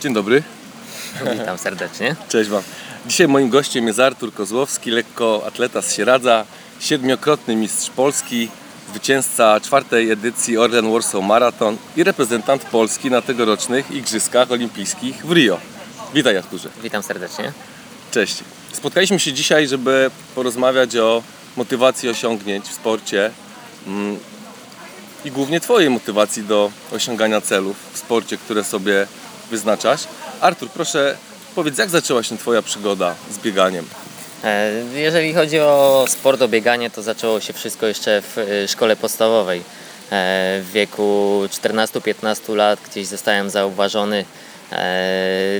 Dzień 0.00 0.14
dobry. 0.14 0.42
Witam 1.32 1.58
serdecznie. 1.58 2.16
Cześć 2.28 2.50
Wam. 2.50 2.62
Dzisiaj 3.06 3.28
moim 3.28 3.50
gościem 3.50 3.86
jest 3.86 4.00
Artur 4.00 4.34
Kozłowski, 4.34 4.90
lekkoatleta 4.90 5.82
z 5.82 5.94
Sieradza, 5.94 6.44
siedmiokrotny 6.80 7.56
mistrz 7.56 7.90
Polski, 7.90 8.48
zwycięzca 8.90 9.60
czwartej 9.60 10.10
edycji 10.10 10.58
Orlen 10.58 10.92
Warsaw 10.92 11.24
Marathon 11.24 11.76
i 11.96 12.04
reprezentant 12.04 12.64
Polski 12.64 13.10
na 13.10 13.22
tegorocznych 13.22 13.90
Igrzyskach 13.90 14.50
Olimpijskich 14.50 15.26
w 15.26 15.32
Rio. 15.32 15.58
Witaj 16.14 16.36
Arturze. 16.36 16.68
Witam 16.82 17.02
serdecznie. 17.02 17.52
Cześć. 18.10 18.38
Spotkaliśmy 18.72 19.18
się 19.18 19.32
dzisiaj, 19.32 19.68
żeby 19.68 20.10
porozmawiać 20.34 20.96
o 20.96 21.22
motywacji 21.56 22.08
osiągnięć 22.08 22.64
w 22.64 22.74
sporcie 22.74 23.30
mm, 23.86 24.18
i 25.24 25.30
głównie 25.30 25.60
Twojej 25.60 25.90
motywacji 25.90 26.42
do 26.42 26.70
osiągania 26.92 27.40
celów 27.40 27.76
w 27.92 27.98
sporcie, 27.98 28.36
które 28.36 28.64
sobie 28.64 29.06
wyznaczasz. 29.50 30.00
Artur, 30.40 30.70
proszę 30.70 31.16
powiedz, 31.54 31.78
jak 31.78 31.90
zaczęła 31.90 32.22
się 32.22 32.38
Twoja 32.38 32.62
przygoda 32.62 33.14
z 33.30 33.38
bieganiem? 33.38 33.86
E, 34.44 34.72
Jeżeli 34.94 35.34
chodzi 35.34 35.60
o 35.60 36.04
sport, 36.08 36.42
o 36.42 36.48
bieganie, 36.48 36.90
to 36.90 37.02
zaczęło 37.02 37.40
się 37.40 37.52
wszystko 37.52 37.86
jeszcze 37.86 38.22
w 38.22 38.38
e, 38.38 38.68
szkole 38.68 38.96
podstawowej. 38.96 39.58
E, 39.58 39.62
W 40.62 40.70
wieku 40.72 41.42
14-15 41.50 42.54
lat 42.56 42.78
gdzieś 42.90 43.06
zostałem 43.06 43.50
zauważony 43.50 44.24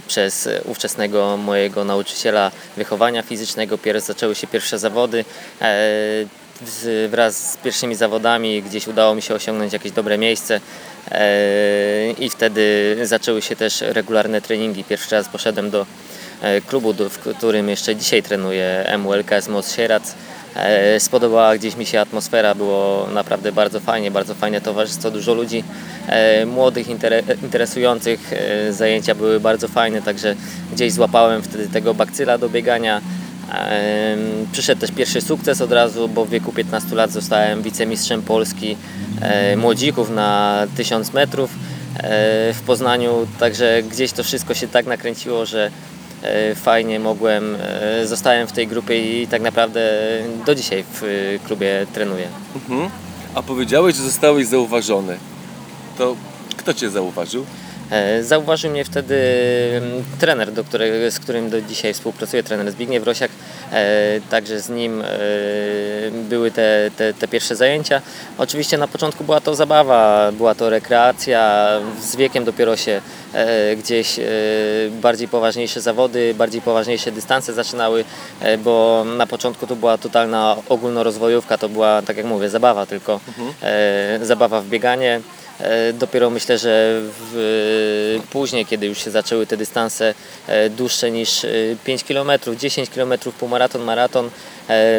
przez 0.09 0.48
ówczesnego 0.64 1.36
mojego 1.36 1.84
nauczyciela 1.84 2.50
wychowania 2.77 3.23
fizycznego. 3.23 3.78
Pierw 3.78 4.05
zaczęły 4.05 4.34
się 4.34 4.47
pierwsze 4.47 4.78
zawody. 4.78 5.25
Z- 6.67 7.11
Wraz 7.11 7.53
z 7.53 7.57
pierwszymi 7.57 7.95
zawodami 7.95 8.62
gdzieś 8.62 8.87
udało 8.87 9.15
mi 9.15 9.23
się 9.23 9.35
osiągnąć 9.35 9.73
jakieś 9.73 9.93
dobre 9.93 10.19
miejsce 10.19 10.61
e, 11.11 12.11
i 12.19 12.31
wtedy 12.31 12.97
zaczęły 13.03 13.43
się 13.43 13.57
też 13.57 13.81
regularne 13.81 14.41
treningi. 14.41 14.84
Pierwszy 14.84 15.15
raz 15.15 15.29
poszedłem 15.29 15.71
do 15.71 15.87
e, 16.43 16.61
klubu, 16.61 16.95
w 17.11 17.19
którym 17.19 17.69
jeszcze 17.69 17.97
dzisiaj 17.97 18.23
trenuję, 18.23 18.97
MULKS 18.98 19.48
Moc 19.48 19.75
Sieradz. 19.75 20.15
E, 20.56 21.00
Spodobała 21.00 21.56
gdzieś 21.56 21.77
mi 21.77 21.87
się 21.87 22.00
atmosfera, 22.00 22.55
było 22.55 23.09
naprawdę 23.12 23.53
bardzo 23.53 23.81
fajnie, 23.81 24.11
bardzo 24.11 24.34
fajne 24.34 24.61
towarzystwo, 24.61 25.11
dużo 25.11 25.34
ludzi 25.34 25.65
młodych, 26.47 26.87
intere- 26.89 27.43
interesujących. 27.43 28.20
Zajęcia 28.70 29.15
były 29.15 29.41
bardzo 29.41 29.69
fajne, 29.69 30.03
także 30.03 30.34
gdzieś 30.72 30.93
złapałem 30.93 31.43
wtedy 31.43 31.69
tego 31.69 31.95
bakcyla 31.95 32.39
do 32.39 32.48
biegania. 32.48 33.00
Przyszedł 34.52 34.80
też 34.80 34.91
pierwszy 34.91 35.20
sukces 35.20 35.60
od 35.60 35.72
razu, 35.72 36.08
bo 36.08 36.24
w 36.24 36.30
wieku 36.30 36.52
15 36.52 36.94
lat 36.94 37.10
zostałem 37.10 37.62
wicemistrzem 37.62 38.22
Polski 38.22 38.77
e, 39.20 39.56
młodzików 39.56 40.10
na 40.10 40.66
1000 40.77 41.12
metrów 41.12 41.50
e, 41.50 41.56
w 42.52 42.60
Poznaniu, 42.66 43.26
także 43.38 43.82
gdzieś 43.82 44.12
to 44.12 44.24
wszystko 44.24 44.54
się 44.54 44.69
tak 44.69 44.86
nakręciło, 44.86 45.46
że 45.46 45.70
e, 46.22 46.54
fajnie 46.54 47.00
mogłem, 47.00 47.56
zostałem 48.04 48.48
w 48.48 48.52
tej 48.52 48.66
grupie 48.66 49.22
i 49.22 49.26
tak 49.26 49.42
naprawdę 49.42 49.91
do 50.46 50.54
dzisiaj 50.54 50.84
w 50.92 51.02
klubie 51.46 51.86
trenuję. 51.92 52.28
Mhm. 52.54 52.91
A 53.34 53.42
powiedziałeś, 53.42 53.96
że 53.96 54.02
zostałeś 54.02 54.46
zauważony. 54.46 55.19
To 55.98 56.16
kto 56.56 56.74
Cię 56.74 56.91
zauważył? 56.91 57.46
E, 57.91 58.22
Zauważył 58.25 58.70
mnie 58.70 58.84
wtedy 58.84 59.17
mm, 59.77 60.05
trener, 60.20 60.53
do 60.53 60.64
którego, 60.64 61.11
z 61.11 61.19
którym 61.19 61.50
do 61.50 61.62
dzisiaj 61.62 61.94
współpracuję, 61.94 62.42
trener 62.42 62.72
Zbigniew 62.72 63.05
Rosiak. 63.05 63.31
E, 63.72 64.20
Także 64.31 64.61
z 64.61 64.69
nim 64.69 65.03
e, 65.03 65.06
były 66.28 66.50
te, 66.50 66.91
te, 66.97 67.14
te 67.14 67.28
pierwsze 67.28 67.56
zajęcia. 67.56 68.03
Oczywiście 68.39 68.78
na 68.78 68.89
początku 68.89 69.25
była 69.25 69.41
to 69.41 69.55
zabawa, 69.55 70.33
była 70.33 70.55
to 70.55 70.70
rekreacja. 70.70 71.69
Z 72.00 72.16
wiekiem 72.16 72.44
dopiero 72.44 72.77
się 72.77 73.00
gdzieś 73.77 74.20
bardziej 74.91 75.28
poważniejsze 75.28 75.81
zawody, 75.81 76.34
bardziej 76.34 76.61
poważniejsze 76.61 77.12
dystanse 77.12 77.53
zaczynały, 77.53 78.05
bo 78.64 79.05
na 79.16 79.27
początku 79.27 79.66
to 79.66 79.77
była 79.77 79.98
totalna 79.98 80.56
ogólnorozwojówka, 80.69 81.59
to 81.59 81.69
była, 81.69 82.03
tak 82.03 82.16
jak 82.16 82.26
mówię, 82.26 82.49
zabawa 82.49 82.87
tylko. 82.87 83.20
E, 83.62 84.19
Zabawa 84.22 84.60
w 84.60 84.66
bieganie. 84.66 85.20
E, 85.60 85.92
Dopiero 85.92 86.30
myślę, 86.30 86.58
że 86.58 87.00
w, 87.02 88.20
później, 88.30 88.66
kiedy 88.66 88.86
już 88.86 89.04
się 89.04 89.10
zaczęły 89.10 89.46
te 89.46 89.56
dystanse 89.56 90.14
e, 90.46 90.70
dłuższe 90.70 91.10
niż 91.10 91.44
e, 91.44 91.48
5 91.84 92.04
km, 92.04 92.30
10 92.58 92.91
km, 92.91 93.12
półmaraton, 93.38 93.82
maraton, 93.82 94.26
e, 94.26 94.30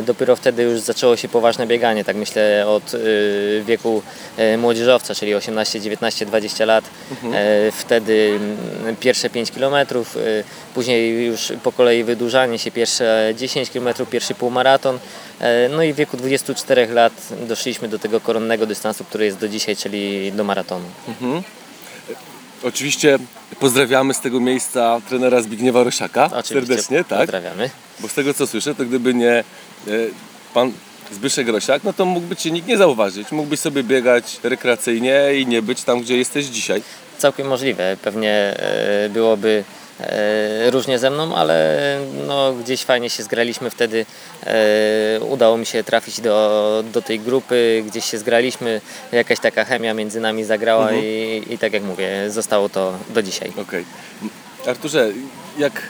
dopiero 0.03 0.35
wtedy 0.35 0.63
już 0.63 0.79
zaczęło 0.79 1.15
się 1.17 1.27
poważne 1.27 1.67
bieganie. 1.67 2.03
Tak 2.05 2.15
myślę 2.15 2.63
od 2.67 2.93
e, 2.93 2.97
wieku 3.63 4.01
e, 4.37 4.57
młodzieżowca, 4.57 5.15
czyli 5.15 5.35
18, 5.35 5.81
19, 5.81 6.25
20 6.25 6.65
lat. 6.65 6.85
E, 7.33 7.71
Wtedy 7.71 8.39
mm, 8.83 8.95
pierwsze 8.95 9.29
5 9.29 9.51
km, 9.51 9.75
później 10.73 11.25
już 11.25 11.53
po 11.63 11.71
kolei 11.71 12.03
wydłużanie 12.03 12.59
się 12.59 12.71
pierwsze 12.71 13.33
10 13.37 13.69
km, 13.69 13.89
pierwszy 14.11 14.35
półmaraton. 14.35 14.99
E, 15.39 15.69
No 15.69 15.83
i 15.83 15.93
w 15.93 15.95
wieku 15.95 16.17
24 16.17 16.87
lat 16.87 17.13
doszliśmy 17.47 17.87
do 17.87 17.99
tego 17.99 18.19
koronnego 18.21 18.65
dystansu, 18.65 19.03
który 19.03 19.25
jest 19.25 19.37
do 19.37 19.47
dzisiaj, 19.47 19.75
czyli 19.75 20.31
do 20.31 20.43
maratonu. 20.43 20.85
Oczywiście 22.63 23.19
pozdrawiamy 23.59 24.13
z 24.13 24.19
tego 24.19 24.39
miejsca 24.39 25.01
trenera 25.09 25.41
Zbigniewa 25.41 25.83
Rosiaka 25.83 26.25
Oczywiście 26.25 26.53
serdecznie, 26.53 27.03
tak? 27.03 27.19
Pozdrawiamy. 27.19 27.69
Bo 27.99 28.07
z 28.07 28.13
tego 28.13 28.33
co 28.33 28.47
słyszę, 28.47 28.75
to 28.75 28.85
gdyby 28.85 29.13
nie 29.13 29.31
e, 29.31 29.43
pan 30.53 30.71
Zbyszek 31.11 31.47
Rosiak, 31.47 31.83
no 31.83 31.93
to 31.93 32.05
mógłby 32.05 32.35
Cię 32.35 32.51
nikt 32.51 32.67
nie 32.67 32.77
zauważyć. 32.77 33.31
Mógłbyś 33.31 33.59
sobie 33.59 33.83
biegać 33.83 34.39
rekreacyjnie 34.43 35.21
i 35.39 35.47
nie 35.47 35.61
być 35.61 35.83
tam, 35.83 36.01
gdzie 36.01 36.17
jesteś 36.17 36.45
dzisiaj. 36.45 36.81
Całkiem 37.17 37.47
możliwe. 37.47 37.97
Pewnie 38.01 38.31
e, 38.31 39.09
byłoby 39.09 39.63
różnie 40.69 40.99
ze 40.99 41.09
mną, 41.09 41.35
ale 41.35 41.77
no, 42.27 42.53
gdzieś 42.53 42.83
fajnie 42.83 43.09
się 43.09 43.23
zgraliśmy 43.23 43.69
wtedy. 43.69 44.05
E, 44.45 45.19
Udało 45.19 45.57
mi 45.57 45.65
się 45.65 45.83
trafić 45.83 46.21
do, 46.21 46.83
do 46.93 47.01
tej 47.01 47.19
grupy, 47.19 47.83
gdzieś 47.87 48.05
się 48.05 48.17
zgraliśmy, 48.17 48.81
jakaś 49.11 49.39
taka 49.39 49.65
chemia 49.65 49.93
między 49.93 50.19
nami 50.19 50.43
zagrała 50.43 50.93
i, 50.93 51.43
i 51.49 51.57
tak 51.57 51.73
jak 51.73 51.83
mówię, 51.83 52.31
zostało 52.31 52.69
to 52.69 52.93
do 53.09 53.23
dzisiaj. 53.23 53.51
Okej. 53.61 53.85
Arturze, 54.67 55.11
jak, 55.57 55.81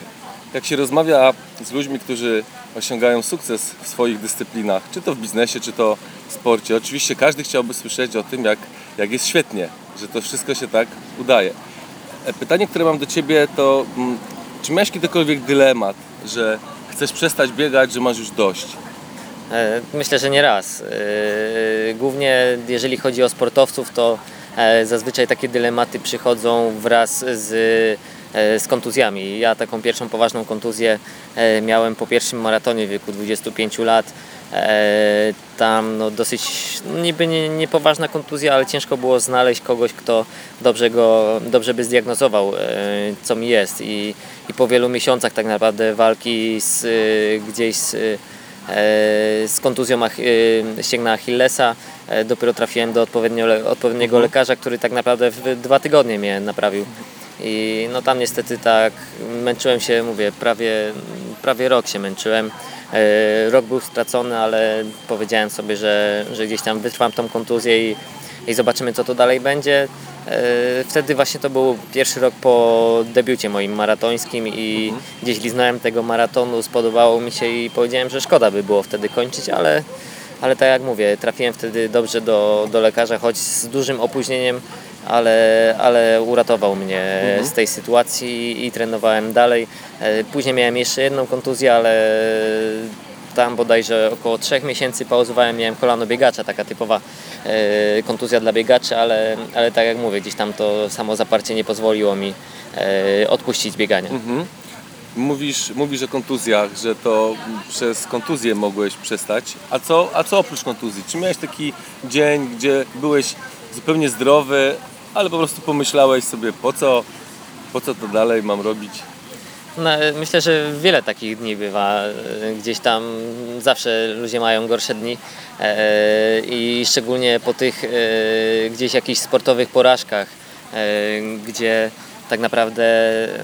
jak 0.53 0.65
się 0.65 0.75
rozmawia 0.75 1.33
z 1.65 1.71
ludźmi, 1.71 1.99
którzy 1.99 2.43
osiągają 2.75 3.21
sukces 3.21 3.71
w 3.83 3.87
swoich 3.87 4.19
dyscyplinach, 4.19 4.83
czy 4.91 5.01
to 5.01 5.15
w 5.15 5.17
biznesie, 5.17 5.59
czy 5.59 5.71
to 5.71 5.97
w 6.27 6.33
sporcie, 6.33 6.75
oczywiście 6.75 7.15
każdy 7.15 7.43
chciałby 7.43 7.73
słyszeć 7.73 8.15
o 8.15 8.23
tym, 8.23 8.45
jak, 8.45 8.59
jak 8.97 9.11
jest 9.11 9.27
świetnie, 9.27 9.69
że 9.99 10.07
to 10.07 10.21
wszystko 10.21 10.55
się 10.55 10.67
tak 10.67 10.87
udaje. 11.19 11.53
E, 12.25 12.33
Pytanie, 12.33 12.67
które 12.67 12.85
mam 12.85 12.97
do 12.97 13.05
Ciebie 13.05 13.47
to, 13.55 13.85
mm, 13.97 14.17
czy 14.61 14.71
miałeś 14.71 14.91
kiedykolwiek 14.91 15.41
dylemat, 15.41 15.95
że 16.25 16.59
chcesz 16.91 17.11
przestać 17.11 17.51
biegać, 17.51 17.93
że 17.93 17.99
masz 17.99 18.17
już 18.19 18.31
dość? 18.31 18.67
E, 19.51 19.81
Myślę, 19.93 20.19
że 20.19 20.29
nie 20.29 20.41
raz. 20.41 20.81
E, 20.81 21.93
Głównie 21.93 22.57
jeżeli 22.67 22.97
chodzi 22.97 23.23
o 23.23 23.29
sportowców, 23.29 23.93
to 23.93 24.17
zazwyczaj 24.83 25.27
takie 25.27 25.49
dylematy 25.49 25.99
przychodzą 25.99 26.73
wraz 26.79 27.19
z, 27.19 27.47
z 28.33 28.67
kontuzjami. 28.67 29.39
Ja 29.39 29.55
taką 29.55 29.81
pierwszą 29.81 30.09
poważną 30.09 30.45
kontuzję 30.45 30.99
miałem 31.61 31.95
po 31.95 32.07
pierwszym 32.07 32.41
maratonie 32.41 32.87
w 32.87 32.89
wieku 32.89 33.11
25 33.11 33.77
lat. 33.77 34.05
E, 34.53 35.33
Tam 35.57 35.97
no, 35.97 36.11
dosyć 36.11 36.41
no, 36.85 36.99
niby 36.99 37.27
nie, 37.27 37.49
niepoważna 37.49 38.07
kontuzja, 38.07 38.53
ale 38.53 38.65
ciężko 38.65 38.97
było 38.97 39.19
znaleźć 39.19 39.61
kogoś, 39.61 39.93
kto 39.93 40.25
dobrze, 40.61 40.89
go, 40.89 41.39
dobrze 41.41 41.73
by 41.73 41.83
zdiagnozował, 41.83 42.55
e, 42.55 42.59
co 43.23 43.35
mi 43.35 43.47
jest. 43.49 43.81
I, 43.81 44.15
I 44.49 44.53
po 44.53 44.67
wielu 44.67 44.89
miesiącach 44.89 45.33
tak 45.33 45.45
naprawdę 45.45 45.95
walki 45.95 46.61
z, 46.61 46.85
e, 46.85 47.49
gdzieś 47.51 47.75
z, 47.75 48.19
z 49.51 49.59
kontuzją 49.59 49.99
ścięgna 50.81 51.13
Achillesa. 51.13 51.75
Dopiero 52.25 52.53
trafiłem 52.53 52.93
do 52.93 53.01
odpowiednio, 53.01 53.45
odpowiedniego 53.65 54.19
lekarza, 54.19 54.55
który 54.55 54.79
tak 54.79 54.91
naprawdę 54.91 55.31
w 55.31 55.61
dwa 55.61 55.79
tygodnie 55.79 56.19
mnie 56.19 56.39
naprawił. 56.39 56.85
I 57.43 57.87
no 57.93 58.01
tam 58.01 58.19
niestety 58.19 58.57
tak 58.57 58.93
męczyłem 59.43 59.79
się, 59.79 60.03
mówię, 60.03 60.31
prawie, 60.39 60.71
prawie 61.41 61.69
rok 61.69 61.87
się 61.87 61.99
męczyłem. 61.99 62.51
E, 62.93 63.49
Rok 63.49 63.65
był 63.65 63.79
stracony, 63.79 64.37
ale 64.37 64.83
powiedziałem 65.07 65.49
sobie, 65.49 65.77
że, 65.77 66.25
że 66.33 66.47
gdzieś 66.47 66.61
tam 66.61 66.79
wytrwam 66.79 67.11
tą 67.11 67.29
kontuzję 67.29 67.91
i, 67.91 67.95
i 68.47 68.53
zobaczymy 68.53 68.93
co 68.93 69.03
to 69.03 69.15
dalej 69.15 69.39
będzie. 69.39 69.87
E, 70.27 70.83
Wtedy 70.89 71.15
właśnie 71.15 71.39
to 71.39 71.49
był 71.49 71.77
pierwszy 71.93 72.19
rok 72.19 72.33
po 72.41 73.03
debiucie 73.13 73.49
moim 73.49 73.73
maratońskim 73.73 74.47
i 74.47 74.93
gdzieś 75.23 75.41
liznąłem 75.41 75.79
tego 75.79 76.03
maratonu, 76.03 76.61
spodobało 76.61 77.21
mi 77.21 77.31
się 77.31 77.47
i 77.47 77.69
powiedziałem, 77.69 78.09
że 78.09 78.21
szkoda 78.21 78.51
by 78.51 78.63
było 78.63 78.83
wtedy 78.83 79.09
kończyć, 79.09 79.49
ale, 79.49 79.83
ale 80.41 80.55
tak 80.55 80.67
jak 80.69 80.81
mówię, 80.81 81.17
trafiłem 81.17 81.53
wtedy 81.53 81.89
dobrze 81.89 82.21
do, 82.21 82.67
do 82.71 82.81
lekarza, 82.81 83.17
choć 83.17 83.37
z 83.37 83.67
dużym 83.67 84.01
opóźnieniem, 84.01 84.61
ale, 85.05 85.75
ale 85.79 86.21
uratował 86.21 86.75
mnie 86.75 87.01
z 87.43 87.51
tej 87.51 87.67
sytuacji 87.67 88.65
i 88.65 88.71
trenowałem 88.71 89.33
dalej. 89.33 89.67
E, 89.99 90.23
Później 90.23 90.53
miałem 90.55 90.77
jeszcze 90.77 91.01
jedną 91.01 91.27
kontuzję, 91.27 91.75
ale 91.75 91.93
tam 93.35 93.55
bodajże 93.55 94.11
około 94.13 94.37
3 94.37 94.61
miesięcy 94.63 95.05
pauzowałem, 95.05 95.57
miałem 95.57 95.75
kolano 95.75 96.05
biegacza, 96.07 96.43
taka 96.43 96.65
typowa 96.65 97.01
e, 97.45 98.03
kontuzja 98.03 98.39
dla 98.39 98.53
biegaczy, 98.53 98.97
ale, 98.97 99.37
ale 99.55 99.71
tak 99.71 99.85
jak 99.85 99.97
mówię, 99.97 100.21
gdzieś 100.21 100.35
tam 100.35 100.53
to 100.53 100.89
samo 100.89 101.15
zaparcie 101.15 101.55
nie 101.55 101.63
pozwoliło 101.63 102.15
mi 102.15 102.33
e, 102.77 103.29
odpuścić 103.29 103.77
biegania. 103.77 104.09
Mhm. 104.09 104.45
Mówisz, 105.15 105.71
mówisz 105.75 106.03
o 106.03 106.07
kontuzjach, 106.07 106.77
że 106.77 106.95
to 106.95 107.35
przez 107.69 108.05
kontuzję 108.05 108.55
mogłeś 108.55 108.93
przestać. 108.95 109.53
A 109.69 109.79
co, 109.79 110.09
a 110.13 110.23
co 110.23 110.39
oprócz 110.39 110.63
kontuzji? 110.63 111.03
Czy 111.07 111.17
miałeś 111.17 111.37
taki 111.37 111.73
dzień, 112.03 112.47
gdzie 112.57 112.85
byłeś 112.95 113.35
zupełnie 113.75 114.09
zdrowy, 114.09 114.75
ale 115.13 115.29
po 115.29 115.37
prostu 115.37 115.61
pomyślałeś 115.61 116.23
sobie, 116.23 116.53
po 116.53 116.73
co, 116.73 117.03
po 117.73 117.81
co 117.81 117.95
to 117.95 118.07
dalej 118.07 118.43
mam 118.43 118.61
robić? 118.61 118.91
No, 119.77 119.89
myślę, 120.19 120.41
że 120.41 120.71
wiele 120.81 121.03
takich 121.03 121.37
dni 121.37 121.55
bywa. 121.55 122.01
E, 122.01 122.53
Gdzieś 122.53 122.79
tam 122.79 123.03
zawsze 123.59 124.07
ludzie 124.07 124.39
mają 124.39 124.67
gorsze 124.67 124.95
dni 124.95 125.17
e, 125.59 126.39
i 126.39 126.83
szczególnie 126.85 127.39
po 127.45 127.53
tych 127.53 127.83
e, 127.83 127.89
gdzieś 128.69 128.93
jakichś 128.93 129.19
sportowych 129.21 129.69
porażkach, 129.69 130.27
gdzie 131.47 131.91
tak 132.29 132.39
naprawdę 132.39 132.83
e, 132.83 133.39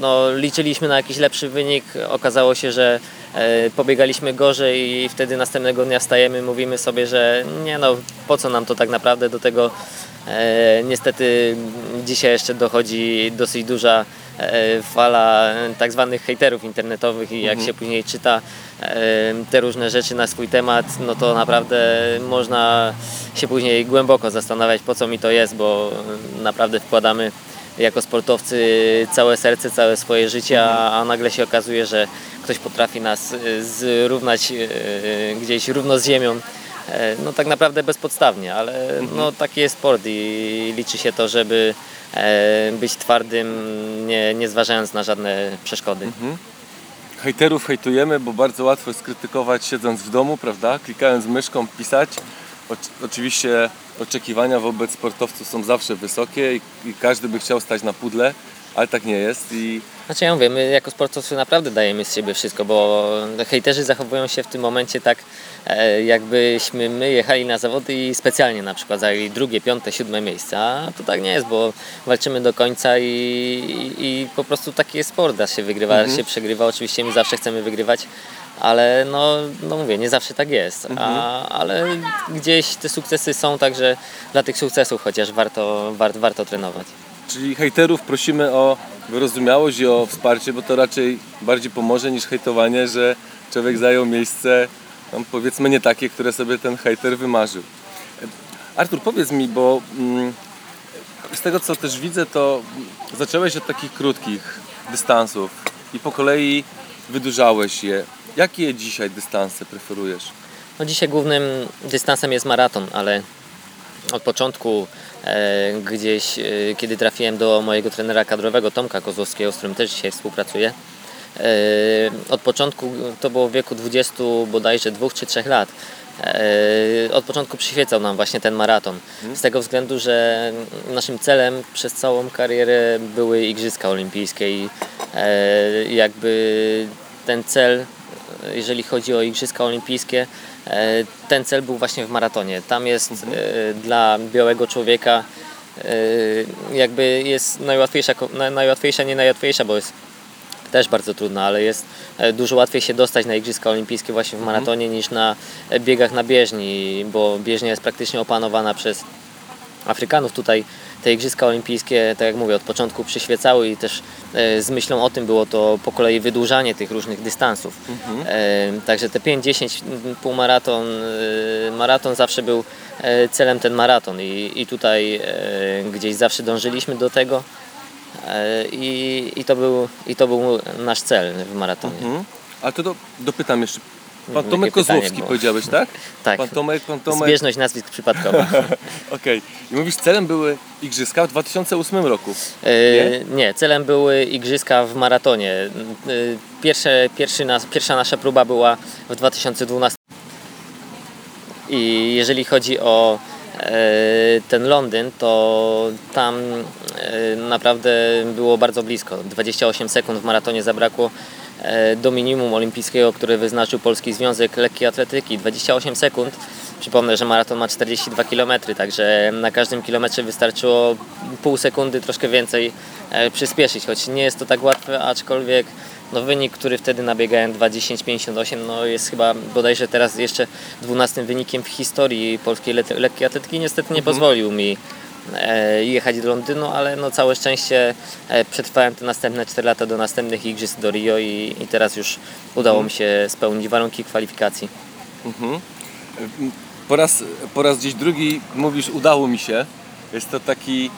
no, 0.00 0.32
liczyliśmy 0.32 0.88
na 0.88 0.96
jakiś 0.96 1.16
lepszy 1.16 1.48
wynik. 1.48 1.84
Okazało 2.08 2.54
się, 2.54 2.72
że 2.72 3.00
e, 3.34 3.70
pobiegaliśmy 3.70 4.32
gorzej 4.32 4.90
i 4.90 5.08
wtedy 5.08 5.36
następnego 5.36 5.84
dnia 5.84 6.00
stajemy, 6.00 6.42
mówimy 6.42 6.78
sobie, 6.78 7.06
że 7.06 7.44
nie 7.64 7.78
no, 7.78 7.96
po 8.28 8.38
co 8.38 8.50
nam 8.50 8.66
to 8.66 8.74
tak 8.74 8.88
naprawdę 8.88 9.28
do 9.28 9.40
tego 9.40 9.70
E, 10.28 10.82
niestety 10.84 11.56
dzisiaj 12.04 12.30
jeszcze 12.30 12.54
dochodzi 12.54 13.32
dosyć 13.36 13.64
duża 13.64 14.04
fala 14.82 15.54
tak 15.78 15.92
zwanych 15.92 16.22
hejterów 16.22 16.64
internetowych 16.64 17.32
i 17.32 17.42
jak 17.42 17.60
się 17.60 17.74
później 17.74 18.04
czyta 18.04 18.40
te 19.50 19.60
różne 19.60 19.90
rzeczy 19.90 20.14
na 20.14 20.26
swój 20.26 20.48
temat, 20.48 20.86
no 21.06 21.14
to 21.14 21.34
naprawdę 21.34 21.96
można 22.28 22.94
się 23.34 23.48
później 23.48 23.86
głęboko 23.86 24.30
zastanawiać 24.30 24.82
po 24.82 24.94
co 24.94 25.06
mi 25.06 25.18
to 25.18 25.30
jest, 25.30 25.54
bo 25.54 25.90
naprawdę 26.42 26.80
wkładamy 26.80 27.32
jako 27.78 28.02
sportowcy 28.02 29.06
całe 29.12 29.36
serce, 29.36 29.70
całe 29.70 29.96
swoje 29.96 30.28
życie, 30.28 30.64
a, 30.64 31.00
a 31.00 31.04
nagle 31.04 31.30
się 31.30 31.44
okazuje, 31.44 31.86
że 31.86 32.06
ktoś 32.42 32.58
potrafi 32.58 33.00
nas 33.00 33.32
e, 33.32 33.64
zrównać 33.64 34.52
e, 34.52 34.68
gdzieś 35.42 35.68
równo 35.68 35.98
z 35.98 36.04
ziemią. 36.06 36.40
E, 36.88 37.16
No 37.24 37.32
tak 37.32 37.46
naprawdę 37.46 37.82
bezpodstawnie, 37.82 38.54
ale 38.54 38.90
no, 39.16 39.32
taki 39.32 39.60
jest 39.60 39.74
sport 39.78 40.02
i 40.06 40.74
liczy 40.76 40.98
się 40.98 41.12
to, 41.12 41.28
żeby 41.28 41.74
być 42.80 42.92
twardym, 42.96 44.06
nie, 44.06 44.34
nie 44.34 44.48
zważając 44.48 44.92
na 44.92 45.02
żadne 45.02 45.50
przeszkody. 45.64 46.06
Hejterów 47.22 47.64
hejtujemy, 47.66 48.20
bo 48.20 48.32
bardzo 48.32 48.64
łatwo 48.64 48.90
jest 48.90 49.02
krytykować 49.02 49.64
siedząc 49.64 50.02
w 50.02 50.10
domu, 50.10 50.36
prawda? 50.36 50.78
Klikając 50.84 51.26
myszką, 51.26 51.66
pisać. 51.78 52.08
Oczy- 52.68 52.90
Oczywiście 53.04 53.70
oczekiwania 54.00 54.60
wobec 54.60 54.90
sportowców 54.90 55.48
są 55.48 55.62
zawsze 55.64 55.96
wysokie 55.96 56.56
i, 56.56 56.60
i 56.88 56.94
każdy 56.94 57.28
by 57.28 57.38
chciał 57.38 57.60
stać 57.60 57.82
na 57.82 57.92
pudle, 57.92 58.34
ale 58.78 58.88
tak 58.88 59.04
nie 59.04 59.16
jest 59.16 59.52
i 59.52 59.80
Znaczy 60.06 60.24
ja 60.24 60.34
mówię, 60.34 60.50
my 60.50 60.70
jako 60.70 60.90
sportowcy 60.90 61.34
naprawdę 61.34 61.70
dajemy 61.70 62.04
z 62.04 62.14
siebie 62.14 62.34
wszystko, 62.34 62.64
bo 62.64 63.06
hejterzy 63.48 63.84
zachowują 63.84 64.26
się 64.26 64.42
w 64.42 64.46
tym 64.46 64.60
momencie 64.60 65.00
tak, 65.00 65.18
e, 65.66 66.02
jakbyśmy 66.02 66.88
my 66.88 67.10
jechali 67.10 67.44
na 67.44 67.58
zawody 67.58 67.94
i 67.94 68.14
specjalnie 68.14 68.62
na 68.62 68.74
przykład 68.74 69.00
zajęli 69.00 69.30
drugie, 69.30 69.60
piąte, 69.60 69.92
siódme 69.92 70.20
miejsce, 70.20 70.58
a 70.58 70.92
to 70.98 71.04
tak 71.04 71.22
nie 71.22 71.32
jest, 71.32 71.46
bo 71.46 71.72
walczymy 72.06 72.40
do 72.40 72.54
końca 72.54 72.98
i, 72.98 73.04
i, 73.04 74.04
i 74.04 74.28
po 74.36 74.44
prostu 74.44 74.72
taki 74.72 74.98
jest 74.98 75.10
sport, 75.10 75.40
raz 75.40 75.56
się 75.56 75.62
wygrywa, 75.62 76.02
raz 76.02 76.16
się 76.16 76.24
przegrywa, 76.24 76.66
oczywiście 76.66 77.04
my 77.04 77.12
zawsze 77.12 77.36
chcemy 77.36 77.62
wygrywać, 77.62 78.06
ale 78.60 79.06
no, 79.10 79.36
no 79.62 79.76
mówię, 79.76 79.98
nie 79.98 80.08
zawsze 80.08 80.34
tak 80.34 80.50
jest, 80.50 80.88
a, 80.96 81.48
ale 81.48 81.86
gdzieś 82.28 82.74
te 82.74 82.88
sukcesy 82.88 83.34
są, 83.34 83.58
także 83.58 83.96
dla 84.32 84.42
tych 84.42 84.58
sukcesów 84.58 85.02
chociaż 85.02 85.32
warto, 85.32 85.92
war, 85.94 86.12
warto 86.18 86.44
trenować. 86.44 86.86
Czyli 87.28 87.54
hejterów 87.54 88.00
prosimy 88.00 88.52
o 88.52 88.76
wyrozumiałość 89.08 89.78
i 89.78 89.86
o 89.86 90.06
wsparcie, 90.06 90.52
bo 90.52 90.62
to 90.62 90.76
raczej 90.76 91.18
bardziej 91.42 91.70
pomoże 91.70 92.10
niż 92.10 92.26
hejtowanie, 92.26 92.88
że 92.88 93.16
człowiek 93.52 93.78
zajął 93.78 94.06
miejsce, 94.06 94.68
no 95.12 95.18
powiedzmy 95.32 95.70
nie 95.70 95.80
takie, 95.80 96.08
które 96.08 96.32
sobie 96.32 96.58
ten 96.58 96.76
hejter 96.76 97.18
wymarzył. 97.18 97.62
Artur, 98.76 99.00
powiedz 99.00 99.30
mi, 99.30 99.48
bo 99.48 99.82
mm, 99.98 100.32
z 101.34 101.40
tego 101.40 101.60
co 101.60 101.76
też 101.76 102.00
widzę, 102.00 102.26
to 102.26 102.62
zacząłeś 103.18 103.56
od 103.56 103.66
takich 103.66 103.92
krótkich 103.92 104.60
dystansów 104.90 105.50
i 105.94 105.98
po 105.98 106.12
kolei 106.12 106.64
wydłużałeś 107.08 107.84
je. 107.84 108.04
Jakie 108.36 108.74
dzisiaj 108.74 109.10
dystanse 109.10 109.64
preferujesz? 109.64 110.32
No 110.78 110.84
dzisiaj 110.84 111.08
głównym 111.08 111.42
dystansem 111.84 112.32
jest 112.32 112.46
maraton, 112.46 112.86
ale 112.92 113.22
od 114.12 114.22
początku 114.22 114.86
e, 115.24 115.72
gdzieś, 115.84 116.38
e, 116.38 116.42
kiedy 116.76 116.96
trafiłem 116.96 117.38
do 117.38 117.62
mojego 117.66 117.90
trenera 117.90 118.24
kadrowego 118.24 118.70
Tomka 118.70 119.00
Kozłowskiego, 119.00 119.52
z 119.52 119.56
którym 119.56 119.74
też 119.74 119.90
dzisiaj 119.90 120.10
współpracuję, 120.10 120.72
e, 121.36 121.42
od 122.28 122.40
początku, 122.40 122.92
to 123.20 123.30
było 123.30 123.48
w 123.48 123.52
wieku 123.52 123.74
20 123.74 124.24
bodajże 124.46 124.90
2 124.90 125.10
czy 125.14 125.26
3 125.26 125.48
lat, 125.48 125.68
od 127.12 127.24
początku 127.24 127.56
przyświecał 127.56 128.00
nam 128.00 128.16
właśnie 128.16 128.40
ten 128.40 128.54
maraton. 128.54 128.98
Z 129.34 129.40
tego 129.40 129.60
względu, 129.60 129.98
że 129.98 130.52
naszym 130.90 131.18
celem 131.18 131.62
przez 131.74 131.92
całą 131.92 132.30
karierę 132.30 132.98
były 133.14 133.46
Igrzyska 133.46 133.88
Olimpijskie 133.88 134.50
i 134.50 134.68
jakby 135.88 136.86
ten 137.26 137.44
cel 137.44 137.86
jeżeli 138.54 138.82
chodzi 138.82 139.14
o 139.14 139.22
Igrzyska 139.22 139.64
Olimpijskie, 139.64 140.26
ten 141.28 141.44
cel 141.44 141.62
był 141.62 141.78
właśnie 141.78 142.06
w 142.06 142.10
maratonie. 142.10 142.62
Tam 142.68 142.86
jest 142.86 143.12
e, 143.12 143.74
dla 143.74 144.18
białego 144.32 144.66
człowieka 144.66 145.24
e, 145.84 146.76
jakby 146.76 147.22
jest 147.26 147.60
najłatwiejsza, 147.60 148.14
najłatwiejsza, 148.50 149.02
nie 149.02 149.16
najłatwiejsza, 149.16 149.64
bo 149.64 149.76
jest 149.76 149.92
też 150.72 150.88
bardzo 150.88 151.14
trudna, 151.14 151.44
ale 151.44 151.62
jest 151.62 151.86
e, 152.18 152.32
dużo 152.32 152.56
łatwiej 152.56 152.80
się 152.80 152.94
dostać 152.94 153.26
na 153.26 153.34
Igrzyska 153.34 153.70
Olimpijskie 153.70 154.12
właśnie 154.12 154.38
w 154.38 154.42
maratonie 154.42 154.88
niż 154.88 155.10
na 155.10 155.36
e, 155.70 155.80
biegach 155.80 156.12
na 156.12 156.24
bieżni, 156.24 157.04
bo 157.12 157.38
bieżnia 157.38 157.70
jest 157.70 157.82
praktycznie 157.82 158.20
opanowana 158.20 158.74
przez 158.74 159.04
Afrykanów. 159.86 160.32
Tutaj 160.32 160.64
te 161.04 161.12
Igrzyska 161.12 161.46
Olimpijskie, 161.46 162.14
tak 162.18 162.26
jak 162.26 162.36
mówię, 162.36 162.56
od 162.56 162.62
początku 162.62 163.04
przyświecały 163.04 163.68
i 163.68 163.76
też 163.76 164.02
e, 164.34 164.62
z 164.62 164.70
myślą 164.70 165.04
o 165.04 165.10
tym 165.10 165.26
było 165.26 165.46
to 165.46 165.78
po 165.84 165.92
kolei 165.92 166.20
wydłużanie 166.20 166.74
tych 166.74 166.90
różnych 166.90 167.22
dystansów. 167.22 167.76
E, 168.26 168.72
także 168.86 169.10
te 169.10 169.20
5, 169.20 169.44
10, 169.44 169.82
m, 169.82 170.16
półmaraton, 170.22 170.86
e, 170.86 171.70
maraton 171.70 172.14
zawsze 172.14 172.42
był 172.42 172.64
celem 173.30 173.60
ten 173.60 173.74
maraton 173.74 174.20
i, 174.20 174.52
i 174.56 174.66
tutaj 174.66 175.20
gdzieś 175.92 176.14
zawsze 176.14 176.42
dążyliśmy 176.42 176.94
do 176.94 177.10
tego 177.10 177.42
i, 178.72 179.32
i, 179.36 179.44
to 179.44 179.56
był, 179.56 179.88
i 180.06 180.16
to 180.16 180.28
był 180.28 180.58
nasz 180.78 181.00
cel 181.00 181.34
w 181.44 181.54
maratonie. 181.54 181.98
Mhm. 182.02 182.24
A 182.62 182.72
to 182.72 182.82
do, 182.82 182.94
dopytam 183.18 183.60
jeszcze. 183.60 183.80
Pan 184.34 184.44
Tomek 184.44 184.74
Kozłowski 184.74 185.22
powiedziałeś, 185.22 185.66
tak? 185.66 185.88
Tak. 186.24 186.38
Pan 186.38 186.48
Tomek, 186.48 186.82
pan 186.82 187.00
Tomek. 187.00 187.28
Zbieżność 187.28 187.56
nazwisk 187.56 187.90
przypadkowa. 187.90 188.46
Okej. 189.10 189.42
I 189.72 189.74
mówisz, 189.74 189.96
celem 189.96 190.26
były 190.26 190.56
Igrzyska 190.82 191.26
w 191.26 191.30
2008 191.30 192.06
roku. 192.06 192.34
E, 192.64 193.24
nie, 193.24 193.54
celem 193.54 193.84
były 193.84 194.24
igrzyska 194.24 194.86
w 194.86 194.94
maratonie. 194.94 195.52
E, 195.52 195.70
Pierwsze, 196.62 197.08
pierwszy 197.16 197.44
nas, 197.44 197.66
pierwsza 197.66 197.96
nasza 197.96 198.16
próba 198.16 198.44
była 198.44 198.76
w 199.08 199.16
2012. 199.16 199.96
I 201.68 202.14
jeżeli 202.14 202.44
chodzi 202.44 202.78
o 202.80 203.18
e, 203.60 203.70
ten 204.48 204.68
Londyn, 204.68 205.10
to 205.18 205.90
tam 206.14 206.34
naprawdę 207.48 207.90
było 208.34 208.58
bardzo 208.58 208.82
blisko. 208.82 209.16
28 209.16 209.88
sekund 209.88 210.20
w 210.20 210.24
maratonie 210.24 210.62
zabrakło 210.62 211.10
do 211.96 212.10
minimum 212.10 212.54
olimpijskiego, 212.54 213.12
które 213.12 213.38
wyznaczył 213.38 213.78
Polski 213.78 214.12
Związek 214.12 214.56
Lekkiej 214.56 214.88
Atletyki. 214.88 215.38
28 215.38 215.96
sekund. 215.96 216.34
Przypomnę, 216.80 217.16
że 217.16 217.24
maraton 217.24 217.58
ma 217.58 217.68
42 217.68 218.24
km, 218.24 218.52
także 218.76 219.30
na 219.32 219.50
każdym 219.50 219.82
kilometrze 219.82 220.22
wystarczyło 220.22 220.96
pół 221.42 221.56
sekundy, 221.56 222.00
troszkę 222.00 222.28
więcej 222.28 222.72
e, 223.10 223.30
przyspieszyć, 223.30 223.86
choć 223.86 224.08
nie 224.08 224.22
jest 224.22 224.38
to 224.38 224.46
tak 224.46 224.62
łatwe, 224.62 225.00
aczkolwiek 225.00 225.66
no, 226.12 226.22
wynik, 226.22 226.52
który 226.52 226.78
wtedy 226.78 227.02
nabiegałem 227.02 227.52
2.10.58, 227.52 228.56
no, 228.66 228.84
jest 228.84 229.10
chyba 229.10 229.34
bodajże 229.54 229.88
teraz 229.88 230.18
jeszcze 230.18 230.46
12 230.82 231.22
wynikiem 231.22 231.62
w 231.62 231.68
historii 231.68 232.38
polskiej 232.38 232.74
le- 232.74 232.82
lekkiej 232.96 233.26
atletyki. 233.26 233.60
Niestety 233.60 233.94
nie 233.94 234.02
pozwolił 234.02 234.52
mi 234.52 234.72
e, 234.72 235.07
jechać 235.80 236.20
do 236.20 236.28
Londynu, 236.28 236.66
ale 236.66 236.96
no, 236.96 237.10
całe 237.10 237.36
szczęście 237.36 237.94
e, 238.28 238.44
przetrwałem 238.44 238.94
te 238.94 239.04
następne 239.04 239.46
4 239.46 239.66
lata 239.66 239.86
do 239.86 239.96
następnych 239.96 240.46
igrzysk 240.46 240.80
do 240.80 240.90
Rio 240.90 241.18
i, 241.18 241.56
i 241.60 241.66
teraz 241.66 241.96
już 241.96 242.18
udało 242.54 242.82
mi 242.82 242.90
się 242.90 243.26
spełnić 243.28 243.68
warunki 243.68 244.04
kwalifikacji. 244.04 244.68
Mhm. 245.26 245.60
Po 246.88 246.96
raz, 246.96 247.24
po 247.54 247.62
raz 247.62 247.78
gdzieś 247.78 247.94
drugi 247.94 248.40
mówisz, 248.54 248.88
udało 248.88 249.28
mi 249.28 249.38
się. 249.38 249.66
Jest 250.12 250.30
to 250.30 250.40
taki, 250.40 250.90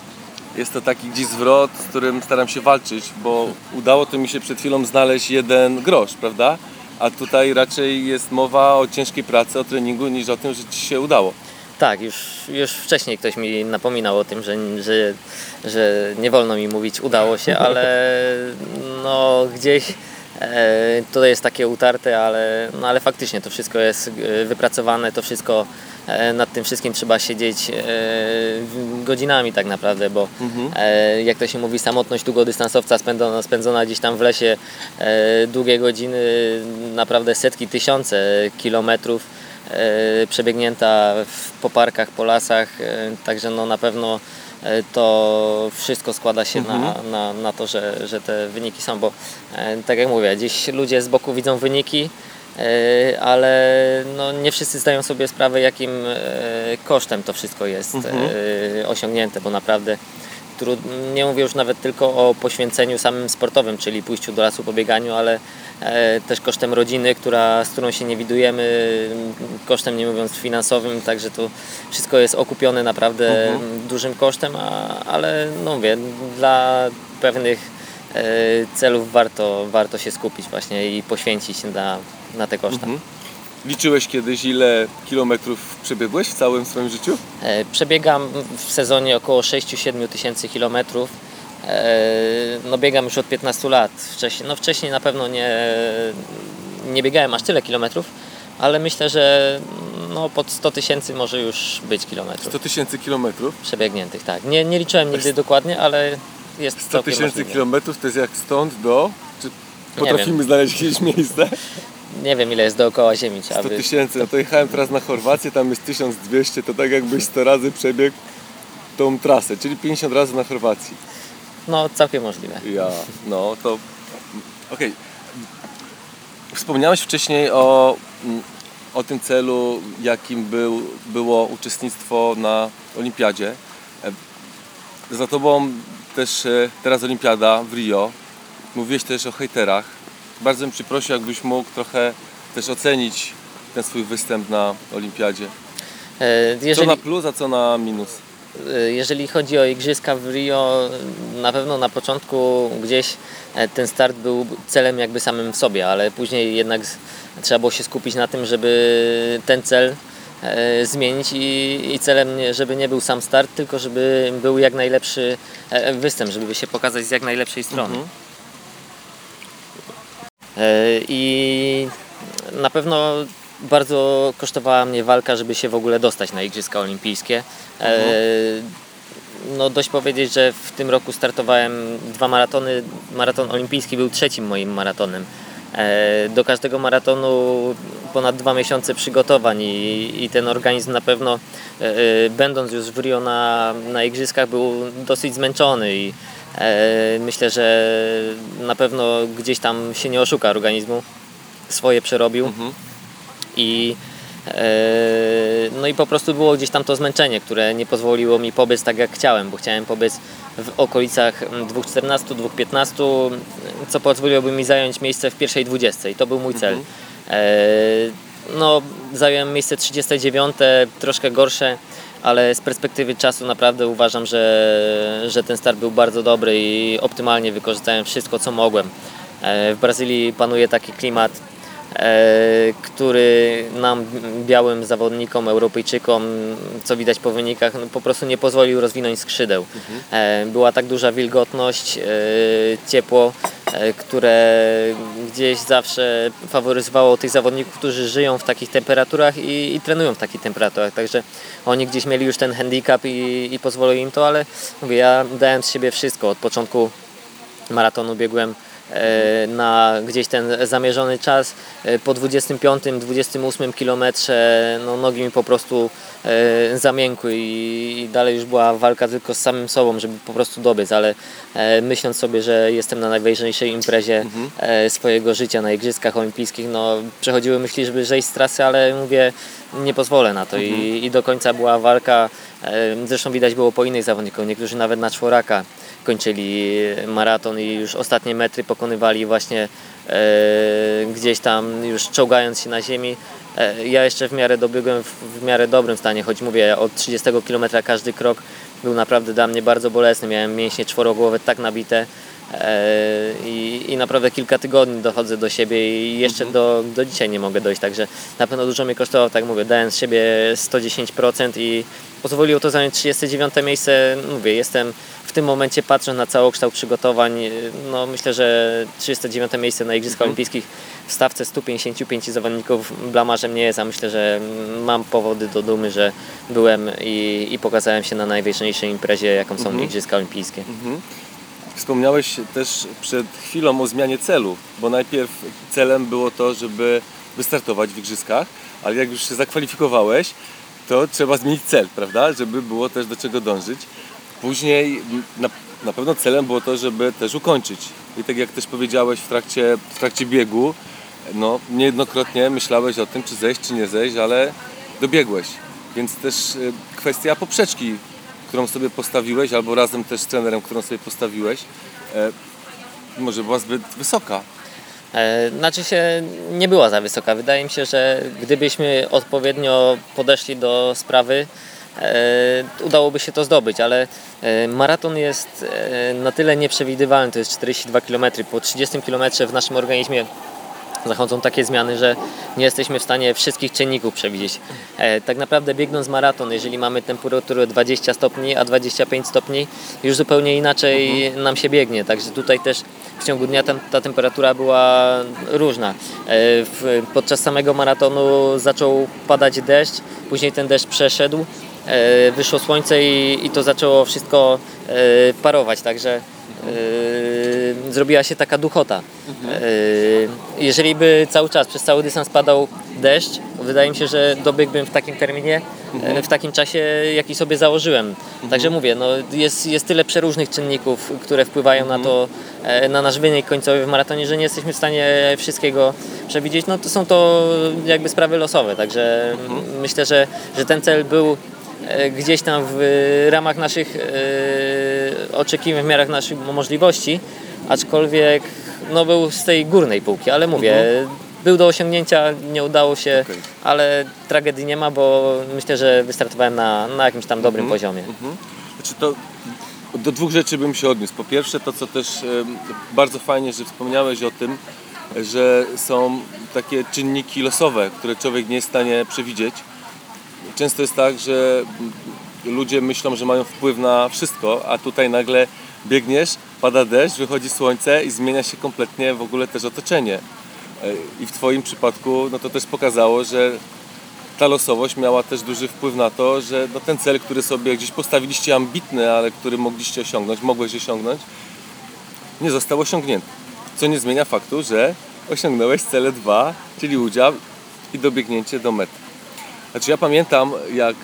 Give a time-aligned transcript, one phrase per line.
[0.56, 4.40] jest to taki gdzieś zwrot, z którym staram się walczyć, bo udało to mi się
[4.40, 6.58] przed chwilą znaleźć jeden grosz, prawda?
[6.98, 10.80] A tutaj raczej jest mowa o ciężkiej pracy, o treningu, niż o tym, że ci
[10.80, 11.32] się udało.
[11.80, 12.14] Tak, już,
[12.48, 15.14] już wcześniej ktoś mi napominał o tym, że, że,
[15.64, 18.14] że nie wolno mi mówić udało się, ale
[19.02, 19.94] no gdzieś
[20.40, 25.22] e, to jest takie utarte, ale, no, ale faktycznie to wszystko jest e, wypracowane, to
[25.22, 25.66] wszystko
[26.06, 27.74] e, nad tym wszystkim trzeba siedzieć e,
[29.04, 30.28] godzinami tak naprawdę, bo
[30.76, 34.56] e, jak to się mówi, samotność długodystansowca spędzona, spędzona gdzieś tam w lesie
[34.98, 36.18] e, długie godziny,
[36.94, 39.39] naprawdę setki, tysiące kilometrów
[40.28, 44.20] przebiegnięta w, po parkach, po lasach, e, także no na pewno
[44.62, 49.12] e, to wszystko składa się na, na, na to, że, że te wyniki są, bo
[49.56, 52.10] e, tak jak mówię, gdzieś ludzie z boku widzą wyniki,
[52.58, 56.16] e, ale no nie wszyscy zdają sobie sprawę, jakim e,
[56.84, 59.96] kosztem to wszystko jest e, osiągnięte, bo naprawdę.
[61.14, 65.40] Nie mówię już nawet tylko o poświęceniu samym sportowym, czyli pójściu do lasu, pobieganiu, ale
[65.80, 68.64] e, też kosztem rodziny, która, z którą się nie widujemy,
[69.66, 71.50] kosztem nie mówiąc finansowym, także to
[71.90, 75.96] wszystko jest okupione naprawdę m, dużym kosztem, a, ale no mówię,
[76.36, 76.84] dla
[77.20, 77.58] pewnych
[78.14, 78.22] e,
[78.74, 81.98] celów warto, warto się skupić właśnie i poświęcić na,
[82.34, 82.86] na te koszta.
[83.66, 87.18] Liczyłeś kiedyś, ile kilometrów przebiegłeś w całym swoim życiu?
[87.42, 91.10] E, Przebiegam w sezonie około 6-7 tysięcy kilometrów.
[91.66, 91.94] E,
[92.70, 93.90] No biegam już od 15 lat.
[94.16, 95.50] Wcześniej, no wcześniej na pewno nie,
[96.92, 98.06] nie biegałem aż tyle kilometrów,
[98.58, 99.60] ale myślę, że
[100.14, 103.54] no pod 100 tysięcy może już być kilometrów 100 tysięcy kilometrów.
[103.56, 104.22] przebiegniętych.
[104.22, 104.44] Tak.
[104.44, 106.16] Nie, nie liczyłem nigdy dokładnie, ale
[106.58, 109.10] jest 100 całkiem tysięcy kilometrów to jest jak stąd do...
[109.42, 109.50] Czy
[109.96, 111.48] potrafimy znaleźć jakieś miejsce?
[112.22, 113.42] Nie wiem ile jest dookoła Ziemi.
[113.42, 113.76] Trzeba 100 by...
[113.76, 114.18] tysięcy.
[114.18, 118.16] No to jechałem teraz na Chorwację, tam jest 1200, to tak jakbyś 100 razy przebiegł
[118.96, 120.96] tą trasę, czyli 50 razy na Chorwacji.
[121.68, 122.60] No całkiem możliwe.
[122.74, 122.86] Ja,
[123.26, 123.78] no to...
[124.70, 124.92] Okej.
[126.54, 127.96] Wspomniałeś wcześniej o,
[128.94, 133.54] o tym celu, jakim był, było uczestnictwo na Olimpiadzie.
[135.10, 135.72] Za Tobą
[136.16, 138.12] też e, teraz Olimpiada w Rio.
[138.76, 139.99] Mówiłeś też o hejterach.
[140.40, 142.12] Bardzo bym Ci prosił, jakbyś mógł trochę
[142.54, 143.32] też ocenić
[143.74, 145.44] ten swój występ na Olimpiadzie.
[146.20, 146.88] E, Co Jeżeli...
[146.88, 148.08] na plus, a co na minus?
[148.86, 150.88] Y, Jeżeli chodzi o igrzyska w Rio,
[151.42, 153.16] na pewno na początku gdzieś
[153.54, 156.80] e, ten start był celem jakby samym w sobie, ale później jednak
[157.42, 159.94] trzeba było się skupić na tym, żeby ten cel
[160.42, 165.38] e, zmienić i, i celem, żeby nie był sam start, tylko żeby był jak najlepszy
[165.70, 167.96] e, występ, żeby się pokazać z jak najlepszej strony.
[167.98, 168.00] E,
[171.08, 171.88] I
[172.52, 173.14] na pewno
[173.60, 177.42] bardzo kosztowała mnie walka, żeby się w ogóle dostać na Igrzyska Olimpijskie.
[177.80, 178.00] E,
[179.58, 182.82] No dość powiedzieć, że w tym roku startowałem dwa maratony.
[183.16, 185.24] Maraton olimpijski był trzecim moim maratonem.
[185.74, 187.74] E, Do każdego maratonu
[188.12, 191.38] ponad dwa miesiące przygotowań i, i ten organizm na pewno,
[191.80, 194.72] e, e, będąc już w Rio na, na igrzyskach, był
[195.06, 196.12] dosyć zmęczony i e,
[197.20, 197.94] myślę, że
[198.60, 201.02] na pewno gdzieś tam się nie oszuka organizmu.
[201.68, 202.52] Swoje przerobił
[203.56, 203.96] i
[204.46, 204.62] e,
[205.80, 208.98] no i po prostu było gdzieś tam to zmęczenie, które nie pozwoliło mi pobyć tak
[208.98, 210.12] jak chciałem, bo chciałem pobyć
[210.58, 213.30] w okolicach mm, 2.14, 2.15,
[213.88, 216.78] co pozwoliłoby mi zająć miejsce w pierwszej 20 i to był mój cel.
[217.30, 217.46] E,
[218.58, 218.82] no,
[219.14, 220.56] zająłem miejsce 39,
[220.98, 221.78] troszkę gorsze,
[222.22, 227.52] ale z perspektywy czasu naprawdę uważam, że, że ten start był bardzo dobry i optymalnie
[227.52, 228.88] wykorzystałem wszystko, co mogłem.
[229.42, 231.32] E, w Brazylii panuje taki klimat,
[232.82, 234.06] który nam,
[234.46, 236.22] białym zawodnikom, Europejczykom,
[236.84, 239.66] co widać po wynikach, no, po prostu nie pozwolił rozwinąć skrzydeł.
[240.12, 242.02] E, była tak duża wilgotność, e,
[242.88, 243.32] ciepło,
[243.72, 244.60] e, które
[245.32, 250.40] gdzieś zawsze faworyzowało tych zawodników, którzy żyją w takich temperaturach i, i trenują w takich
[250.40, 250.94] temperaturach.
[250.94, 251.22] Także
[251.66, 254.46] oni gdzieś mieli już ten handicap i, i pozwolił im to, ale
[254.82, 256.30] mówię, ja dałem z siebie wszystko.
[256.30, 256.90] Od początku
[257.70, 258.69] maratonu biegłem e,
[259.48, 261.54] na gdzieś ten zamierzony czas.
[261.84, 265.90] E, Po 25-28 kilometrze no, nogi mi po prostu
[266.24, 270.92] e, zamiękły i, dalej już była walka tylko z samym sobą, żeby po prostu dobiec,
[270.92, 271.14] ale
[271.54, 274.24] e, myśląc sobie, że jestem na najważniejszej imprezie
[274.58, 279.32] e, swojego życia na Igrzyskach Olimpijskich, no przechodziły myśli, żeby zejść z trasy, ale mówię,
[279.74, 280.56] nie pozwolę na to.
[280.58, 282.30] I, i do końca była walka,
[282.64, 285.64] e, zresztą widać było po innych zawodników, niektórzy nawet na czworaka
[286.04, 286.76] kończyli
[287.06, 289.68] maraton i już ostatnie metry pokonywali właśnie
[290.08, 290.16] e,
[291.14, 293.16] gdzieś tam już czołgając się na ziemi.
[293.56, 297.64] E, ja jeszcze w miarę dobiegłem w, miarę dobrym stanie, choć mówię od 30 km
[297.84, 298.42] każdy krok
[298.84, 300.28] był naprawdę dla mnie bardzo bolesny.
[300.28, 302.06] Miałem mięśnie czworogłowe tak nabite,
[302.54, 307.40] E, I, I naprawdę kilka tygodni dochodzę do siebie i jeszcze do, do dzisiaj nie
[307.40, 308.06] mogę dojść, także
[308.38, 310.22] na pewno dużo mnie kosztowało, tak mówię, dałem z siebie
[310.54, 311.84] 110% i
[312.22, 314.16] pozwoliło to zająć 39 miejsce.
[314.30, 314.92] Mówię, jestem
[315.30, 317.32] w tym momencie patrząc na całokształt przygotowań,
[317.90, 320.64] no myślę, że 39 miejsce na Igrzyskach Olimpijskich
[321.06, 324.40] w stawce 155 zawodników blamarzem nie jest, a myślę, że
[324.84, 326.12] mam powody do dumy, że
[326.50, 330.64] byłem i, i pokazałem się na najważniejszej imprezie, jaką są Igrzyska Olimpijskie.
[331.74, 335.30] Wspomniałeś też przed chwilą o zmianie celu, bo najpierw
[335.70, 337.00] celem było to, żeby
[337.36, 338.46] wystartować w igrzyskach,
[338.82, 340.34] ale jak już się zakwalifikowałeś,
[340.88, 342.32] to trzeba zmienić cel, prawda?
[342.32, 343.78] Żeby było też do czego dążyć.
[344.42, 345.02] Później
[345.36, 345.48] na,
[345.84, 347.80] na pewno celem było to, żeby też ukończyć.
[348.16, 350.74] I tak jak też powiedziałeś w trakcie, w trakcie biegu,
[351.34, 354.52] no niejednokrotnie myślałeś o tym, czy zejść, czy nie zejść, ale
[355.00, 355.46] dobiegłeś.
[355.96, 357.94] Więc też y, kwestia poprzeczki,
[358.48, 361.60] którą sobie postawiłeś, albo razem też z trenerem, którą sobie postawiłeś,
[362.14, 362.30] e,
[363.18, 364.40] może była zbyt wysoka.
[365.14, 367.34] E, Znaczy się nie była za wysoka.
[367.34, 371.46] Wydaje mi się, że gdybyśmy odpowiednio podeszli do sprawy,
[372.84, 374.08] udałoby się to zdobyć, ale
[374.42, 378.24] e, maraton jest e, na tyle nieprzewidywalny, to jest 42 km.
[378.50, 380.26] Po 30 km w naszym organizmie
[381.06, 382.16] zachodzą takie zmiany, że
[382.56, 384.60] nie jesteśmy w stanie wszystkich czynników przewidzieć.
[384.98, 389.66] E, tak naprawdę biegnąc maraton, jeżeli mamy temperaturę 20 stopni, a 25 stopni,
[390.02, 392.04] już zupełnie inaczej nam się biegnie.
[392.04, 392.82] Także tutaj też
[393.20, 395.14] w ciągu dnia ta temperatura była
[395.46, 395.94] różna.
[396.28, 396.34] E,
[397.14, 399.94] podczas samego maratonu zaczął padać deszcz,
[400.28, 401.69] później ten deszcz przeszedł, e,
[402.36, 404.92] wyszło słońce i, i to zaczęło wszystko e,
[405.42, 406.20] parować, także
[406.66, 409.02] Yy, zrobiła się taka duchota.
[410.58, 413.30] Jeżeli by cały czas, przez cały dystans padał deszcz,
[413.62, 415.60] wydaje mi się, że dobiegłbym w takim terminie,
[416.02, 416.78] e, w takim czasie,
[417.14, 418.14] jaki sobie założyłem.
[418.50, 422.28] Także mówię, no jest, jest tyle przeróżnych czynników, które wpływają na to,
[422.62, 425.94] e, na nasz wynik końcowy w maratonie, że nie jesteśmy w stanie wszystkiego
[426.28, 426.66] przewidzieć.
[426.66, 427.48] No to są to
[427.86, 429.36] jakby sprawy losowe, także
[429.82, 430.26] myślę, że,
[430.58, 431.59] że ten cel był e,
[432.18, 437.20] gdzieś tam w ramach naszych e, oczekiwań, w miarach naszych możliwości,
[437.68, 438.42] aczkolwiek
[438.92, 440.84] no, był z tej górnej półki, ale mówię,
[441.44, 443.36] był do osiągnięcia, nie udało się, Okej.
[443.64, 448.02] ale tragedii nie ma, bo myślę, że wystartowałem na, na jakimś tam dobrym poziomie.
[448.76, 449.14] Znaczy to
[449.94, 451.14] do dwóch rzeczy bym się odniósł.
[451.14, 452.06] Po pierwsze to, co też
[452.92, 454.58] bardzo fajnie, że wspomniałeś o tym,
[455.16, 456.20] że są
[456.54, 459.54] takie czynniki losowe, które człowiek nie jest w stanie przewidzieć.
[460.56, 461.62] Często jest tak, że
[462.44, 465.46] ludzie myślą, że mają wpływ na wszystko, a tutaj nagle
[465.86, 470.14] biegniesz, pada deszcz, wychodzi słońce i zmienia się kompletnie w ogóle też otoczenie.
[470.14, 473.52] E, I w Twoim przypadku no to też pokazało, że
[474.38, 477.90] ta losowość miała też duży wpływ na to, że no ten cel, który sobie gdzieś
[477.90, 481.20] postawiliście ambitny, ale który mogliście osiągnąć, mogłeś osiągnąć,
[482.40, 483.26] nie został osiągnięty.
[483.76, 484.94] Co nie zmienia faktu, że
[485.30, 487.32] osiągnąłeś cele dwa, czyli udział
[487.94, 488.99] i dobiegnięcie do mety.
[489.70, 490.96] Znaczy ja pamiętam, jak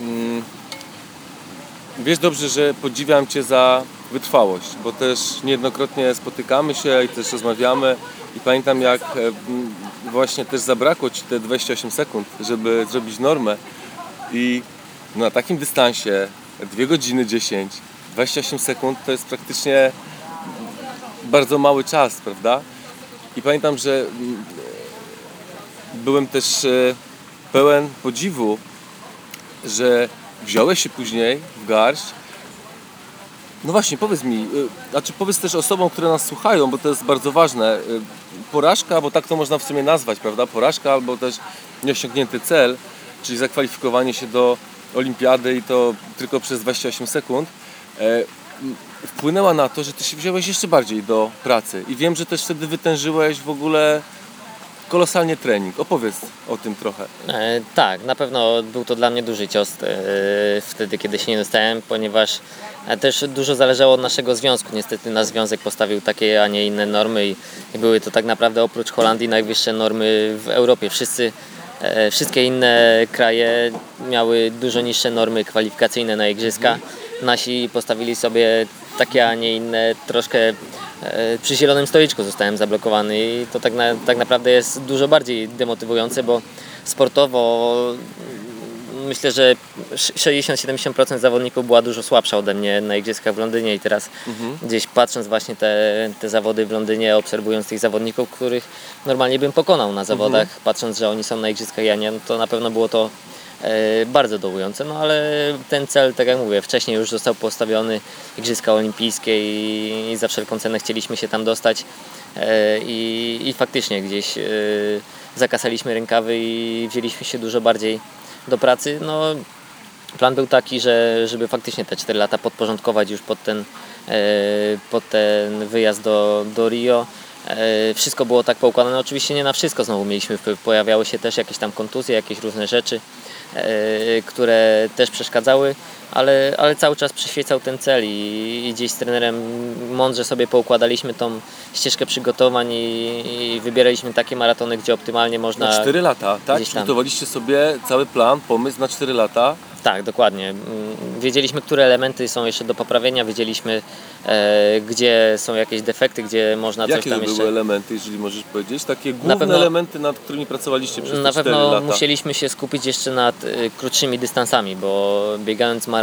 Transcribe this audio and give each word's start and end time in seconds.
mm, 0.00 0.42
wiesz 1.98 2.18
dobrze, 2.18 2.48
że 2.48 2.74
podziwiam 2.74 3.26
Cię 3.26 3.42
za 3.42 3.82
wytrwałość, 4.12 4.68
bo 4.84 4.92
też 4.92 5.42
niejednokrotnie 5.44 6.14
spotykamy 6.14 6.74
się 6.74 7.04
i 7.04 7.08
też 7.08 7.32
rozmawiamy 7.32 7.96
i 8.36 8.40
pamiętam 8.40 8.82
jak 8.82 9.02
e, 9.02 9.06
mm, 9.14 9.74
właśnie 10.10 10.44
też 10.44 10.60
zabrakło 10.60 11.10
Ci 11.10 11.22
te 11.22 11.40
28 11.40 11.90
sekund, 11.90 12.28
żeby 12.40 12.86
zrobić 12.90 13.18
normę 13.18 13.56
i 14.32 14.62
na 15.16 15.30
takim 15.30 15.58
dystansie 15.58 16.28
2 16.72 16.86
godziny 16.86 17.26
10, 17.26 17.72
28 18.14 18.58
sekund 18.58 18.98
to 19.06 19.12
jest 19.12 19.24
praktycznie 19.24 19.92
bardzo 21.24 21.58
mały 21.58 21.84
czas, 21.84 22.14
prawda? 22.14 22.60
I 23.36 23.42
pamiętam, 23.42 23.78
że 23.78 24.06
mm, 24.20 24.44
byłem 25.94 26.26
też 26.26 26.64
e, 26.64 27.07
pełen 27.52 27.88
podziwu, 28.02 28.58
że 29.64 30.08
wziąłeś 30.42 30.80
się 30.82 30.88
później 30.88 31.40
w 31.62 31.66
garść. 31.68 32.04
No 33.64 33.72
właśnie, 33.72 33.98
powiedz 33.98 34.22
mi, 34.22 34.42
y, 34.54 34.90
znaczy 34.90 35.12
powiedz 35.18 35.38
też 35.38 35.54
osobom, 35.54 35.90
które 35.90 36.08
nas 36.08 36.26
słuchają, 36.26 36.70
bo 36.70 36.78
to 36.78 36.88
jest 36.88 37.04
bardzo 37.04 37.32
ważne. 37.32 37.78
y, 37.78 38.00
Porażka, 38.52 39.00
bo 39.00 39.10
tak 39.10 39.26
to 39.26 39.36
można 39.36 39.58
w 39.58 39.62
sumie 39.62 39.82
nazwać, 39.82 40.18
prawda? 40.18 40.46
Porażka 40.46 40.92
albo 40.92 41.16
też 41.16 41.36
nieosiągnięty 41.84 42.40
cel, 42.40 42.76
czyli 43.22 43.38
zakwalifikowanie 43.38 44.14
się 44.14 44.26
do 44.26 44.56
olimpiady 44.94 45.56
i 45.56 45.62
to 45.62 45.94
tylko 46.18 46.40
przez 46.40 46.60
28 46.60 47.06
sekund, 47.06 47.48
e, 48.00 48.24
wpłynęła 49.06 49.54
na 49.54 49.68
to, 49.68 49.84
że 49.84 49.92
ty 49.92 50.04
się 50.04 50.16
wziąłeś 50.16 50.46
jeszcze 50.46 50.68
bardziej 50.68 51.02
do 51.02 51.30
pracy. 51.44 51.84
I 51.88 51.96
wiem, 51.96 52.16
że 52.16 52.26
też 52.26 52.44
wtedy 52.44 52.66
wytężyłeś 52.66 53.40
w 53.40 53.50
ogóle 53.50 54.02
kolosalnie 54.88 55.36
trening. 55.36 55.80
Opowiedz 55.80 56.16
o 56.48 56.56
tym 56.56 56.74
trochę. 56.74 57.04
E, 57.28 57.60
tak, 57.74 58.04
na 58.04 58.14
pewno 58.14 58.62
był 58.62 58.84
to 58.84 58.96
dla 58.96 59.10
mnie 59.10 59.22
duży 59.22 59.48
cios 59.48 59.68
e, 59.82 59.96
wtedy, 60.60 60.98
kiedy 60.98 61.18
się 61.18 61.32
nie 61.32 61.38
dostałem, 61.38 61.82
ponieważ 61.82 62.40
e, 62.86 62.96
też 62.96 63.24
dużo 63.28 63.54
zależało 63.54 63.94
od 63.94 64.00
naszego 64.00 64.36
związku. 64.36 64.68
Niestety 64.72 65.10
nasz 65.10 65.26
związek 65.26 65.60
postawił 65.60 66.00
takie, 66.00 66.42
a 66.42 66.46
nie 66.46 66.66
inne 66.66 66.86
normy 66.86 67.26
i, 67.26 67.36
i 67.74 67.78
były 67.78 68.00
to 68.00 68.10
tak 68.10 68.24
naprawdę 68.24 68.62
oprócz 68.62 68.90
Holandii 68.90 69.28
najwyższe 69.28 69.72
normy 69.72 70.36
w 70.44 70.48
Europie. 70.48 70.90
Wszyscy, 70.90 71.32
e, 71.80 72.10
wszystkie 72.10 72.44
inne 72.44 73.00
kraje 73.12 73.70
miały 74.10 74.50
dużo 74.60 74.80
niższe 74.80 75.10
normy 75.10 75.44
kwalifikacyjne 75.44 76.16
na 76.16 76.28
igrzyska. 76.28 76.78
Nasi 77.22 77.70
postawili 77.72 78.16
sobie 78.16 78.66
takie, 78.98 79.28
a 79.28 79.34
nie 79.34 79.56
inne, 79.56 79.94
troszkę 80.06 80.38
przy 81.42 81.56
zielonym 81.56 81.86
stoliczku 81.86 82.22
zostałem 82.24 82.56
zablokowany 82.56 83.18
i 83.18 83.46
to 83.52 83.60
tak, 83.60 83.74
na, 83.74 83.94
tak 84.06 84.16
naprawdę 84.16 84.50
jest 84.50 84.80
dużo 84.80 85.08
bardziej 85.08 85.48
demotywujące, 85.48 86.22
bo 86.22 86.42
sportowo 86.84 87.74
mm, 87.90 89.06
myślę, 89.06 89.32
że 89.32 89.56
60-70% 89.94 91.18
zawodników 91.18 91.66
była 91.66 91.82
dużo 91.82 92.02
słabsza 92.02 92.36
ode 92.36 92.54
mnie 92.54 92.80
na 92.80 92.96
igrzyskach 92.96 93.34
w 93.34 93.38
Londynie 93.38 93.74
i 93.74 93.80
teraz 93.80 94.10
gdzieś 94.62 94.86
patrząc 94.86 95.26
właśnie 95.26 95.56
te, 95.56 96.10
te 96.20 96.28
zawody 96.28 96.66
w 96.66 96.70
Londynie, 96.70 97.16
obserwując 97.16 97.68
tych 97.68 97.78
zawodników, 97.78 98.30
których 98.30 98.64
normalnie 99.06 99.38
bym 99.38 99.52
pokonał 99.52 99.92
na 99.92 100.04
zawodach, 100.04 100.48
patrząc, 100.64 100.98
że 100.98 101.08
oni 101.08 101.24
są 101.24 101.36
na 101.36 101.48
igrzyskach, 101.48 101.84
ja 101.84 101.94
nie, 101.94 102.10
no 102.10 102.18
to 102.26 102.38
na 102.38 102.46
pewno 102.46 102.70
było 102.70 102.88
to 102.88 103.04
e, 103.06 103.10
bardzo 104.06 104.38
dołujące, 104.38 104.84
no 104.84 104.98
ale 104.98 105.32
ten 105.68 105.86
cel, 105.86 106.14
tak 106.14 106.26
jak 106.26 106.38
mówię, 106.38 106.62
wcześniej 106.62 106.96
już 106.96 107.10
został 107.10 107.34
postawiony 107.34 108.00
Igrzyska 108.38 108.72
Olimpijskie 108.74 109.40
i, 109.40 110.10
i 110.12 110.16
za 110.16 110.28
wszelką 110.28 110.58
cenę 110.58 110.78
chcieliśmy 110.78 111.16
się 111.16 111.28
tam 111.28 111.44
dostać 111.44 111.84
e, 112.36 112.78
i, 112.78 113.40
i 113.48 113.52
faktycznie 113.52 114.02
gdzieś 114.02 114.38
e, 114.38 114.42
zakasaliśmy 115.36 115.94
rękawy 115.94 116.38
i 116.38 116.88
wzięliśmy 116.90 117.26
się 117.26 117.38
dużo 117.38 117.60
bardziej 117.60 118.00
do 118.48 118.58
pracy. 118.58 118.98
No, 119.02 119.24
plan 120.18 120.34
był 120.34 120.46
taki, 120.46 120.80
że, 120.80 121.28
żeby 121.28 121.48
faktycznie 121.48 121.84
te 121.84 121.96
4 121.96 122.18
lata 122.18 122.38
podporządkować 122.38 123.10
już 123.10 123.20
pod 123.20 123.42
ten, 123.42 123.64
e, 124.08 124.14
pod 124.90 125.08
ten 125.08 125.66
wyjazd 125.66 126.02
do, 126.02 126.46
do 126.56 126.68
Rio. 126.68 127.06
E, 127.46 127.94
Wszystko 127.94 128.26
było 128.26 128.44
tak 128.44 128.58
poukładane, 128.58 128.98
oczywiście 128.98 129.34
nie 129.34 129.44
na 129.44 129.52
wszystko 129.52 129.84
znowu 129.84 130.04
mieliśmy 130.04 130.38
wpływ, 130.38 130.60
pojawiały 130.60 131.04
się 131.04 131.18
też 131.18 131.36
jakieś 131.36 131.58
tam 131.58 131.72
kontuzje, 131.72 132.14
jakieś 132.14 132.40
różne 132.40 132.66
rzeczy, 132.66 132.96
e, 132.96 133.27
które 134.26 134.88
też 134.96 135.10
przeszkadzały, 135.10 135.74
ale, 136.12 136.54
ale 136.58 136.76
cały 136.76 136.96
czas 136.96 137.12
przyświecał 137.12 137.60
ten 137.60 137.78
cel 137.78 138.04
i, 138.04 138.08
i 138.68 138.72
gdzieś 138.74 138.90
z 138.90 138.96
trenerem 138.96 139.36
mądrze 139.94 140.24
sobie 140.24 140.46
poukładaliśmy 140.46 141.14
tą 141.14 141.40
ścieżkę 141.74 142.06
przygotowań 142.06 142.72
i, 142.72 143.22
i 143.54 143.60
wybieraliśmy 143.60 144.14
takie 144.14 144.36
maratony, 144.36 144.78
gdzie 144.78 144.94
optymalnie 144.94 145.38
można... 145.38 145.66
Na 145.66 145.82
4 145.82 146.00
lata, 146.02 146.38
tak? 146.46 146.62
Przygotowaliście 146.62 147.26
sobie 147.26 147.58
cały 147.88 148.06
plan, 148.06 148.40
pomysł 148.48 148.80
na 148.80 148.88
4 148.88 149.12
lata. 149.12 149.56
Tak, 149.82 150.02
dokładnie. 150.02 150.48
Mm, 150.50 150.60
Wiedzieliśmy, 151.20 151.60
które 151.62 151.84
elementy 151.84 152.28
są 152.28 152.44
jeszcze 152.44 152.64
do 152.64 152.74
poprawienia, 152.74 153.24
wiedzieliśmy, 153.24 153.82
e, 154.26 154.80
gdzie 154.80 155.34
są 155.36 155.54
jakieś 155.54 155.82
defekty, 155.82 156.22
gdzie 156.22 156.56
można 156.60 156.84
coś 156.86 156.96
Jakie 156.96 157.10
tam 157.10 157.18
to 157.18 157.24
były 157.24 157.36
jeszcze. 157.36 157.48
elementy, 157.48 157.94
jeżeli 157.94 158.18
możesz 158.18 158.42
powiedzieć? 158.42 158.84
Takie 158.84 159.12
główne 159.12 159.36
pewno- 159.36 159.54
elementy, 159.56 159.98
nad 159.98 160.18
którymi 160.18 160.46
pracowaliście 160.46 161.02
przez 161.02 161.18
Na 161.18 161.24
te 161.24 161.30
4 161.32 161.44
pewno 161.50 161.72
lata. 161.72 161.86
musieliśmy 161.86 162.34
się 162.34 162.48
skupić 162.48 162.86
jeszcze 162.86 163.10
nad 163.10 163.44
y, 163.44 163.70
krótszymi 163.78 164.18
dystansami, 164.18 164.76
bo 164.76 165.24
biegając 165.38 165.86
maraton 165.86 165.97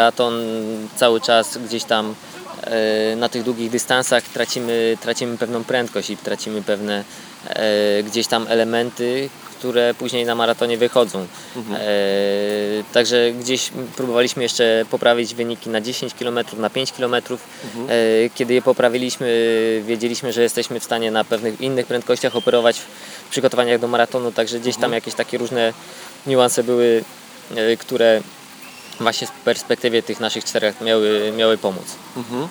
cały 0.96 1.22
czas 1.22 1.58
gdzieś 1.58 1.84
tam 1.84 2.16
e, 2.64 3.16
na 3.16 3.30
tych 3.30 3.44
długich 3.44 3.70
dystansach 3.70 4.24
tracimy, 4.24 4.98
tracimy 5.02 5.38
pewną 5.38 5.64
prędkość 5.64 6.10
i 6.10 6.18
tracimy 6.18 6.62
pewne 6.62 7.04
e, 7.50 8.04
gdzieś 8.04 8.28
tam 8.28 8.46
elementy, 8.50 9.30
które 9.60 9.94
później 9.94 10.26
na 10.26 10.36
maratonie 10.36 10.78
wychodzą. 10.78 11.28
Mhm. 11.56 11.82
E, 11.82 11.86
także 12.94 13.32
gdzieś 13.32 13.72
próbowaliśmy 13.96 14.44
jeszcze 14.44 14.86
poprawić 14.92 15.36
wyniki 15.36 15.70
na 15.70 15.82
10 15.82 16.14
km, 16.14 16.40
na 16.58 16.70
5 16.70 16.92
km. 16.92 17.16
Mhm. 17.16 17.40
E, 17.90 17.92
kiedy 18.36 18.54
je 18.54 18.62
poprawiliśmy, 18.62 19.28
wiedzieliśmy, 19.88 20.34
że 20.34 20.42
jesteśmy 20.42 20.80
w 20.80 20.84
stanie 20.84 21.12
na 21.12 21.24
pewnych 21.24 21.62
innych 21.62 21.86
prędkościach 21.86 22.36
operować 22.36 22.80
w 22.80 23.30
przygotowaniach 23.30 23.80
do 23.80 23.88
maratonu, 23.88 24.32
także 24.32 24.60
gdzieś 24.60 24.78
tam 24.78 24.94
jakieś 24.94 25.14
takie 25.14 25.38
różne 25.38 25.74
niuanse 26.28 26.64
były, 26.64 27.04
e, 27.56 27.78
które 27.78 28.22
właśnie 29.00 29.28
w 29.28 29.32
perspektywie 29.32 30.04
tych 30.04 30.20
naszych 30.20 30.46
czterech 30.46 30.82
miały, 30.82 31.34
miały 31.38 31.58
pomóc. 31.58 31.96
Mhm. 32.18 32.48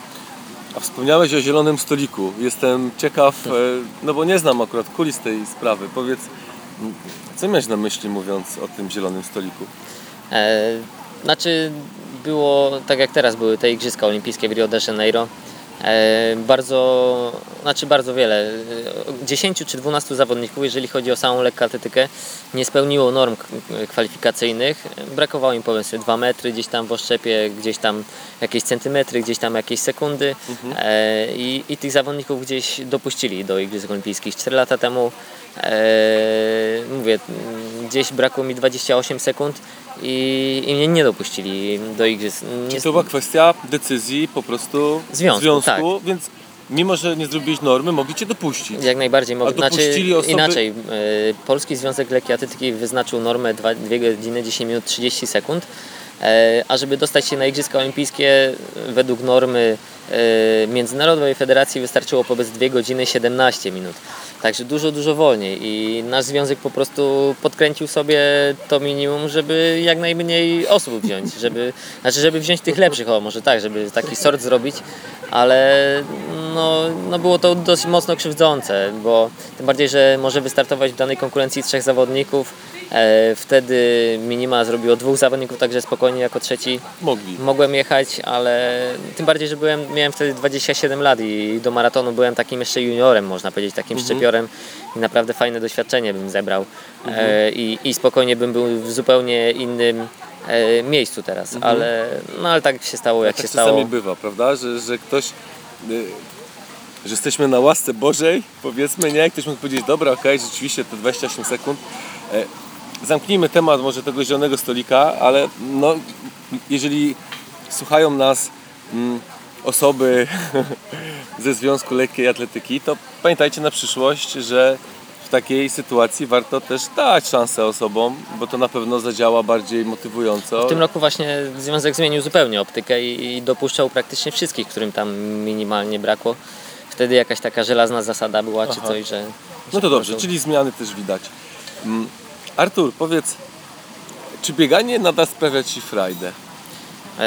A 0.76 0.80
wspomniałeś 0.80 1.34
o 1.34 1.40
zielonym 1.40 1.78
stoliku. 1.78 2.32
Jestem 2.38 2.90
ciekaw, 2.98 3.46
e, 3.46 3.50
no 4.02 4.14
bo 4.14 4.24
nie 4.24 4.38
znam 4.38 4.60
akurat 4.60 4.88
kulis 4.88 5.18
tej 5.18 5.46
sprawy. 5.46 5.88
Powiedz, 5.94 6.20
co 7.36 7.48
miałeś 7.48 7.66
na 7.66 7.76
myśli 7.76 8.08
mówiąc 8.08 8.58
o 8.58 8.68
tym 8.68 8.90
zielonym 8.90 9.22
stoliku? 9.22 9.64
E, 10.32 10.60
znaczy 11.24 11.72
było, 12.24 12.80
tak 12.86 12.98
jak 12.98 13.12
teraz 13.12 13.36
były 13.36 13.58
te 13.58 13.70
Igrzyska 13.70 14.06
Olimpijskie 14.06 14.48
w 14.48 14.52
Rio 14.52 14.68
de 14.68 14.78
Janeiro, 14.86 15.28
bardzo, 16.36 17.32
znaczy 17.62 17.86
bardzo 17.86 18.14
wiele, 18.14 18.50
e, 19.22 19.26
10 19.26 19.64
czy 19.66 19.76
12 19.76 20.16
zawodników, 20.16 20.64
jeżeli 20.64 20.88
chodzi 20.88 21.12
o 21.12 21.16
samą 21.16 21.42
lekkoatletykę, 21.42 22.08
nie 22.54 22.64
spełniło 22.64 23.10
norm 23.10 23.36
kwalifikacyjnych. 23.88 24.86
Brakowało 25.16 25.52
im 25.52 25.62
powiedzmy 25.62 25.98
2 25.98 26.16
metry 26.16 26.52
gdzieś 26.52 26.66
tam 26.66 26.86
w 26.86 26.92
oszczepie, 26.92 27.50
gdzieś 27.58 27.78
tam 27.78 28.04
jakieś 28.40 28.62
centymetry, 28.62 29.22
gdzieś 29.22 29.38
tam 29.38 29.54
jakieś 29.54 29.80
sekundy 29.80 30.36
e, 30.76 31.26
i, 31.36 31.64
i 31.68 31.76
tych 31.76 31.92
zawodników 31.92 32.42
gdzieś 32.42 32.80
dopuścili 32.80 33.44
do 33.44 33.58
Igrzysk 33.58 33.90
Olimpijskich. 33.90 34.36
4 34.36 34.56
lata 34.56 34.78
temu 34.78 35.12
e, 35.56 35.72
mówię, 36.98 37.18
gdzieś 37.88 38.12
brakło 38.12 38.44
mi 38.44 38.54
28 38.54 39.20
sekund 39.20 39.60
i, 40.02 40.62
i 40.66 40.74
mnie 40.74 40.88
nie 40.88 41.04
dopuścili 41.04 41.78
do 41.98 42.06
igrzysk. 42.06 42.44
Czy 42.70 42.80
to 42.80 42.90
była 42.90 43.04
kwestia 43.04 43.54
decyzji 43.70 44.28
po 44.28 44.42
prostu 44.42 45.00
Związku, 45.12 45.62
tak. 45.64 45.82
więc 46.04 46.30
mimo, 46.70 46.96
że 46.96 47.16
nie 47.16 47.26
zrobiłeś 47.26 47.60
normy, 47.60 47.92
mogli 47.92 48.14
Cię 48.14 48.26
dopuścić. 48.26 48.84
Jak 48.84 48.96
najbardziej 48.96 49.36
dopuścili 49.36 50.08
Znaczy, 50.10 50.16
osoby- 50.16 50.30
inaczej, 50.32 50.68
e, 50.68 50.74
Polski 51.46 51.76
Związek 51.76 52.10
Lekkiej 52.10 52.34
Atletyki 52.34 52.72
wyznaczył 52.72 53.20
normę 53.20 53.54
2, 53.54 53.74
2 53.74 53.98
godziny 53.98 54.42
10 54.42 54.68
minut 54.68 54.84
30 54.84 55.26
sekund. 55.26 55.66
E, 56.22 56.64
A 56.68 56.76
żeby 56.76 56.96
dostać 56.96 57.24
się 57.28 57.36
na 57.36 57.46
Igrzyska 57.46 57.78
Olimpijskie, 57.78 58.52
według 58.88 59.20
normy 59.20 59.78
e, 60.10 60.66
Międzynarodowej 60.66 61.34
Federacji 61.34 61.80
wystarczyło 61.80 62.24
powiedz 62.24 62.48
2 62.48 62.68
godziny 62.68 63.06
17 63.06 63.72
minut. 63.72 63.94
Także 64.42 64.64
dużo, 64.64 64.92
dużo 64.92 65.14
wolniej 65.14 65.58
i 65.62 66.02
nasz 66.02 66.24
związek 66.24 66.58
po 66.58 66.70
prostu 66.70 67.34
podkręcił 67.42 67.86
sobie 67.86 68.20
to 68.68 68.80
minimum, 68.80 69.28
żeby 69.28 69.80
jak 69.84 69.98
najmniej 69.98 70.68
osób 70.68 71.02
wziąć, 71.02 71.34
żeby, 71.34 71.72
znaczy 72.00 72.20
żeby 72.20 72.40
wziąć 72.40 72.60
tych 72.60 72.78
lepszych, 72.78 73.08
o 73.08 73.20
może 73.20 73.42
tak, 73.42 73.60
żeby 73.60 73.90
taki 73.90 74.16
sort 74.16 74.40
zrobić, 74.40 74.76
ale 75.30 76.02
no, 76.54 76.82
no 77.10 77.18
było 77.18 77.38
to 77.38 77.54
dosyć 77.54 77.86
mocno 77.86 78.16
krzywdzące, 78.16 78.92
bo 79.02 79.30
tym 79.56 79.66
bardziej, 79.66 79.88
że 79.88 80.18
może 80.20 80.40
wystartować 80.40 80.92
w 80.92 80.96
danej 80.96 81.16
konkurencji 81.16 81.62
trzech 81.62 81.82
zawodników, 81.82 82.52
wtedy 83.36 83.78
minima 84.26 84.64
zrobiło 84.64 84.96
dwóch 84.96 85.16
zawodników, 85.16 85.58
także 85.58 85.82
spokojnie 85.82 86.20
jako 86.20 86.40
trzeci 86.40 86.80
Mogli. 87.02 87.38
mogłem 87.38 87.74
jechać, 87.74 88.20
ale 88.20 88.80
tym 89.16 89.26
bardziej, 89.26 89.48
że 89.48 89.56
byłem, 89.56 89.92
miałem 89.94 90.12
wtedy 90.12 90.34
27 90.34 91.02
lat 91.02 91.20
i 91.20 91.60
do 91.62 91.70
maratonu 91.70 92.12
byłem 92.12 92.34
takim 92.34 92.60
jeszcze 92.60 92.82
juniorem, 92.82 93.26
można 93.26 93.50
powiedzieć, 93.50 93.74
takim 93.74 93.98
szczepiorem 93.98 94.48
i 94.96 94.98
naprawdę 94.98 95.34
fajne 95.34 95.60
doświadczenie 95.60 96.14
bym 96.14 96.30
zebrał 96.30 96.64
e, 97.06 97.50
i, 97.50 97.78
i 97.84 97.94
spokojnie 97.94 98.36
bym 98.36 98.52
był 98.52 98.80
w 98.80 98.92
zupełnie 98.92 99.50
innym 99.50 100.06
e, 100.48 100.82
miejscu 100.82 101.22
teraz, 101.22 101.56
ale, 101.60 102.08
no, 102.42 102.48
ale 102.48 102.62
tak 102.62 102.84
się 102.84 102.96
stało, 102.96 103.24
jak 103.24 103.36
tak 103.36 103.42
się 103.42 103.48
czasami 103.48 103.70
stało. 103.70 103.84
bywa, 103.84 104.16
prawda? 104.16 104.56
Że, 104.56 104.80
że 104.80 104.98
ktoś, 104.98 105.28
y, 105.90 106.04
że 107.04 107.10
jesteśmy 107.10 107.48
na 107.48 107.60
łasce 107.60 107.94
Bożej, 107.94 108.42
powiedzmy, 108.62 109.12
nie? 109.12 109.30
Ktoś 109.30 109.46
mógł 109.46 109.58
powiedzieć, 109.60 109.86
dobra, 109.86 110.12
okej, 110.12 110.38
rzeczywiście 110.38 110.84
te 110.84 110.96
28 110.96 111.44
sekund. 111.44 111.78
Zamknijmy 113.04 113.48
temat 113.48 113.80
może 113.80 114.02
tego 114.02 114.24
zielonego 114.24 114.56
stolika, 114.56 115.12
ale 115.20 115.48
no, 115.60 115.94
jeżeli 116.70 117.14
słuchają 117.70 118.10
nas 118.10 118.50
mm, 118.92 119.20
osoby 119.64 120.26
ze 121.44 121.54
Związku 121.54 121.94
Lekkiej 121.94 122.28
Atletyki, 122.28 122.80
to 122.80 122.96
pamiętajcie 123.22 123.60
na 123.60 123.70
przyszłość, 123.70 124.32
że 124.32 124.78
w 125.24 125.28
takiej 125.28 125.70
sytuacji 125.70 126.26
warto 126.26 126.60
też 126.60 126.82
dać 126.96 127.28
szansę 127.28 127.64
osobom, 127.64 128.16
bo 128.38 128.46
to 128.46 128.58
na 128.58 128.68
pewno 128.68 129.00
zadziała 129.00 129.42
bardziej 129.42 129.84
motywująco. 129.84 130.66
W 130.66 130.68
tym 130.68 130.78
roku 130.78 131.00
właśnie 131.00 131.38
związek 131.58 131.94
zmienił 131.94 132.22
zupełnie 132.22 132.60
optykę 132.60 133.04
i, 133.04 133.36
i 133.36 133.42
dopuszczał 133.42 133.90
praktycznie 133.90 134.32
wszystkich, 134.32 134.68
którym 134.68 134.92
tam 134.92 135.16
minimalnie 135.18 135.98
brakło. 135.98 136.36
Wtedy 136.90 137.14
jakaś 137.14 137.40
taka 137.40 137.64
żelazna 137.64 138.02
zasada 138.02 138.42
była, 138.42 138.66
czy 138.66 138.78
Aha. 138.78 138.88
coś, 138.88 139.08
że... 139.08 139.24
No 139.72 139.80
to 139.80 139.90
dobrze, 139.90 140.16
czyli 140.16 140.38
zmiany 140.38 140.72
też 140.72 140.94
widać. 140.94 141.22
Artur, 142.56 142.92
powiedz, 142.98 143.34
czy 144.42 144.52
bieganie 144.52 144.98
nadal 144.98 145.26
sprawia 145.26 145.62
Ci 145.62 145.80
frajdę? 145.80 146.32
E, 147.18 147.24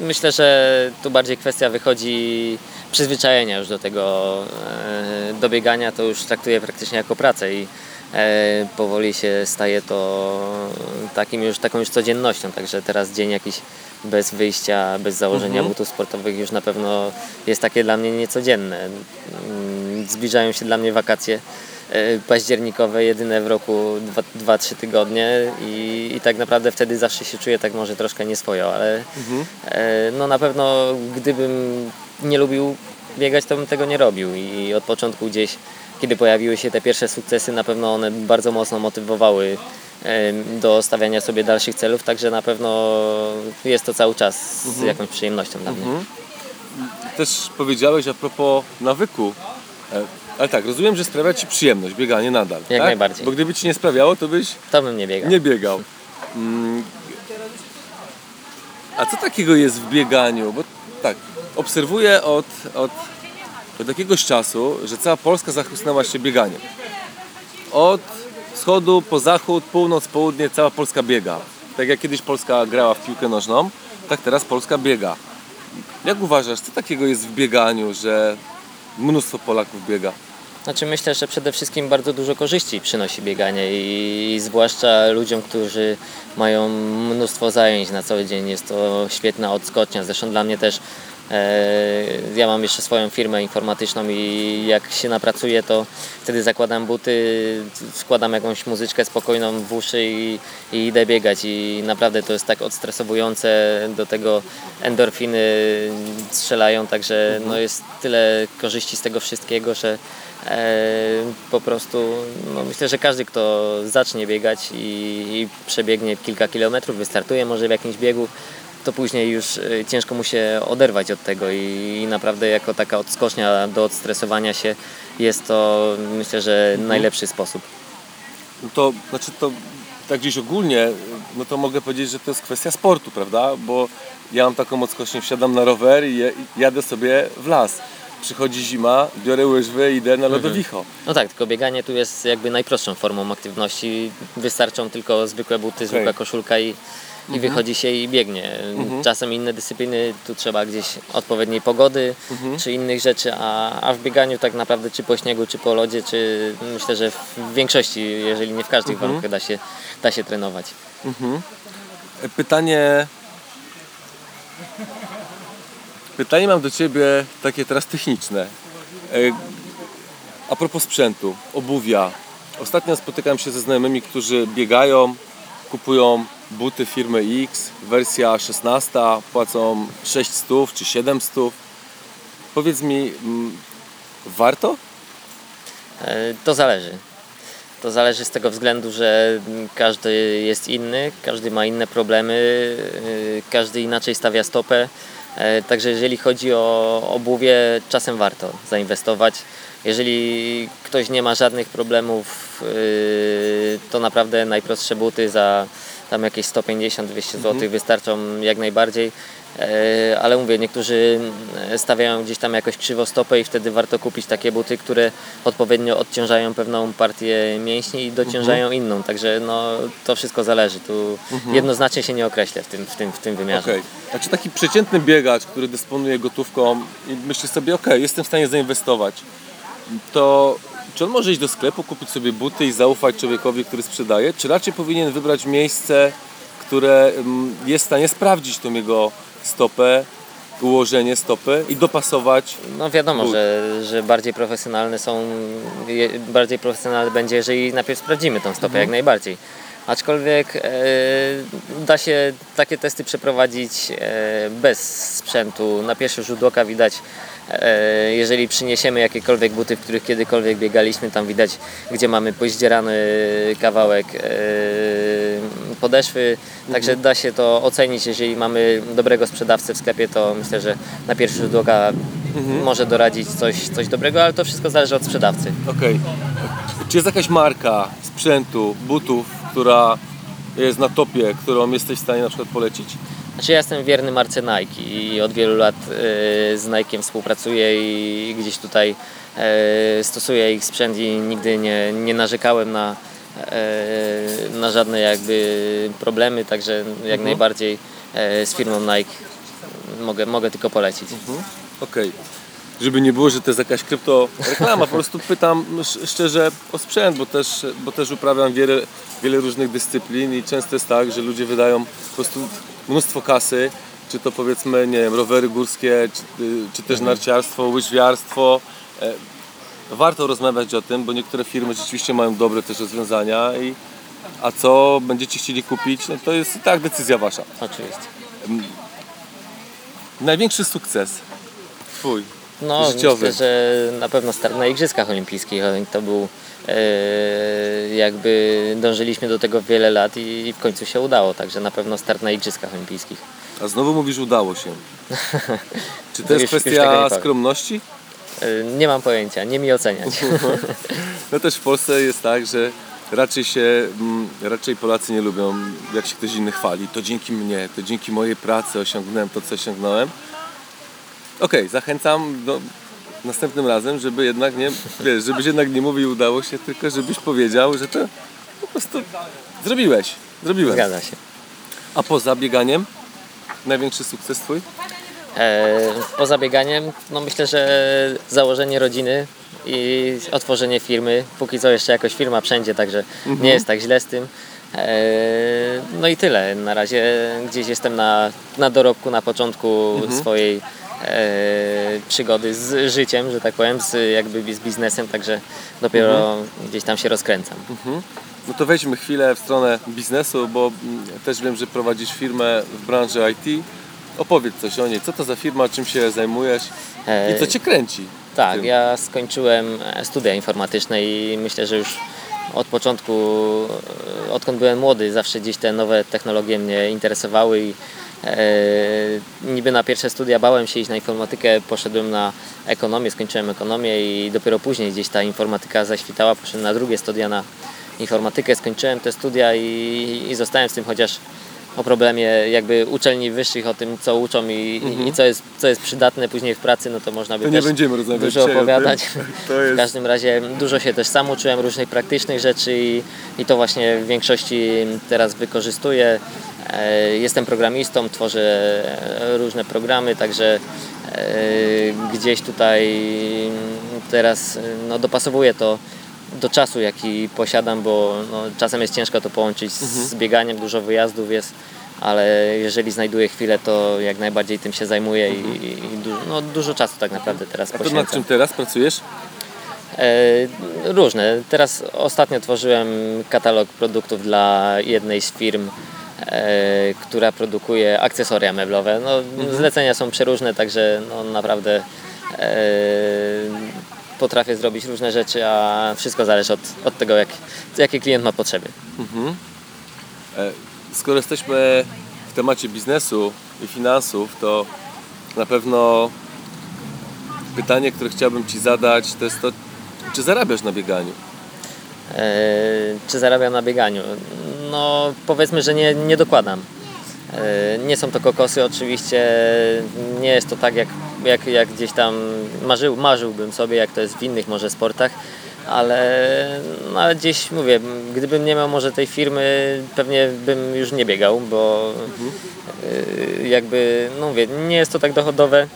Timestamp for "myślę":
0.00-0.32, 80.86-81.14, 112.64-112.88, 126.18-126.40, 156.74-156.96, 270.38-270.60, 333.26-333.32, 377.20-377.46, 411.38-411.66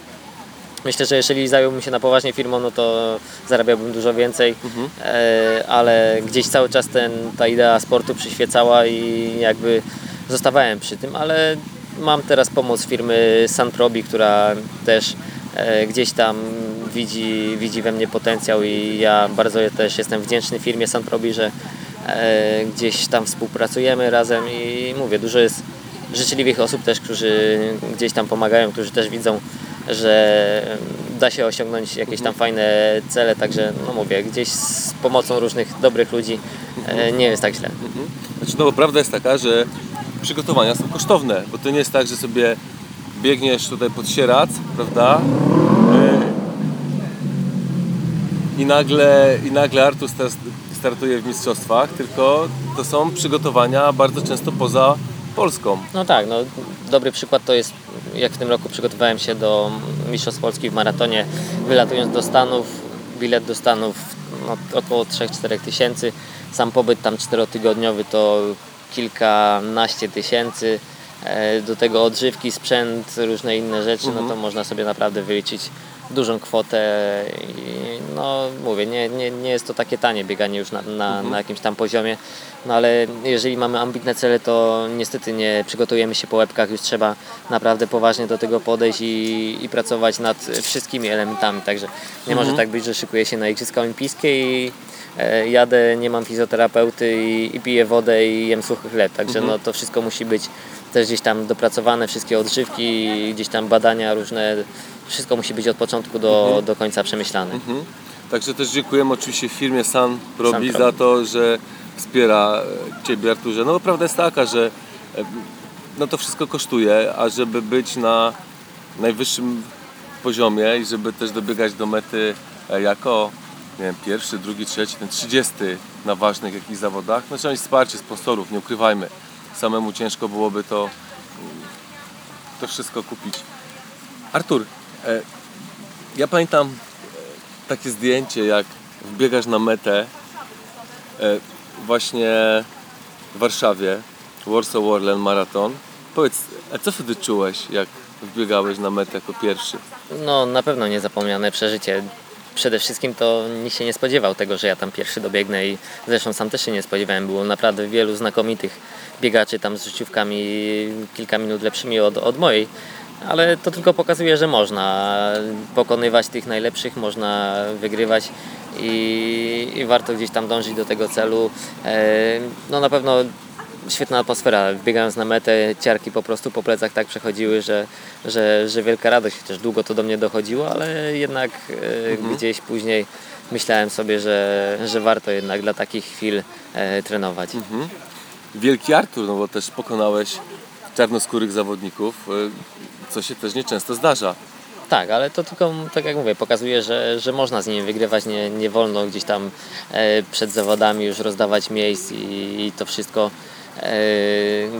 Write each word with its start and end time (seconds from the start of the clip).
Myślę, 0.84 1.06
że 1.06 1.16
jeżeli 1.16 1.48
zająłbym 1.48 1.82
się 1.82 1.90
na 1.90 2.00
poważnie 2.00 2.32
firmą, 2.32 2.60
no 2.60 2.70
to 2.70 3.16
zarabiałbym 3.48 3.92
dużo 3.92 4.14
więcej, 4.14 4.54
e, 5.04 5.64
ale 5.68 6.18
gdzieś 6.26 6.46
cały 6.46 6.68
czas 6.68 6.88
ten, 6.88 7.12
ta 7.38 7.46
idea 7.46 7.80
sportu 7.80 8.14
przyświecała 8.14 8.86
i 8.86 9.32
jakby 9.40 9.82
zostawałem 10.28 10.80
przy 10.80 10.96
tym, 10.96 11.16
ale 11.16 11.56
mam 11.98 12.22
teraz 12.22 12.50
pomoc 12.50 12.86
firmy 12.86 13.46
Sunprobi, 13.48 14.04
która 14.04 14.56
też 14.86 15.14
e, 15.54 15.86
gdzieś 15.86 16.12
tam 16.12 16.36
widzi, 16.94 17.56
widzi 17.58 17.82
we 17.82 17.92
mnie 17.92 18.08
potencjał 18.08 18.62
i 18.62 18.98
ja 18.98 19.28
bardzo 19.28 19.58
też 19.76 19.98
jestem 19.98 20.22
wdzięczny 20.22 20.58
firmie 20.58 20.86
Sunprobi, 20.86 21.32
że 21.32 21.50
e, 22.06 22.64
gdzieś 22.64 23.08
tam 23.08 23.26
współpracujemy 23.26 24.10
razem 24.10 24.44
i 24.50 24.94
mówię, 24.98 25.18
dużo 25.18 25.38
jest 25.38 25.62
życzliwych 26.14 26.60
osób 26.60 26.82
też, 26.82 27.00
którzy 27.00 27.58
gdzieś 27.96 28.12
tam 28.12 28.28
pomagają, 28.28 28.72
którzy 28.72 28.90
też 28.90 29.08
widzą, 29.08 29.40
że 29.90 30.78
da 31.20 31.30
się 31.30 31.46
osiągnąć 31.46 31.96
jakieś 31.96 32.20
tam 32.20 32.34
fajne 32.34 32.62
cele, 33.08 33.36
także 33.36 33.72
no 33.86 33.92
mówię, 33.92 34.22
gdzieś 34.24 34.48
z 34.48 34.94
pomocą 35.02 35.40
różnych 35.40 35.80
dobrych 35.80 36.12
ludzi 36.12 36.38
e, 36.86 37.12
nie 37.12 37.24
jest 37.24 37.42
tak 37.42 37.54
źle. 37.54 37.70
Znaczy, 38.38 38.52
no 38.58 38.64
bo 38.64 38.72
prawda 38.72 38.98
jest 38.98 39.10
taka, 39.12 39.38
że 39.38 39.64
przygotowania 40.22 40.74
są 40.74 40.88
kosztowne, 40.88 41.42
bo 41.52 41.58
to 41.58 41.70
nie 41.70 41.78
jest 41.78 41.92
tak, 41.92 42.06
że 42.06 42.16
sobie 42.16 42.56
biegniesz 43.22 43.68
tutaj 43.68 43.90
pod 43.90 44.08
Sierac, 44.08 44.50
prawda? 44.76 45.20
Yy, 48.56 48.62
I 48.62 48.66
nagle, 48.66 49.38
i 49.46 49.52
nagle 49.52 49.86
Artur 49.86 50.08
star- 50.08 50.30
startuje 50.78 51.20
w 51.20 51.26
mistrzostwach, 51.26 51.88
tylko 51.92 52.48
to 52.76 52.84
są 52.84 53.10
przygotowania 53.10 53.92
bardzo 53.92 54.22
często 54.22 54.52
poza 54.52 54.94
Polską. 55.38 55.78
No 55.94 56.04
tak, 56.04 56.26
no, 56.26 56.36
dobry 56.90 57.12
przykład 57.12 57.44
to 57.44 57.54
jest, 57.54 57.72
jak 58.14 58.32
w 58.32 58.38
tym 58.38 58.48
roku 58.48 58.68
przygotowałem 58.68 59.18
się 59.18 59.34
do 59.34 59.70
Mistrzostw 60.10 60.40
Polski 60.40 60.70
w 60.70 60.74
maratonie, 60.74 61.26
wylatując 61.66 62.12
do 62.12 62.22
Stanów, 62.22 62.66
bilet 63.18 63.44
do 63.44 63.54
Stanów 63.54 63.96
no, 64.46 64.56
około 64.78 65.04
3-4 65.04 65.60
tysięcy, 65.60 66.12
sam 66.52 66.72
pobyt 66.72 67.02
tam 67.02 67.18
czterotygodniowy 67.18 68.04
to 68.04 68.40
kilkanaście 68.92 70.08
tysięcy, 70.08 70.80
e, 71.24 71.62
do 71.62 71.76
tego 71.76 72.04
odżywki, 72.04 72.52
sprzęt, 72.52 73.14
różne 73.16 73.56
inne 73.56 73.82
rzeczy, 73.82 74.06
no 74.14 74.28
to 74.28 74.36
można 74.36 74.64
sobie 74.64 74.84
naprawdę 74.84 75.22
wyliczyć 75.22 75.70
dużą 76.10 76.38
kwotę 76.38 77.24
i 77.48 78.14
no 78.14 78.44
mówię, 78.64 78.86
nie, 78.86 79.08
nie, 79.08 79.30
nie 79.30 79.50
jest 79.50 79.66
to 79.66 79.74
takie 79.74 79.98
tanie 79.98 80.24
bieganie 80.24 80.58
już 80.58 80.72
na, 80.72 80.82
na, 80.82 81.22
na 81.22 81.38
jakimś 81.38 81.60
tam 81.60 81.76
poziomie, 81.76 82.16
no 82.68 82.74
ale 82.74 83.06
jeżeli 83.24 83.56
mamy 83.56 83.80
ambitne 83.80 84.14
cele, 84.14 84.40
to 84.40 84.86
niestety 84.96 85.32
nie 85.32 85.64
przygotujemy 85.66 86.14
się 86.14 86.26
po 86.26 86.36
łebkach, 86.36 86.70
już 86.70 86.80
trzeba 86.80 87.16
naprawdę 87.50 87.86
poważnie 87.86 88.26
do 88.26 88.38
tego 88.38 88.60
podejść 88.60 89.00
i, 89.00 89.58
i 89.64 89.68
pracować 89.68 90.18
nad 90.18 90.36
wszystkimi 90.62 91.08
elementami, 91.08 91.60
także 91.62 91.86
nie 92.26 92.34
może 92.34 92.52
tak 92.52 92.68
być, 92.68 92.84
że 92.84 92.94
szykuję 92.94 93.24
się 93.24 93.36
na 93.36 93.48
Igrzyska 93.48 93.80
Olimpijskie 93.80 94.40
i 94.40 94.72
e, 95.18 95.48
jadę, 95.48 95.96
nie 95.96 96.10
mam 96.10 96.24
fizjoterapeuty 96.24 97.22
i, 97.22 97.56
i 97.56 97.60
piję 97.60 97.84
wodę 97.84 98.26
i 98.26 98.48
jem 98.48 98.62
suchy 98.62 98.88
chleb, 98.88 99.12
także 99.12 99.40
no 99.40 99.58
to 99.58 99.72
wszystko 99.72 100.02
musi 100.02 100.24
być 100.24 100.42
też 100.92 101.06
gdzieś 101.06 101.20
tam 101.20 101.46
dopracowane, 101.46 102.08
wszystkie 102.08 102.38
odżywki, 102.38 103.08
gdzieś 103.34 103.48
tam 103.48 103.68
badania 103.68 104.14
różne, 104.14 104.56
wszystko 105.06 105.36
musi 105.36 105.54
być 105.54 105.68
od 105.68 105.76
początku 105.76 106.18
do, 106.18 106.62
do 106.66 106.76
końca 106.76 107.02
przemyślane. 107.02 107.54
Mhm. 107.54 107.84
Także 108.30 108.54
też 108.54 108.68
dziękujemy 108.68 109.14
oczywiście 109.14 109.48
firmie 109.48 109.84
San 109.84 110.18
Probi. 110.36 110.72
za 110.72 110.92
to, 110.92 111.24
że 111.24 111.58
wspiera 111.98 112.62
e, 113.00 113.04
Ciebie 113.04 113.30
Arturze. 113.30 113.64
No 113.64 113.80
prawda 113.80 114.04
jest 114.04 114.16
taka, 114.16 114.46
że 114.46 114.70
e, 115.16 115.24
no 115.98 116.06
to 116.06 116.16
wszystko 116.16 116.46
kosztuje, 116.46 117.14
a 117.16 117.28
żeby 117.28 117.62
być 117.62 117.96
na 117.96 118.32
najwyższym 119.00 119.62
poziomie 120.22 120.76
i 120.80 120.84
żeby 120.84 121.12
też 121.12 121.30
dobiegać 121.30 121.72
do 121.72 121.86
mety 121.86 122.34
e, 122.70 122.82
jako 122.82 123.30
nie 123.78 123.84
wiem, 123.84 123.94
pierwszy, 124.06 124.38
drugi, 124.38 124.66
trzeci, 124.66 124.96
ten 124.96 125.08
trzydziesty 125.08 125.78
na 126.04 126.14
ważnych 126.14 126.54
jakichś 126.54 126.78
zawodach, 126.78 127.22
no 127.30 127.38
trzeba 127.38 127.52
mieć 127.52 127.60
wsparcie 127.60 127.98
sponsorów, 127.98 128.50
nie 128.50 128.58
ukrywajmy. 128.58 129.08
Samemu 129.56 129.92
ciężko 129.92 130.28
byłoby 130.28 130.64
to, 130.64 130.90
to 132.60 132.66
wszystko 132.66 133.02
kupić. 133.02 133.34
Artur, 134.32 134.64
ja 136.16 136.28
pamiętam 136.28 136.70
takie 137.68 137.90
zdjęcie, 137.90 138.44
jak 138.44 138.66
wbiegasz 139.04 139.46
na 139.46 139.58
metę 139.58 140.06
właśnie 141.86 142.64
w 143.34 143.38
Warszawie, 143.38 143.98
Warsaw 144.46 144.84
Warland 144.84 145.20
Marathon. 145.20 145.72
Powiedz, 146.14 146.44
a 146.74 146.78
co 146.78 146.92
wtedy 146.92 147.16
czułeś, 147.16 147.70
jak 147.70 147.88
wbiegałeś 148.22 148.78
na 148.78 148.90
metę 148.90 149.10
jako 149.14 149.34
pierwszy? 149.42 149.76
No 150.24 150.46
na 150.46 150.62
pewno 150.62 150.88
niezapomniane 150.88 151.50
przeżycie. 151.50 152.02
Przede 152.54 152.78
wszystkim 152.78 153.14
to 153.14 153.44
nikt 153.64 153.76
się 153.76 153.84
nie 153.84 153.92
spodziewał 153.92 154.34
tego, 154.34 154.58
że 154.58 154.66
ja 154.66 154.76
tam 154.76 154.92
pierwszy 154.92 155.20
dobiegnę 155.20 155.66
i 155.66 155.78
zresztą 156.06 156.32
sam 156.32 156.50
też 156.50 156.64
się 156.64 156.72
nie 156.72 156.82
spodziewałem. 156.82 157.26
Było 157.26 157.44
naprawdę 157.44 157.86
wielu 157.86 158.16
znakomitych 158.16 158.80
biegaczy 159.20 159.58
tam 159.58 159.76
z 159.76 159.84
życiówkami 159.84 160.44
kilka 161.14 161.38
minut 161.38 161.62
lepszymi 161.62 162.00
od, 162.00 162.16
od 162.16 162.38
mojej. 162.38 162.68
Ale 163.28 163.56
to 163.56 163.70
tylko 163.70 163.94
pokazuje, 163.94 164.36
że 164.36 164.46
można 164.46 165.18
pokonywać 165.74 166.28
tych 166.28 166.46
najlepszych, 166.46 166.96
można 166.96 167.56
wygrywać 167.80 168.28
i, 168.80 169.72
i 169.76 169.84
warto 169.84 170.14
gdzieś 170.14 170.30
tam 170.30 170.48
dążyć 170.48 170.74
do 170.74 170.84
tego 170.84 171.08
celu. 171.08 171.50
E, 171.84 172.40
No 172.70 172.80
na 172.80 172.90
pewno 172.90 173.14
świetna 173.88 174.18
atmosfera. 174.18 174.74
Biegając 174.84 175.16
na 175.16 175.24
metę, 175.24 175.74
ciarki 175.80 176.12
po 176.12 176.22
prostu 176.22 176.50
po 176.50 176.62
plecach 176.62 176.92
tak 176.92 177.06
przechodziły, 177.06 177.62
że, 177.62 177.86
że, 178.24 178.68
że 178.68 178.82
wielka 178.82 179.10
radość. 179.10 179.36
Chociaż 179.42 179.58
długo 179.58 179.84
to 179.84 179.94
do 179.94 180.02
mnie 180.02 180.18
dochodziło, 180.18 180.70
ale 180.70 181.16
jednak 181.16 181.50
e, 181.50 182.34
gdzieś 182.34 182.60
później 182.60 183.06
myślałem 183.52 183.90
sobie, 183.90 184.20
że, 184.20 184.78
że 184.86 185.00
warto 185.00 185.30
jednak 185.30 185.62
dla 185.62 185.74
takich 185.74 186.04
chwil 186.04 186.42
e, 186.74 187.02
trenować. 187.02 187.50
Wielki 188.54 188.94
Artur, 188.94 189.26
no 189.26 189.36
bo 189.36 189.48
też 189.48 189.70
pokonałeś 189.70 190.38
czarnoskórych 190.96 191.52
zawodników, 191.52 192.28
co 193.10 193.22
się 193.22 193.34
też 193.34 193.54
nieczęsto 193.54 193.94
zdarza. 193.94 194.34
Tak, 194.88 195.10
ale 195.10 195.30
to 195.30 195.44
tylko, 195.44 195.72
tak 195.94 196.04
jak 196.04 196.16
mówię, 196.16 196.34
pokazuje, 196.34 196.82
że, 196.82 197.20
że 197.20 197.32
można 197.32 197.62
z 197.62 197.66
nimi 197.66 197.82
wygrywać, 197.82 198.26
nie, 198.26 198.50
nie 198.50 198.70
wolno 198.70 199.06
gdzieś 199.06 199.24
tam 199.24 199.50
e, 199.92 200.22
przed 200.22 200.50
zawodami 200.50 201.04
już 201.04 201.18
rozdawać 201.18 201.70
miejsc 201.70 202.12
i, 202.12 202.66
i 202.66 202.72
to 202.72 202.86
wszystko 202.86 203.30
e, 203.80 203.90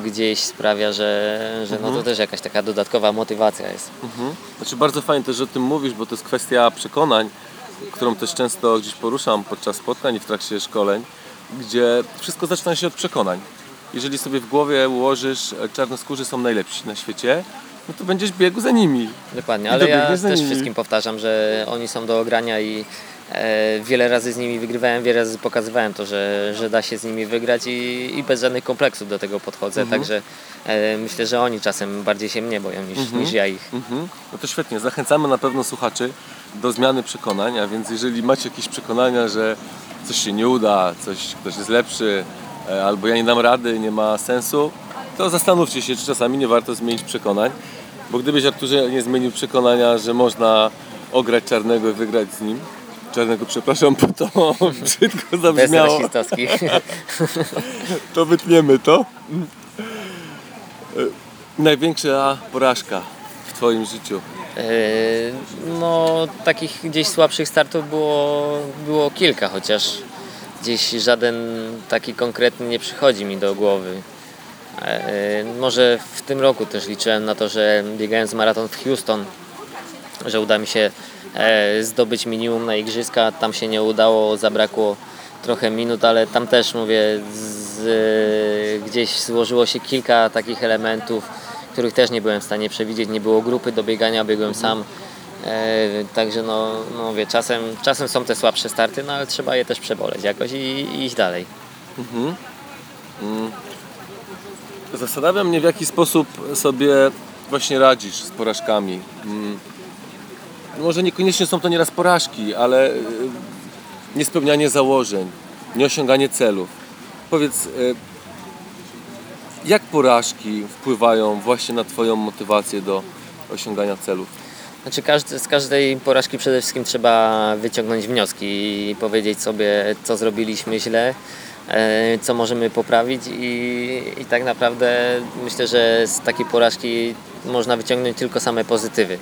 gdzieś 0.04 0.38
sprawia, 0.38 0.92
że, 0.92 1.64
że 1.66 1.78
no 1.82 1.92
to 1.92 2.02
też 2.02 2.18
jakaś 2.18 2.40
taka 2.40 2.62
dodatkowa 2.62 3.12
motywacja 3.12 3.72
jest. 3.72 3.90
Mhm. 4.02 4.34
Znaczy 4.56 4.76
bardzo 4.76 5.02
fajnie 5.02 5.24
też, 5.24 5.36
że 5.36 5.44
o 5.44 5.46
tym 5.46 5.62
mówisz, 5.62 5.92
bo 5.94 6.06
to 6.06 6.14
jest 6.14 6.24
kwestia 6.24 6.70
przekonań, 6.70 7.30
którą 7.92 8.14
też 8.14 8.34
często 8.34 8.78
gdzieś 8.78 8.94
poruszam 8.94 9.44
podczas 9.44 9.76
spotkań 9.76 10.14
i 10.14 10.20
w 10.20 10.24
trakcie 10.24 10.60
szkoleń, 10.60 11.04
gdzie 11.60 12.02
wszystko 12.18 12.46
zaczyna 12.46 12.76
się 12.76 12.86
od 12.86 12.94
przekonań. 12.94 13.40
Jeżeli 13.94 14.18
sobie 14.18 14.40
w 14.40 14.48
głowie 14.48 14.88
ułożysz, 14.88 15.52
e, 15.52 15.68
czarnoskórzy 15.68 16.24
są 16.24 16.38
najlepsi 16.38 16.86
na 16.86 16.96
świecie, 16.96 17.44
no 17.88 17.94
to 17.98 18.04
będziesz 18.04 18.32
biegł 18.32 18.60
za 18.60 18.70
nimi. 18.70 19.08
Dokładnie, 19.32 19.70
ale 19.70 19.88
ja 19.88 20.06
też 20.06 20.22
nimi. 20.40 20.46
wszystkim 20.46 20.74
powtarzam, 20.74 21.18
że 21.18 21.64
oni 21.68 21.88
są 21.88 22.06
do 22.06 22.20
ogrania 22.20 22.60
i 22.60 22.84
e, 23.32 23.80
wiele 23.80 24.08
razy 24.08 24.32
z 24.32 24.36
nimi 24.36 24.58
wygrywałem, 24.58 25.02
wiele 25.02 25.18
razy 25.20 25.38
pokazywałem 25.38 25.94
to, 25.94 26.06
że, 26.06 26.52
że 26.58 26.70
da 26.70 26.82
się 26.82 26.98
z 26.98 27.04
nimi 27.04 27.26
wygrać 27.26 27.66
i, 27.66 28.18
i 28.18 28.22
bez 28.22 28.40
żadnych 28.40 28.64
kompleksów 28.64 29.08
do 29.08 29.18
tego 29.18 29.40
podchodzę, 29.40 29.80
Mhm. 29.82 30.00
także 30.00 30.22
e, 30.66 30.96
myślę, 30.98 31.26
że 31.26 31.40
oni 31.40 31.60
czasem 31.60 32.02
bardziej 32.02 32.28
się 32.28 32.42
mnie 32.42 32.60
boją 32.60 32.82
niż, 32.82 33.12
niż 33.12 33.32
ja 33.32 33.46
ich. 33.46 33.68
Mhm. 33.74 34.08
No 34.32 34.38
to 34.38 34.46
świetnie. 34.46 34.80
Zachęcamy 34.80 35.28
na 35.28 35.38
pewno 35.38 35.64
słuchaczy 35.64 36.10
do 36.54 36.72
zmiany 36.72 37.02
przekonań, 37.02 37.58
a 37.58 37.66
więc 37.66 37.90
jeżeli 37.90 38.22
macie 38.22 38.48
jakieś 38.48 38.68
przekonania, 38.68 39.28
że 39.28 39.56
coś 40.08 40.16
się 40.16 40.32
nie 40.32 40.48
uda, 40.48 40.94
coś, 41.04 41.18
ktoś 41.40 41.56
jest 41.56 41.68
lepszy, 41.68 42.24
e, 42.70 42.84
albo 42.84 43.08
ja 43.08 43.14
nie 43.14 43.24
dam 43.24 43.38
rady, 43.38 43.78
nie 43.78 43.90
ma 43.90 44.18
sensu, 44.18 44.70
to 45.18 45.30
zastanówcie 45.30 45.82
się, 45.82 45.96
czy 45.96 46.06
czasami 46.06 46.38
nie 46.38 46.48
warto 46.48 46.74
zmienić 46.74 47.02
przekonań, 47.02 47.50
bo 48.10 48.18
gdybyś 48.18 48.44
Arturze 48.44 48.90
nie 48.90 49.02
zmienił 49.02 49.30
przekonania, 49.30 49.98
że 49.98 50.14
można 50.14 50.70
ograć 51.12 51.44
czarnego 51.44 51.90
i 51.90 51.92
wygrać 51.92 52.34
z 52.34 52.40
nim, 52.40 52.60
czarnego 53.14 53.46
przepraszam, 53.46 53.96
bo 54.00 54.08
to 54.12 54.54
brzydko 54.84 55.36
zabrzmiało, 55.36 56.00
to 58.14 58.26
wytniemy 58.26 58.78
to. 58.78 59.04
Największa 61.58 62.38
porażka 62.52 63.02
w 63.46 63.52
Twoim 63.52 63.84
życiu. 63.84 64.20
E, 64.56 64.62
No, 65.80 66.26
takich 66.44 66.80
gdzieś 66.84 67.08
słabszych 67.08 67.48
startów 67.48 67.90
było, 67.90 68.58
było 68.86 69.10
kilka, 69.10 69.48
chociaż 69.48 69.98
gdzieś 70.62 70.90
żaden 70.90 71.36
taki 71.88 72.14
konkretny 72.14 72.68
nie 72.68 72.78
przychodzi 72.78 73.24
mi 73.24 73.36
do 73.36 73.54
głowy. 73.54 74.02
E, 74.82 75.44
Może 75.60 75.98
w 76.14 76.22
tym 76.22 76.40
roku 76.40 76.66
też 76.66 76.86
liczyłem 76.88 77.24
na 77.24 77.34
to, 77.34 77.48
że 77.48 77.84
biegając 77.96 78.34
maraton 78.34 78.68
w 78.68 78.84
Houston, 78.84 79.24
że 80.26 80.40
uda 80.40 80.58
mi 80.58 80.66
się 80.66 80.90
e, 81.34 81.82
zdobyć 81.82 82.26
minimum 82.26 82.66
na 82.66 82.76
igrzyska. 82.76 83.32
Tam 83.32 83.52
się 83.52 83.68
nie 83.68 83.82
udało, 83.82 84.36
zabrakło 84.36 84.96
trochę 85.42 85.70
minut, 85.70 86.04
ale 86.04 86.26
tam 86.26 86.46
też 86.46 86.74
mówię, 86.74 87.02
z, 87.34 88.84
gdzieś 88.84 89.20
złożyło 89.20 89.66
się 89.66 89.80
kilka 89.80 90.30
takich 90.30 90.64
elementów, 90.64 91.28
których 91.72 91.94
też 91.94 92.10
nie 92.10 92.22
byłem 92.22 92.40
w 92.40 92.44
stanie 92.44 92.68
przewidzieć. 92.68 93.08
Nie 93.08 93.20
było 93.20 93.42
grupy 93.42 93.72
do 93.72 93.82
biegania, 93.82 94.24
biegłem 94.24 94.54
sam. 94.54 94.84
E, 95.44 95.88
także 96.14 96.42
no, 96.42 96.72
no 96.96 97.02
mówię, 97.10 97.26
czasem, 97.26 97.62
czasem 97.82 98.08
są 98.08 98.24
te 98.24 98.34
słabsze 98.34 98.68
starty, 98.68 99.02
no 99.02 99.12
ale 99.12 99.26
trzeba 99.26 99.56
je 99.56 99.64
też 99.64 99.80
przeboleć 99.80 100.22
jakoś 100.22 100.52
i, 100.52 100.56
i 100.56 101.04
iść 101.04 101.14
dalej. 101.14 101.46
Zastanawia 104.94 105.44
mnie, 105.44 105.60
w 105.60 105.64
jaki 105.64 105.86
sposób 105.86 106.28
sobie 106.54 106.94
właśnie 107.50 107.78
radzisz 107.78 108.14
z 108.14 108.30
porażkami. 108.30 109.00
Mm. 109.24 109.58
Może 110.78 111.02
niekoniecznie 111.02 111.46
są 111.46 111.60
to 111.60 111.68
nieraz 111.68 111.90
porażki, 111.90 112.54
ale 112.54 112.90
y, 112.90 113.00
niespełnianie 114.16 114.68
założeń, 114.70 115.30
nieosiąganie 115.76 116.28
celów. 116.28 116.68
Powiedz, 117.30 117.66
y, 117.66 117.94
jak 119.64 119.82
porażki 119.82 120.62
wpływają 120.68 121.40
właśnie 121.40 121.74
na 121.74 121.84
Twoją 121.84 122.16
motywację 122.16 122.82
do 122.82 123.02
osiągania 123.54 123.96
celów? 123.96 124.28
Znaczy 124.82 125.02
każdy, 125.02 125.38
z 125.38 125.48
każdej 125.48 125.96
porażki 125.96 126.38
przede 126.38 126.60
wszystkim 126.60 126.84
trzeba 126.84 127.56
wyciągnąć 127.56 128.06
wnioski 128.06 128.46
i 128.90 128.96
powiedzieć 128.96 129.40
sobie, 129.40 129.94
co 130.04 130.16
zrobiliśmy 130.16 130.80
źle, 130.80 131.14
co 132.22 132.34
możemy 132.34 132.70
poprawić 132.70 133.22
i, 133.26 134.02
i 134.18 134.24
tak 134.24 134.44
naprawdę 134.44 135.20
myślę, 135.44 135.66
że 135.66 136.06
z 136.06 136.20
takiej 136.20 136.46
porażki 136.46 137.14
można 137.44 137.76
wyciągnąć 137.76 138.16
tylko 138.16 138.40
same 138.40 138.64
pozytywy. 138.64 139.18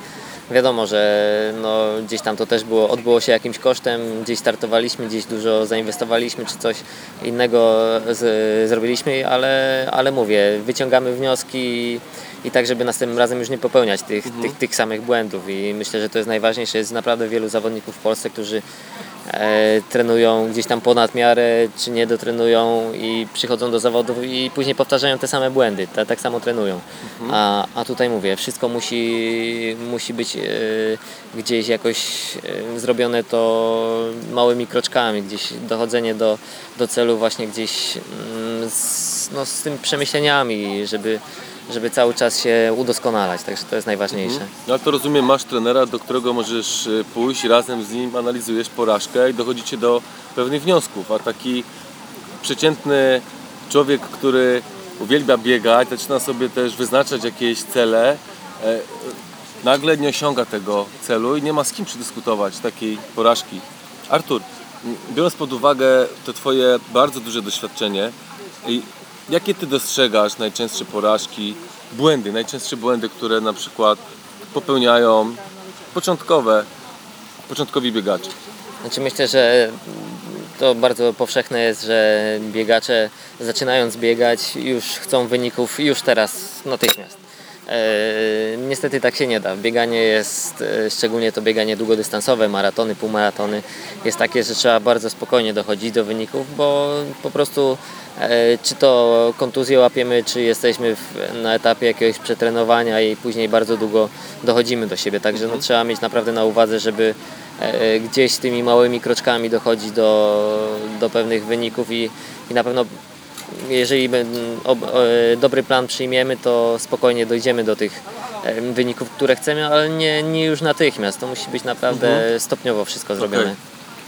Wiadomo, 0.51 0.87
że 0.87 1.53
no, 1.63 1.87
gdzieś 2.07 2.21
tam 2.21 2.37
to 2.37 2.47
też 2.47 2.65
było, 2.65 2.89
odbyło 2.89 3.21
się 3.21 3.33
jakimś 3.33 3.59
kosztem, 3.59 4.01
gdzieś 4.23 4.39
startowaliśmy, 4.39 5.07
gdzieś 5.07 5.25
dużo 5.25 5.67
zainwestowaliśmy, 5.67 6.47
czy 6.47 6.59
coś 6.59 6.77
innego 7.23 7.79
z, 8.11 8.69
zrobiliśmy, 8.69 9.29
ale, 9.29 9.89
ale 9.93 10.13
mówię, 10.13 10.41
wyciągamy 10.67 11.13
wnioski 11.13 12.01
i, 12.45 12.51
tak, 12.51 12.67
żeby 12.67 12.85
następnym 12.85 13.19
razem 13.19 13.39
już 13.39 13.49
nie 13.49 13.59
popełniać 13.59 14.03
tych, 14.03 14.25
tych, 14.43 14.53
tych 14.53 14.77
samych 14.77 15.03
błędów. 15.03 15.49
I 15.49 15.75
myślę, 15.75 16.01
że 16.01 16.09
to 16.09 16.19
jest 16.19 16.29
najważniejsze. 16.29 16.79
Jest 16.79 16.93
naprawdę 16.93 17.29
wielu 17.29 17.49
zawodników 17.49 17.97
w 17.97 17.99
Polsce, 17.99 18.31
którzy 18.31 18.63
e, 19.27 19.83
trenują 19.91 20.49
gdzieś 20.51 20.67
tam 20.67 20.81
ponad 20.81 21.15
miarę, 21.15 21.69
czy 21.79 21.91
nie 21.91 22.07
dotrenują 22.07 22.93
i 22.93 23.27
przychodzą 23.35 23.71
do 23.71 23.81
zawodów 23.81 24.17
i 24.25 24.51
później 24.55 24.75
powtarzają 24.75 25.19
te 25.19 25.29
same 25.29 25.51
błędy, 25.51 25.89
ta, 25.95 26.05
tak 26.05 26.21
samo 26.21 26.41
trenują. 26.41 26.81
A, 27.31 27.67
a 27.75 27.85
tutaj 27.85 28.09
mówię, 28.09 28.37
wszystko 28.37 28.69
musi, 28.69 29.77
musi 29.91 30.15
być 30.15 30.37
e, 30.37 30.41
gdzieś 31.35 31.69
jakoś 31.69 31.99
e, 32.75 32.81
zrobione 32.81 33.25
to 33.25 34.09
małymi 34.33 34.67
kroczkami, 34.67 35.23
gdzieś 35.23 35.53
dochodzenie 35.69 36.15
do, 36.15 36.39
do 36.79 36.89
celu 36.89 37.19
właśnie 37.19 37.47
gdzieś 37.47 37.97
mm, 37.97 38.71
z, 38.71 39.31
no, 39.33 39.47
z 39.47 39.63
tymi 39.63 39.79
przemyśleniami, 39.79 40.87
żeby, 40.87 41.21
żeby 41.71 41.91
cały 41.91 42.15
czas 42.15 42.41
się 42.41 42.75
udoskonalać, 42.77 43.43
także 43.43 43.65
to 43.71 43.77
jest 43.77 43.87
najważniejsze. 43.87 44.41
No 44.69 44.75
ale 44.75 44.79
to 44.79 44.91
rozumiem, 44.91 45.25
masz 45.25 45.45
trenera, 45.45 45.87
do 45.87 45.99
którego 45.99 46.33
możesz 46.33 46.87
y, 46.87 47.05
pójść, 47.15 47.45
razem 47.45 47.85
z 47.85 47.93
nim 47.93 48.17
analizujesz 48.17 48.69
porażkę 48.69 49.31
i 49.31 49.35
dochodzicie 49.35 49.77
do 49.77 50.03
pewnych 50.37 50.63
wniosków, 50.63 51.13
a 51.13 51.19
taki 51.19 51.65
przeciętny 52.43 53.21
człowiek, 53.71 54.01
który 54.01 54.63
uwielbia 55.01 55.39
biegać, 55.39 55.89
zaczyna 55.89 56.21
sobie 56.21 56.49
też 56.49 56.77
wyznaczać 56.77 57.25
jakieś 57.25 57.63
cele, 57.63 58.17
e, 58.65 58.79
nagle 59.65 59.97
nie 59.97 60.09
osiąga 60.09 60.45
tego 60.45 60.87
celu 61.03 61.37
i 61.37 61.43
nie 61.43 61.53
ma 61.53 61.65
z 61.65 61.73
kim 61.73 61.85
przedyskutować 61.85 62.59
takiej 62.59 62.99
porażki. 63.15 63.61
Artur, 64.09 64.43
biorąc 65.11 65.35
pod 65.35 65.53
uwagę 65.53 66.07
to 66.27 66.33
Twoje 66.33 66.79
bardzo 66.93 67.21
duże 67.21 67.43
doświadczenie, 67.43 68.13
jakie 69.31 69.55
Ty 69.55 69.67
dostrzegasz 69.67 70.39
najczęstsze 70.39 70.85
porażki, 70.85 71.55
błędy, 71.93 72.33
najczęstsze 72.33 72.77
błędy, 72.77 73.09
które 73.09 73.41
na 73.41 73.53
przykład 73.53 73.99
popełniają 74.55 75.37
początkowe, 75.95 76.65
początkowi 77.49 77.93
biegacze? 77.93 78.31
Znaczy 78.81 79.01
myślę, 79.01 79.29
że 79.29 79.71
to 80.59 80.75
bardzo 80.75 81.13
powszechne 81.13 81.61
jest, 81.61 81.83
że 81.83 82.23
biegacze 82.41 83.11
zaczynając 83.41 83.97
biegać 83.97 84.57
już 84.57 84.85
chcą 84.85 85.27
wyników 85.27 85.81
już 85.81 86.03
teraz, 86.03 86.33
natychmiast. 86.65 87.26
E, 87.69 88.57
niestety 88.69 89.01
tak 89.01 89.17
się 89.17 89.27
nie 89.27 89.41
da. 89.41 89.57
Bieganie 89.57 90.03
jest, 90.03 90.63
e, 90.63 90.91
szczególnie 90.91 91.33
to 91.33 91.43
bieganie 91.43 91.77
długodystansowe, 91.77 92.49
maratony, 92.49 92.95
półmaratony, 92.95 93.63
jest 94.05 94.19
takie, 94.19 94.45
że 94.45 94.55
trzeba 94.55 94.81
bardzo 94.81 95.11
spokojnie 95.11 95.55
dochodzić 95.55 95.93
do 95.93 96.05
wyników, 96.05 96.57
bo 96.57 96.95
po 97.23 97.31
prostu 97.31 97.79
e, 98.21 98.59
czy 98.63 98.75
to 98.75 99.35
kontuzję 99.37 99.79
łapiemy, 99.79 100.25
czy 100.25 100.41
jesteśmy 100.41 100.97
na 101.43 101.55
etapie 101.55 101.87
jakiegoś 101.87 102.19
przetrenowania 102.19 103.01
i 103.01 103.17
później 103.17 103.49
bardzo 103.49 103.77
długo 103.77 104.09
dochodzimy 104.45 104.87
do 104.87 104.97
siebie. 104.97 105.21
Także 105.21 105.47
no, 105.47 105.59
trzeba 105.59 105.85
mieć 105.85 106.01
naprawdę 106.01 106.33
na 106.33 106.45
uwadze, 106.45 106.81
żeby 106.81 107.15
gdzieś 108.11 108.37
tymi 108.37 108.63
małymi 108.63 109.01
kroczkami 109.01 109.51
dochodzić 109.51 109.91
do, 109.91 110.69
do 111.01 111.11
pewnych 111.11 111.45
wyników 111.45 111.91
i, 111.91 112.11
i 112.51 112.55
na 112.55 112.65
pewno 112.65 112.85
jeżeli 113.69 114.09
e, 114.15 115.37
dobry 115.37 115.63
plan 115.63 115.87
przyjmiemy, 115.87 116.37
to 116.37 116.77
spokojnie 116.79 117.27
dojdziemy 117.27 117.65
do 117.65 117.77
tych 117.77 118.03
e, 118.45 118.61
wyników, 118.61 119.11
które 119.11 119.37
chcemy, 119.37 119.67
ale 119.67 119.89
nie, 119.89 120.23
nie 120.23 120.45
już 120.45 120.61
natychmiast. 120.61 121.21
To 121.21 121.27
musi 121.27 121.51
być 121.51 121.65
naprawdę 121.65 122.41
stopniowo 122.41 122.85
wszystko 122.85 123.17
zrobione. 123.17 123.43
Okej. 123.43 123.57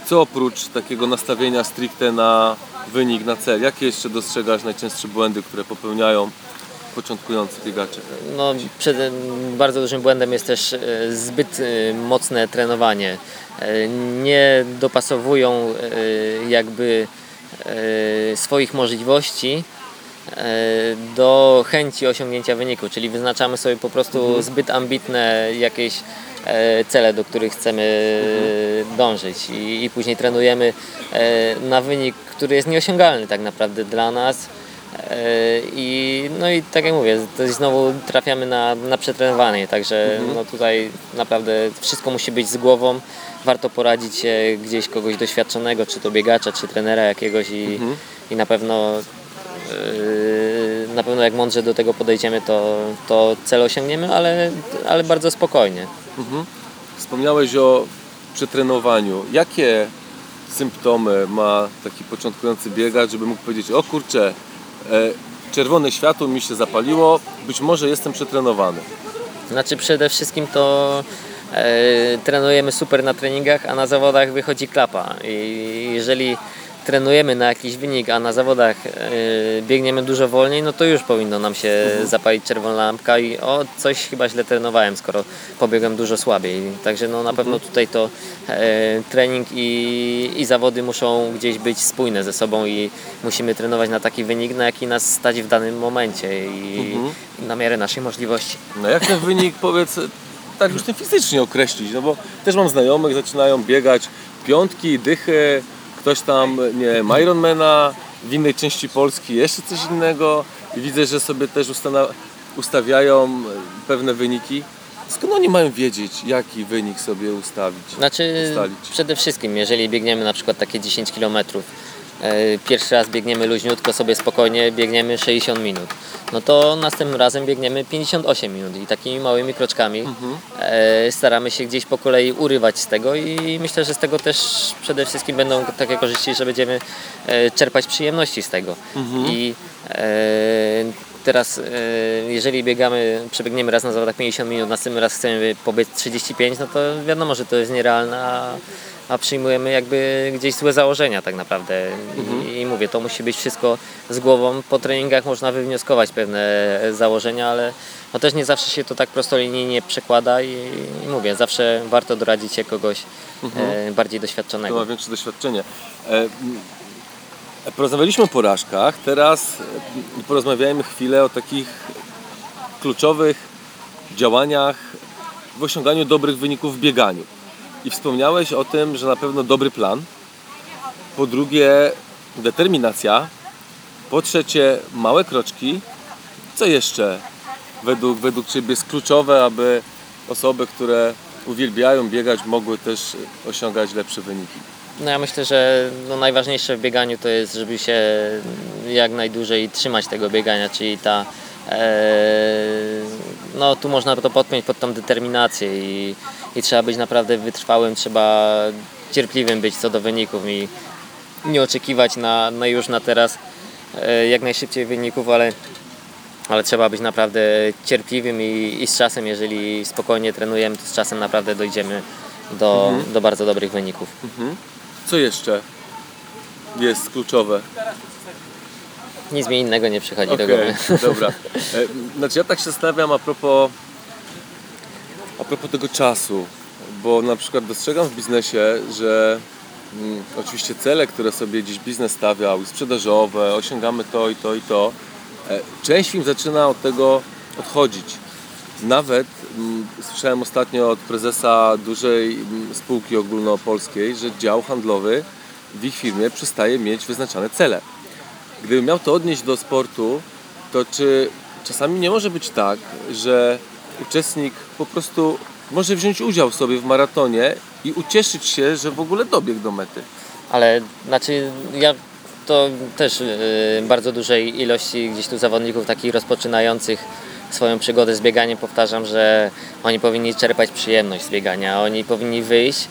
Co 0.05 0.21
oprócz 0.21 0.67
takiego 0.67 1.07
nastawienia 1.07 1.63
stricte 1.63 2.11
na 2.11 2.55
wynik, 2.93 3.25
na 3.25 3.35
cel, 3.35 3.61
jakie 3.61 3.85
jeszcze 3.85 4.09
dostrzegasz 4.09 4.63
najczęstsze 4.63 5.07
błędy, 5.07 5.43
które 5.43 5.63
popełniają 5.63 6.29
początkujący 6.95 7.55
biegacze? 7.65 8.01
No, 8.37 8.53
przed, 8.79 8.97
bardzo 9.57 9.81
dużym 9.81 10.01
błędem 10.01 10.33
jest 10.33 10.47
też 10.47 10.73
e, 10.73 10.79
zbyt 11.15 11.61
mocne 12.07 12.47
trenowanie. 12.47 13.17
Nie 14.23 14.65
dopasowują 14.79 15.73
jakby 16.47 17.07
swoich 18.35 18.73
możliwości 18.73 19.63
e, 20.37 20.43
do 21.15 21.65
chęci 21.67 22.07
osiągnięcia 22.07 22.55
wyniku, 22.55 22.89
czyli 22.89 23.09
wyznaczamy 23.09 23.57
sobie 23.57 23.77
po 23.77 23.89
prostu 23.89 24.41
zbyt 24.41 24.69
ambitne 24.69 25.49
jakieś 25.59 25.93
e, 26.45 26.85
cele, 26.85 27.13
do 27.13 27.23
których 27.23 27.53
chcemy 27.53 27.81
e, 28.93 28.97
dążyć. 28.97 29.49
I, 29.49 29.83
i 29.83 29.89
później 29.89 30.15
trenujemy 30.17 30.73
e, 31.13 31.55
na 31.55 31.81
wynik, 31.81 32.15
który 32.15 32.55
jest 32.55 32.67
nieosiągalny 32.67 33.27
tak 33.27 33.41
naprawdę 33.41 33.85
dla 33.85 34.11
nas. 34.11 34.49
E, 34.97 35.61
I, 35.75 36.29
no 36.39 36.51
i 36.51 36.63
tak 36.63 36.85
jak 36.85 36.93
mówię, 36.93 37.19
znowu 37.45 37.93
trafiamy 38.07 38.45
na, 38.45 38.75
na 38.75 38.97
przetrenowanie, 38.97 39.67
także 39.67 40.19
no 40.35 40.45
tutaj 40.45 40.89
naprawdę 41.13 41.51
wszystko 41.81 42.11
musi 42.11 42.31
być 42.31 42.49
z 42.49 42.57
głową. 42.57 42.99
Warto 43.45 43.69
poradzić 43.69 44.15
się 44.15 44.33
gdzieś 44.63 44.87
kogoś 44.87 45.17
doświadczonego, 45.17 45.85
czy 45.85 45.99
to 45.99 46.11
biegacza, 46.11 46.51
czy 46.51 46.67
trenera 46.67 47.03
jakiegoś 47.03 47.49
i, 47.49 47.79
i 48.31 48.35
na 48.35 48.45
pewno 48.45 48.99
e, 48.99 50.93
na 50.95 51.03
pewno 51.03 51.23
jak 51.23 51.33
mądrze 51.33 51.63
do 51.63 51.73
tego 51.73 51.93
podejdziemy, 51.93 52.41
to, 52.41 52.77
to 53.07 53.35
cel 53.45 53.61
osiągniemy, 53.61 54.15
ale, 54.15 54.51
ale 54.87 55.03
bardzo 55.03 55.31
spokojnie. 55.31 55.87
Wspomniałeś 56.97 57.55
o 57.55 57.85
przetrenowaniu. 58.33 59.25
Jakie 59.31 59.87
symptomy 60.49 61.27
ma 61.27 61.67
taki 61.83 62.03
początkujący 62.03 62.69
biegacz, 62.69 63.11
żeby 63.11 63.25
mógł 63.25 63.41
powiedzieć, 63.41 63.71
o 63.71 63.83
kurczę, 63.83 64.33
czerwone 65.51 65.91
światło 65.91 66.27
mi 66.27 66.41
się 66.41 66.55
zapaliło, 66.55 67.19
być 67.47 67.61
może 67.61 67.89
jestem 67.89 68.13
przetrenowany. 68.13 68.79
Znaczy 69.49 69.77
przede 69.77 70.09
wszystkim 70.09 70.47
to 70.47 71.03
e, 71.53 72.17
trenujemy 72.23 72.71
super 72.71 73.03
na 73.03 73.13
treningach, 73.13 73.65
a 73.65 73.75
na 73.75 73.87
zawodach 73.87 74.33
wychodzi 74.33 74.67
klapa. 74.67 75.15
I 75.23 75.89
jeżeli 75.93 76.37
trenujemy 76.89 77.35
na 77.35 77.45
jakiś 77.45 77.77
wynik, 77.77 78.09
a 78.09 78.19
na 78.19 78.33
zawodach 78.33 78.77
e, 78.87 78.91
biegniemy 79.61 80.03
dużo 80.03 80.27
wolniej, 80.27 80.63
no 80.63 80.73
to 80.73 80.85
już 80.85 81.03
powinno 81.03 81.39
nam 81.39 81.55
się 81.55 81.87
zapalić 82.03 82.43
czerwona 82.43 82.75
lampka 82.75 83.19
i 83.19 83.37
o, 83.37 83.65
coś 83.77 84.07
chyba 84.07 84.29
źle 84.29 84.43
trenowałem, 84.43 84.97
skoro 84.97 85.23
pobiegłem 85.59 85.95
dużo 85.95 86.17
słabiej. 86.17 86.61
Także 86.83 87.07
no 87.07 87.23
na 87.23 87.33
pewno 87.33 87.59
tutaj 87.59 87.87
to 87.87 88.09
e, 88.47 89.01
trening 89.09 89.47
i, 89.51 90.31
i 90.35 90.45
zawody 90.45 90.83
muszą 90.83 91.33
gdzieś 91.35 91.57
być 91.57 91.77
spójne 91.77 92.23
ze 92.23 92.33
sobą 92.33 92.65
i 92.65 92.89
musimy 93.23 93.55
trenować 93.55 93.89
na 93.89 93.99
taki 93.99 94.23
wynik, 94.23 94.55
na 94.55 94.65
jaki 94.65 94.87
nas 94.87 95.13
stać 95.13 95.41
w 95.41 95.47
danym 95.47 95.77
momencie 95.77 96.47
i, 96.47 96.97
i 97.39 97.45
na 97.45 97.55
miarę 97.55 97.77
naszej 97.77 98.03
możliwości. 98.03 98.57
No 98.81 98.89
jak 98.89 99.05
ten 99.05 99.19
wynik, 99.19 99.55
powiedz, 99.55 99.99
tak 100.59 100.73
już 100.73 100.81
ten 100.81 100.95
fizycznie 100.95 101.41
określić, 101.41 101.91
no 101.93 102.01
bo 102.01 102.17
też 102.45 102.55
mam 102.55 102.69
znajomych, 102.69 103.13
zaczynają 103.13 103.63
biegać 103.63 104.03
piątki, 104.45 104.99
dychy, 104.99 105.63
ktoś 105.99 106.21
tam, 106.21 106.57
nie 106.79 106.85
wiem, 106.85 107.09
Ironmana, 107.21 107.93
w 108.23 108.33
innej 108.33 108.53
części 108.55 108.89
Polski 108.89 109.35
jeszcze 109.35 109.61
coś 109.61 109.79
innego 109.91 110.45
i 110.77 110.81
widzę, 110.81 111.05
że 111.05 111.19
sobie 111.19 111.47
też 111.47 111.67
ustawiają 112.57 113.43
pewne 113.87 114.13
wyniki. 114.13 114.63
Skąd 115.09 115.33
oni 115.33 115.49
mają 115.49 115.71
wiedzieć, 115.71 116.11
jaki 116.25 116.65
wynik 116.65 116.99
sobie 116.99 117.33
ustawić? 117.33 117.89
Znaczy 117.97 118.47
ustalić? 118.49 118.77
przede 118.91 119.15
wszystkim, 119.15 119.57
jeżeli 119.57 119.89
biegniemy 119.89 120.23
na 120.23 120.33
przykład 120.33 120.57
takie 120.57 120.79
10 120.79 121.11
km, 121.11 121.37
pierwszy 122.67 122.95
raz 122.95 123.09
biegniemy 123.09 123.47
luźniutko 123.47 123.93
sobie 123.93 124.15
spokojnie, 124.15 124.71
biegniemy 124.71 125.17
60 125.17 125.59
minut, 125.59 125.87
no 126.33 126.41
to 126.41 126.75
następnym 126.75 127.19
razem 127.19 127.45
biegniemy 127.45 127.85
58 127.85 128.53
minut 128.53 128.77
i 128.77 128.87
takimi 128.87 129.19
małymi 129.19 129.53
kroczkami 129.53 130.03
e, 130.59 131.11
staramy 131.11 131.51
się 131.51 131.65
gdzieś 131.65 131.85
po 131.85 131.97
kolei 131.97 132.31
urywać 132.31 132.79
z 132.79 132.87
tego 132.87 133.15
i 133.15 133.59
myślę, 133.61 133.85
że 133.85 133.93
z 133.93 133.97
tego 133.97 134.19
też 134.19 134.37
przede 134.81 135.05
wszystkim 135.05 135.37
będą 135.37 135.65
takie 135.77 135.97
korzyści, 135.97 136.35
że 136.35 136.45
będziemy 136.45 136.79
e, 137.27 137.51
czerpać 137.51 137.87
przyjemności 137.87 138.41
z 138.41 138.49
tego. 138.49 138.75
I 139.29 139.53
e, 139.89 140.83
teraz 141.23 141.57
e, 141.57 141.61
jeżeli 142.27 142.63
biegamy, 142.63 143.21
przebiegniemy 143.31 143.71
raz 143.71 143.83
na 143.83 143.91
zawodach 143.91 144.15
50 144.15 144.49
minut, 144.49 144.69
następny 144.69 145.01
raz 145.01 145.13
chcemy 145.13 145.55
pobiec 145.65 145.89
35, 145.95 146.59
no 146.59 146.67
to 146.67 146.79
wiadomo, 147.05 147.35
że 147.35 147.45
to 147.45 147.55
jest 147.55 147.71
nierealne, 147.71 148.49
a, 149.09 149.17
przyjmujemy 149.17 149.71
jakby 149.71 150.31
gdzieś 150.35 150.55
złe 150.55 150.73
założenia 150.73 151.21
tak 151.21 151.35
naprawdę. 151.35 151.91
I, 152.47 152.59
I 152.59 152.65
mówię, 152.65 152.89
to 152.89 152.99
musi 152.99 153.23
być 153.23 153.37
wszystko 153.37 153.77
z 154.09 154.19
głową. 154.19 154.61
Po 154.69 154.79
treningach 154.79 155.25
można 155.25 155.51
wywnioskować 155.51 156.11
pewne 156.11 156.79
założenia, 156.91 157.47
ale 157.47 157.73
no 158.13 158.19
też 158.19 158.33
nie 158.33 158.45
zawsze 158.45 158.69
się 158.69 158.83
to 158.83 158.95
tak 158.95 159.09
prostolinijnie 159.09 159.81
przekłada 159.81 160.41
i, 160.41 160.55
i 161.03 161.07
mówię, 161.07 161.35
zawsze 161.35 161.81
warto 161.89 162.15
doradzić 162.15 162.53
się 162.53 162.63
kogoś 162.63 163.03
e, 163.55 163.91
bardziej 163.91 164.19
doświadczonego. 164.19 164.75
ma 164.75 164.85
większe 164.85 165.09
doświadczenie. 165.09 165.63
E, 166.09 166.29
Porozmawialiśmy 167.75 168.23
o 168.23 168.27
porażkach, 168.27 168.95
teraz 169.05 169.57
e, 170.19 170.23
porozmawiajmy 170.27 170.83
chwilę 170.83 171.23
o 171.23 171.29
takich 171.29 171.67
kluczowych 172.81 173.37
działaniach 174.15 174.75
w 175.57 175.63
osiąganiu 175.63 176.05
dobrych 176.05 176.37
wyników 176.37 176.77
w 176.77 176.79
bieganiu. 176.79 177.23
I 177.85 177.89
wspomniałeś 177.89 178.53
o 178.53 178.65
tym, 178.65 178.97
że 178.97 179.07
na 179.07 179.15
pewno 179.15 179.43
dobry 179.43 179.71
plan, 179.71 180.01
po 181.17 181.27
drugie 181.27 181.91
determinacja, 182.35 183.27
po 184.09 184.21
trzecie 184.21 184.77
małe 184.93 185.23
kroczki. 185.23 185.81
Co 186.55 186.65
jeszcze 186.65 187.19
według, 187.83 188.19
według 188.19 188.47
Ciebie 188.47 188.69
jest 188.69 188.85
kluczowe, 188.85 189.45
aby 189.45 189.81
osoby, 190.29 190.67
które 190.67 191.13
uwielbiają 191.45 192.09
biegać, 192.09 192.39
mogły 192.45 192.77
też 192.77 193.17
osiągać 193.49 193.93
lepsze 193.93 194.21
wyniki? 194.21 194.59
No 194.99 195.11
ja 195.11 195.19
myślę, 195.19 195.45
że 195.45 195.89
no 196.09 196.17
najważniejsze 196.17 196.77
w 196.77 196.81
bieganiu 196.81 197.17
to 197.17 197.29
jest, 197.29 197.53
żeby 197.53 197.77
się 197.77 198.01
jak 198.87 199.11
najdłużej 199.11 199.69
trzymać 199.69 200.07
tego 200.07 200.29
biegania, 200.29 200.69
czyli 200.69 200.97
ta 200.97 201.25
no 203.55 203.75
tu 203.75 203.89
można 203.89 204.15
to 204.15 204.29
podpiąć 204.29 204.65
pod 204.65 204.79
tą 204.79 204.93
determinację 204.93 205.79
i, 205.79 206.15
i 206.55 206.61
trzeba 206.61 206.83
być 206.83 206.97
naprawdę 206.97 207.37
wytrwałym, 207.37 207.95
trzeba 207.95 208.55
cierpliwym 209.11 209.61
być 209.61 209.75
co 209.75 209.89
do 209.89 210.01
wyników 210.01 210.47
i 210.47 210.67
nie 211.45 211.61
oczekiwać 211.61 212.15
na, 212.15 212.51
na 212.51 212.67
już 212.67 212.87
na 212.87 212.99
teraz 212.99 213.37
e, 214.01 214.27
jak 214.27 214.41
najszybciej 214.41 214.85
wyników, 214.85 215.29
ale 215.29 215.53
ale 216.49 216.63
trzeba 216.63 216.89
być 216.89 217.01
naprawdę 217.01 217.41
cierpliwym 217.85 218.41
i, 218.41 218.77
i 218.81 218.87
z 218.87 218.97
czasem, 218.97 219.27
jeżeli 219.27 219.85
spokojnie 219.85 220.33
trenujemy, 220.33 220.77
to 220.77 220.83
z 220.85 220.93
czasem 220.93 221.19
naprawdę 221.19 221.55
dojdziemy 221.55 222.01
do, 222.51 222.93
do 223.13 223.21
bardzo 223.21 223.45
dobrych 223.45 223.71
wyników. 223.71 224.09
Co 225.07 225.17
jeszcze 225.17 225.61
jest 226.79 227.09
kluczowe? 227.09 227.61
Nic 229.31 229.47
mi 229.47 229.59
innego 229.59 229.87
nie 229.87 230.01
przychodzi 230.01 230.37
do 230.37 230.43
Okej, 230.43 230.47
głowy. 230.47 230.73
dobra. 231.07 231.27
E, 231.27 231.33
Znaczy 232.17 232.37
ja 232.39 232.43
tak 232.43 232.59
się 232.59 232.65
zastanawiam 232.65 233.11
a 233.11 233.19
propos, 233.19 233.71
a 235.39 235.43
propos 235.43 235.71
tego 235.71 235.89
czasu, 235.89 236.45
bo 237.03 237.21
na 237.21 237.35
przykład 237.35 237.65
dostrzegam 237.65 238.07
w 238.07 238.15
biznesie, 238.15 238.77
że 238.97 239.39
mm, 240.01 240.23
oczywiście 240.37 240.75
cele, 240.75 241.07
które 241.07 241.31
sobie 241.31 241.63
gdzieś 241.63 241.79
biznes 241.79 242.11
stawiał, 242.11 242.65
sprzedażowe, 242.65 243.55
osiągamy 243.55 244.03
to 244.03 244.29
i 244.29 244.35
to 244.35 244.55
i 244.55 244.61
to, 244.61 244.91
e, 245.49 245.59
część 245.83 246.09
firm 246.09 246.23
zaczyna 246.23 246.67
od 246.67 246.81
tego 246.81 247.21
odchodzić. 247.59 248.15
Nawet 248.83 249.27
mm, 249.57 249.87
słyszałem 250.11 250.41
ostatnio 250.41 250.89
od 250.91 250.99
prezesa 250.99 251.77
dużej 251.85 252.33
mm, 252.35 252.75
spółki 252.75 253.17
ogólnopolskiej, 253.17 254.15
że 254.15 254.31
dział 254.39 254.61
handlowy 254.61 255.23
w 255.75 255.83
ich 255.85 255.95
firmie 255.95 256.29
przestaje 256.29 256.79
mieć 256.79 257.05
wyznaczane 257.05 257.49
cele. 257.49 257.81
Gdybym 258.63 258.85
miał 258.85 258.99
to 258.99 259.13
odnieść 259.13 259.41
do 259.41 259.57
sportu, 259.57 260.21
to 260.73 260.85
czy 260.91 261.29
czasami 261.63 261.99
nie 261.99 262.09
może 262.09 262.29
być 262.29 262.49
tak, 262.49 262.79
że 263.11 263.59
uczestnik 264.01 264.53
po 264.77 264.85
prostu 264.85 265.37
może 265.71 265.95
wziąć 265.95 266.21
udział 266.21 266.51
sobie 266.51 266.77
w 266.77 266.85
maratonie 266.85 267.55
i 267.85 267.91
ucieszyć 267.91 268.45
się, 268.45 268.77
że 268.77 268.91
w 268.91 268.99
ogóle 268.99 269.25
dobiegł 269.25 269.59
do 269.59 269.71
mety? 269.71 270.01
Ale 270.51 270.81
znaczy 271.07 271.51
ja 271.73 271.95
to 272.45 272.69
też 272.97 273.19
yy, 273.19 273.27
bardzo 273.87 274.11
dużej 274.11 274.61
ilości 274.61 275.09
gdzieś 275.09 275.27
tu 275.27 275.37
zawodników 275.37 275.85
takich 275.85 276.13
rozpoczynających 276.13 276.99
swoją 277.51 277.79
przygodę 277.79 278.15
z 278.15 278.21
bieganiem 278.21 278.57
powtarzam, 278.57 279.05
że 279.05 279.51
oni 279.83 279.99
powinni 279.99 280.35
czerpać 280.35 280.71
przyjemność 280.71 281.23
z 281.23 281.29
biegania, 281.29 281.81
oni 281.81 282.03
powinni 282.03 282.41
wyjść 282.41 282.87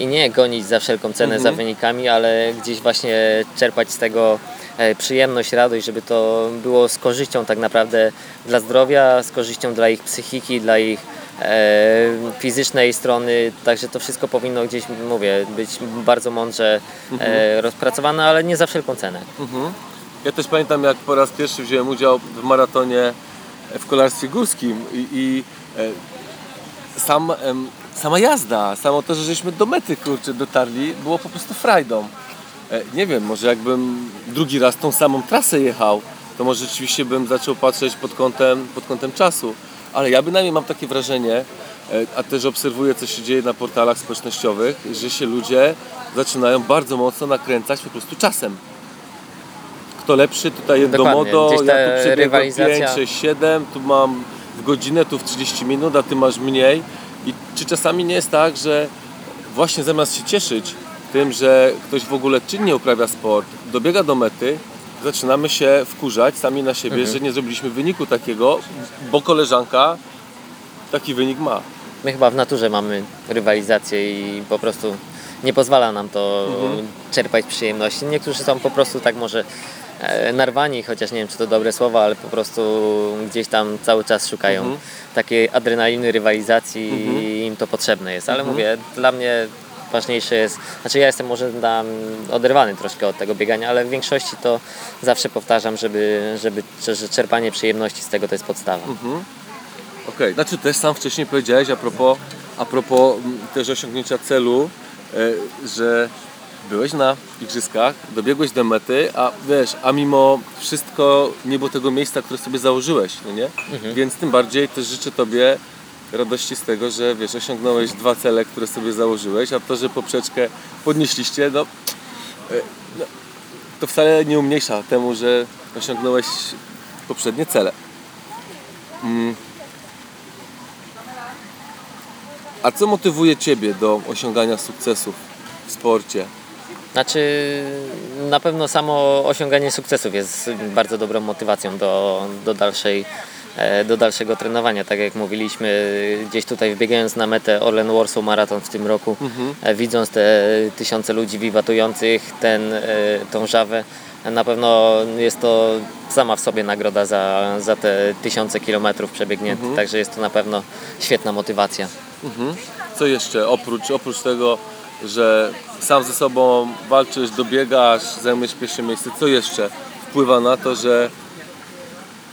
i 0.00 0.06
nie 0.06 0.30
gonić 0.30 0.66
za 0.66 0.80
wszelką 0.80 1.12
cenę 1.12 1.40
za 1.40 1.52
wynikami, 1.52 2.08
ale 2.08 2.52
gdzieś 2.62 2.80
właśnie 2.80 3.44
czerpać 3.56 3.90
z 3.90 3.98
tego 3.98 4.38
e, 4.78 4.94
przyjemność, 4.94 5.52
radość, 5.52 5.86
żeby 5.86 6.02
to 6.02 6.48
było 6.62 6.88
z 6.88 6.98
korzyścią 6.98 7.44
tak 7.44 7.58
naprawdę 7.58 8.12
dla 8.46 8.60
zdrowia, 8.60 9.22
z 9.22 9.30
korzyścią 9.30 9.74
dla 9.74 9.88
ich 9.88 10.02
psychiki, 10.02 10.60
dla 10.60 10.78
ich 10.78 11.00
e, 11.40 12.08
fizycznej 12.38 12.92
strony, 12.92 13.52
także 13.64 13.88
to 13.88 14.00
wszystko 14.00 14.28
powinno 14.28 14.64
gdzieś, 14.64 14.84
mówię, 15.08 15.46
być 15.56 15.70
bardzo 16.04 16.30
mądrze 16.30 16.80
e, 17.20 17.60
rozpracowane, 17.60 18.24
ale 18.24 18.44
nie 18.44 18.56
za 18.56 18.66
wszelką 18.66 18.96
cenę. 18.96 19.20
Mhm. 19.40 19.72
Ja 20.24 20.32
też 20.32 20.46
pamiętam, 20.46 20.84
jak 20.84 20.96
po 20.96 21.14
raz 21.14 21.30
pierwszy 21.30 21.62
wziąłem 21.62 21.88
udział 21.88 22.18
w 22.18 22.42
maratonie 22.42 23.12
w 23.78 23.86
kolarstwie 23.86 24.28
górskim 24.28 24.84
i, 24.92 25.06
i 25.12 25.44
e, 25.78 27.00
sam, 27.00 27.32
sama 28.02 28.18
jazda, 28.18 28.76
samo 28.76 29.02
to, 29.02 29.14
że 29.14 29.24
żeśmy 29.24 29.52
do 29.52 29.66
mety 29.66 29.96
kurczę 29.96 30.34
dotarli, 30.34 30.94
było 31.02 31.18
po 31.18 31.28
prostu 31.28 31.54
frajdą. 31.54 32.08
E, 32.70 32.80
nie 32.94 33.06
wiem, 33.06 33.24
może 33.24 33.46
jakbym 33.46 34.10
drugi 34.26 34.58
raz 34.58 34.76
tą 34.76 34.92
samą 34.92 35.22
trasę 35.22 35.60
jechał, 35.60 36.00
to 36.38 36.44
może 36.44 36.66
rzeczywiście 36.66 37.04
bym 37.04 37.26
zaczął 37.26 37.54
patrzeć 37.54 37.94
pod 37.96 38.14
kątem, 38.14 38.66
pod 38.74 38.84
kątem 38.84 39.12
czasu. 39.12 39.54
Ale 39.92 40.10
ja 40.10 40.22
bynajmniej 40.22 40.52
mam 40.52 40.64
takie 40.64 40.86
wrażenie, 40.86 41.34
e, 41.34 41.44
a 42.16 42.22
też 42.22 42.44
obserwuję, 42.44 42.94
co 42.94 43.06
się 43.06 43.22
dzieje 43.22 43.42
na 43.42 43.54
portalach 43.54 43.98
społecznościowych, 43.98 44.76
że 44.92 45.10
się 45.10 45.26
ludzie 45.26 45.74
zaczynają 46.16 46.58
bardzo 46.62 46.96
mocno 46.96 47.26
nakręcać 47.26 47.80
po 47.80 47.90
prostu 47.90 48.16
czasem. 48.16 48.56
Kto 49.98 50.16
lepszy, 50.16 50.50
tutaj 50.50 50.88
do 50.88 50.96
Dokładnie. 50.96 51.32
modo, 51.32 51.50
ja 51.52 51.58
tu 51.58 52.00
przebiegłem 52.00 52.16
rywalizacja- 52.16 52.86
5, 52.86 52.90
6, 52.94 53.20
7, 53.20 53.66
tu 53.74 53.80
mam 53.80 54.24
w 54.58 54.62
godzinę, 54.62 55.04
tu 55.04 55.18
w 55.18 55.24
30 55.24 55.64
minut, 55.64 55.96
a 55.96 56.02
ty 56.02 56.16
masz 56.16 56.38
mniej. 56.38 56.82
I 57.26 57.34
czy 57.54 57.64
czasami 57.64 58.04
nie 58.04 58.14
jest 58.14 58.30
tak, 58.30 58.56
że 58.56 58.86
właśnie 59.54 59.84
zamiast 59.84 60.16
się 60.16 60.24
cieszyć 60.24 60.74
tym, 61.12 61.32
że 61.32 61.72
ktoś 61.88 62.02
w 62.04 62.12
ogóle 62.14 62.40
czynnie 62.46 62.76
uprawia 62.76 63.06
sport, 63.08 63.46
dobiega 63.72 64.02
do 64.02 64.14
mety, 64.14 64.58
zaczynamy 65.04 65.48
się 65.48 65.82
wkurzać 65.86 66.36
sami 66.36 66.62
na 66.62 66.74
siebie, 66.74 66.96
Mhm. 66.96 67.12
że 67.14 67.20
nie 67.20 67.32
zrobiliśmy 67.32 67.70
wyniku 67.70 68.06
takiego, 68.06 68.58
bo 69.12 69.22
koleżanka 69.22 69.96
taki 70.92 71.14
wynik 71.14 71.38
ma. 71.38 71.60
My 72.04 72.12
chyba 72.12 72.30
w 72.30 72.34
naturze 72.34 72.70
mamy 72.70 73.02
rywalizację 73.28 74.20
i 74.38 74.42
po 74.42 74.58
prostu 74.58 74.96
nie 75.44 75.52
pozwala 75.52 75.92
nam 75.92 76.08
to 76.08 76.46
czerpać 77.12 77.46
przyjemności. 77.46 78.04
Niektórzy 78.06 78.44
są 78.44 78.60
po 78.60 78.70
prostu 78.70 79.00
tak 79.00 79.16
może 79.16 79.44
narwani, 80.32 80.82
chociaż 80.82 81.12
nie 81.12 81.18
wiem 81.18 81.28
czy 81.28 81.38
to 81.38 81.46
dobre 81.46 81.72
słowa, 81.72 82.02
ale 82.02 82.16
po 82.16 82.28
prostu 82.28 82.62
gdzieś 83.30 83.48
tam 83.48 83.78
cały 83.82 84.04
czas 84.04 84.28
szukają 84.28 84.76
takiej 85.14 85.48
adrenaliny, 85.52 86.12
rywalizacji 86.12 86.90
i 87.06 87.46
im 87.46 87.56
to 87.56 87.66
potrzebne 87.66 88.14
jest. 88.14 88.28
Ale 88.28 88.44
mówię, 88.44 88.78
dla 88.94 89.12
mnie 89.12 89.46
ważniejsze 89.92 90.34
jest, 90.34 90.58
znaczy 90.80 90.98
ja 90.98 91.06
jestem 91.06 91.26
może 91.26 91.52
tam 91.52 91.86
oderwany 92.30 92.76
troszkę 92.76 93.06
od 93.06 93.18
tego 93.18 93.34
biegania, 93.34 93.70
ale 93.70 93.84
w 93.84 93.88
większości 93.90 94.36
to 94.42 94.60
zawsze 95.02 95.28
powtarzam, 95.28 95.76
żeby, 95.76 96.34
żeby 96.42 96.62
że 96.82 97.08
czerpanie 97.08 97.52
przyjemności 97.52 98.02
z 98.02 98.08
tego 98.08 98.28
to 98.28 98.34
jest 98.34 98.44
podstawa. 98.44 98.86
Okej, 100.08 100.34
znaczy 100.34 100.58
też 100.58 100.76
sam 100.76 100.94
wcześniej 100.94 101.26
powiedziałeś 101.26 101.70
a 101.70 101.76
propos, 101.76 102.18
a 102.58 102.64
propos 102.64 103.16
m, 103.24 103.38
też 103.54 103.68
osiągnięcia 103.68 104.18
celu, 104.18 104.70
e, 105.14 105.16
że 105.68 106.08
byłeś 106.68 106.92
na 106.92 107.16
igrzyskach, 107.42 107.94
dobiegłeś 108.14 108.50
do 108.50 108.64
mety, 108.64 109.08
a 109.14 109.32
wiesz, 109.48 109.76
a 109.82 109.92
mimo 109.92 110.40
wszystko 110.58 111.32
nie 111.44 111.58
było 111.58 111.70
tego 111.70 111.90
miejsca, 111.90 112.22
które 112.22 112.38
sobie 112.38 112.58
założyłeś, 112.58 113.12
no 113.26 113.32
nie? 113.32 113.48
Więc 113.94 114.14
tym 114.14 114.30
bardziej 114.30 114.68
też 114.68 114.86
życzę 114.86 115.12
Tobie 115.12 115.58
radości 116.12 116.56
z 116.56 116.60
tego, 116.60 116.90
że 116.90 117.14
wiesz, 117.14 117.34
osiągnąłeś 117.34 117.92
dwa 117.92 118.14
cele, 118.14 118.44
które 118.44 118.66
sobie 118.66 118.92
założyłeś, 118.92 119.52
a 119.52 119.60
to, 119.60 119.76
że 119.76 119.88
poprzeczkę 119.88 120.48
podnieśliście, 120.84 121.50
no, 121.54 121.60
e, 121.60 122.54
no 122.98 123.04
to 123.80 123.86
wcale 123.86 124.24
nie 124.24 124.38
umniejsza 124.38 124.82
temu, 124.82 125.14
że 125.14 125.46
osiągnąłeś 125.76 126.26
poprzednie 127.08 127.46
cele. 127.46 127.72
A 132.62 132.72
co 132.72 132.86
motywuje 132.86 133.36
Ciebie 133.36 133.74
do 133.74 134.00
osiągania 134.08 134.58
sukcesów 134.58 135.14
w 135.66 135.72
sporcie? 135.72 136.26
Znaczy, 136.92 137.20
na 138.30 138.40
pewno 138.40 138.68
samo 138.68 139.22
osiąganie 139.24 139.70
sukcesów 139.70 140.14
jest 140.14 140.50
bardzo 140.74 140.98
dobrą 140.98 141.20
motywacją 141.20 141.78
do, 141.78 142.22
do, 142.44 142.54
dalszej, 142.54 143.04
e, 143.56 143.84
do 143.84 143.96
dalszego 143.96 144.36
trenowania. 144.36 144.84
Tak 144.84 144.98
jak 144.98 145.14
mówiliśmy, 145.14 145.88
gdzieś 146.30 146.44
tutaj 146.44 146.74
wbiegając 146.74 147.16
na 147.16 147.26
metę 147.26 147.60
Orlen 147.60 147.92
Warsaw 147.92 148.24
Marathon 148.24 148.60
w 148.60 148.68
tym 148.68 148.86
roku, 148.86 149.16
e, 149.62 149.74
widząc 149.74 150.10
te 150.10 150.46
tysiące 150.76 151.12
ludzi 151.12 151.38
wiwatujących, 151.38 152.22
ten, 152.40 152.72
e, 152.72 152.82
tą 153.32 153.46
żawę, 153.46 153.84
na 154.24 154.44
pewno 154.44 154.96
jest 155.18 155.40
to 155.40 155.70
sama 156.10 156.36
w 156.36 156.40
sobie 156.40 156.64
nagroda 156.64 157.06
za, 157.06 157.54
za 157.60 157.76
te 157.76 158.14
tysiące 158.22 158.60
kilometrów 158.60 159.10
przebiegniętych, 159.10 159.66
także 159.76 159.98
jest 159.98 160.14
to 160.14 160.20
na 160.20 160.30
pewno 160.30 160.62
świetna 161.00 161.32
motywacja. 161.32 161.88
Co 162.98 163.06
jeszcze? 163.06 163.48
Oprócz, 163.48 163.90
oprócz 163.90 164.18
tego, 164.18 164.58
że 165.04 165.52
sam 165.80 166.04
ze 166.04 166.12
sobą 166.12 166.68
walczysz, 166.88 167.30
dobiegasz, 167.30 168.02
zajmujesz 168.02 168.54
pierwsze 168.54 168.82
miejsce, 168.82 169.10
co 169.20 169.26
jeszcze 169.26 169.70
wpływa 170.10 170.40
na 170.40 170.56
to, 170.56 170.74
że, 170.74 171.10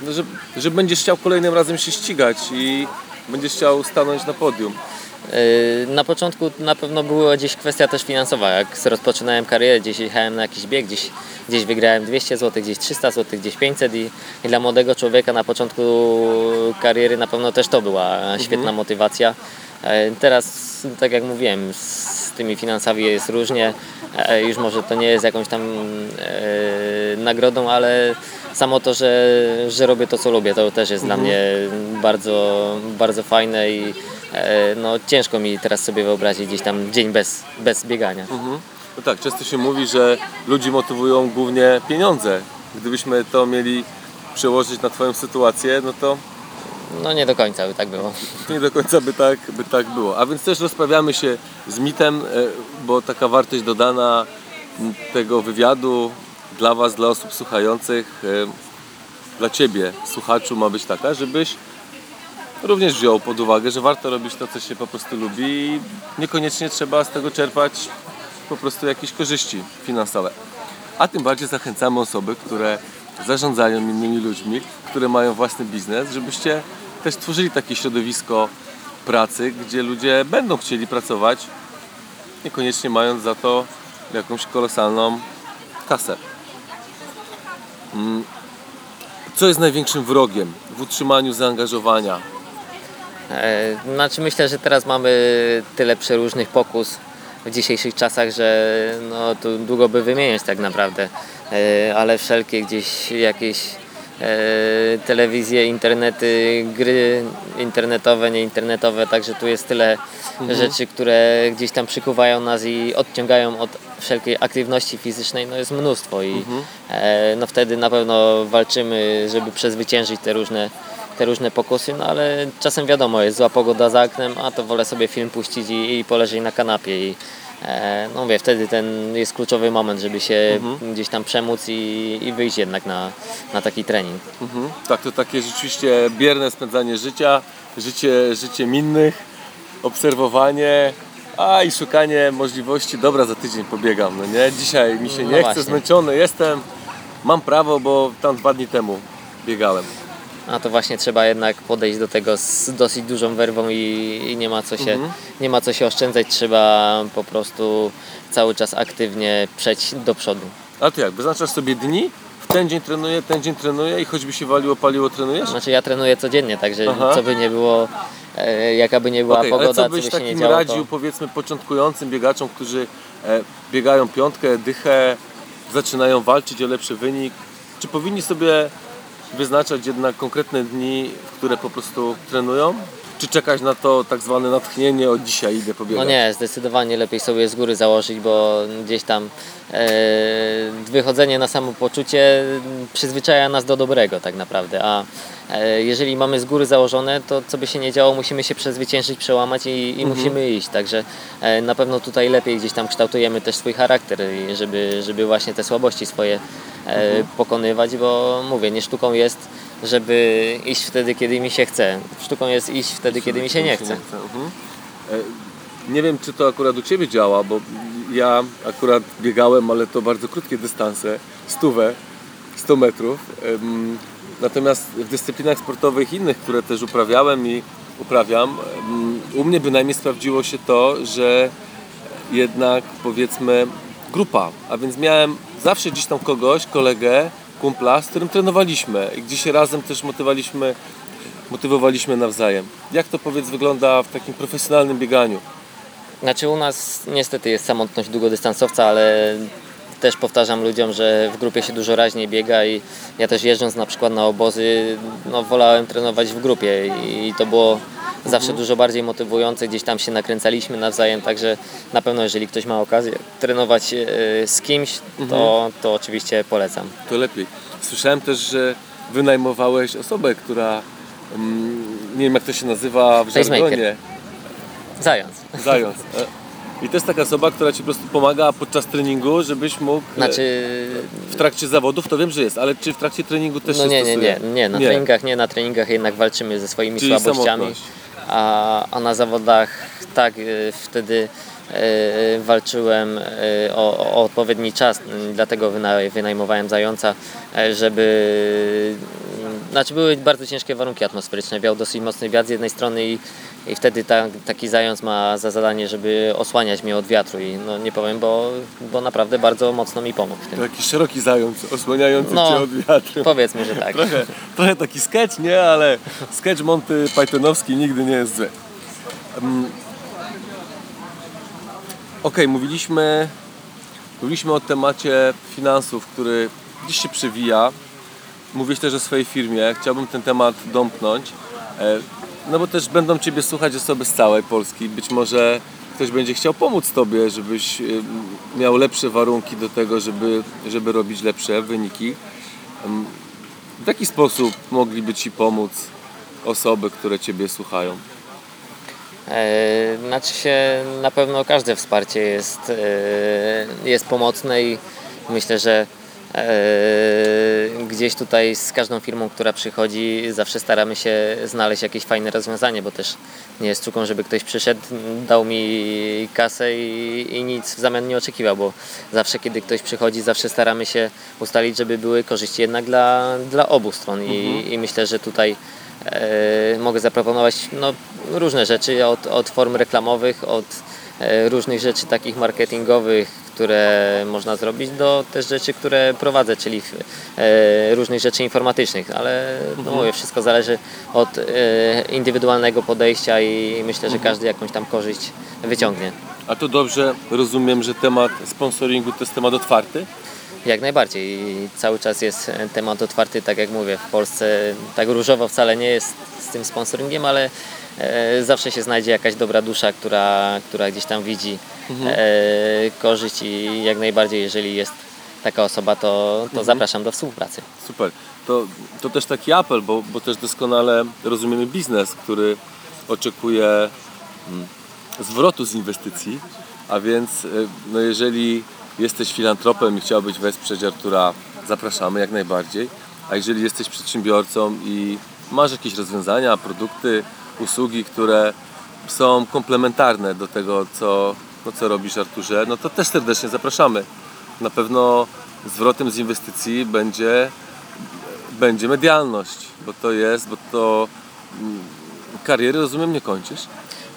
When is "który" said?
326.08-326.50, 422.12-422.58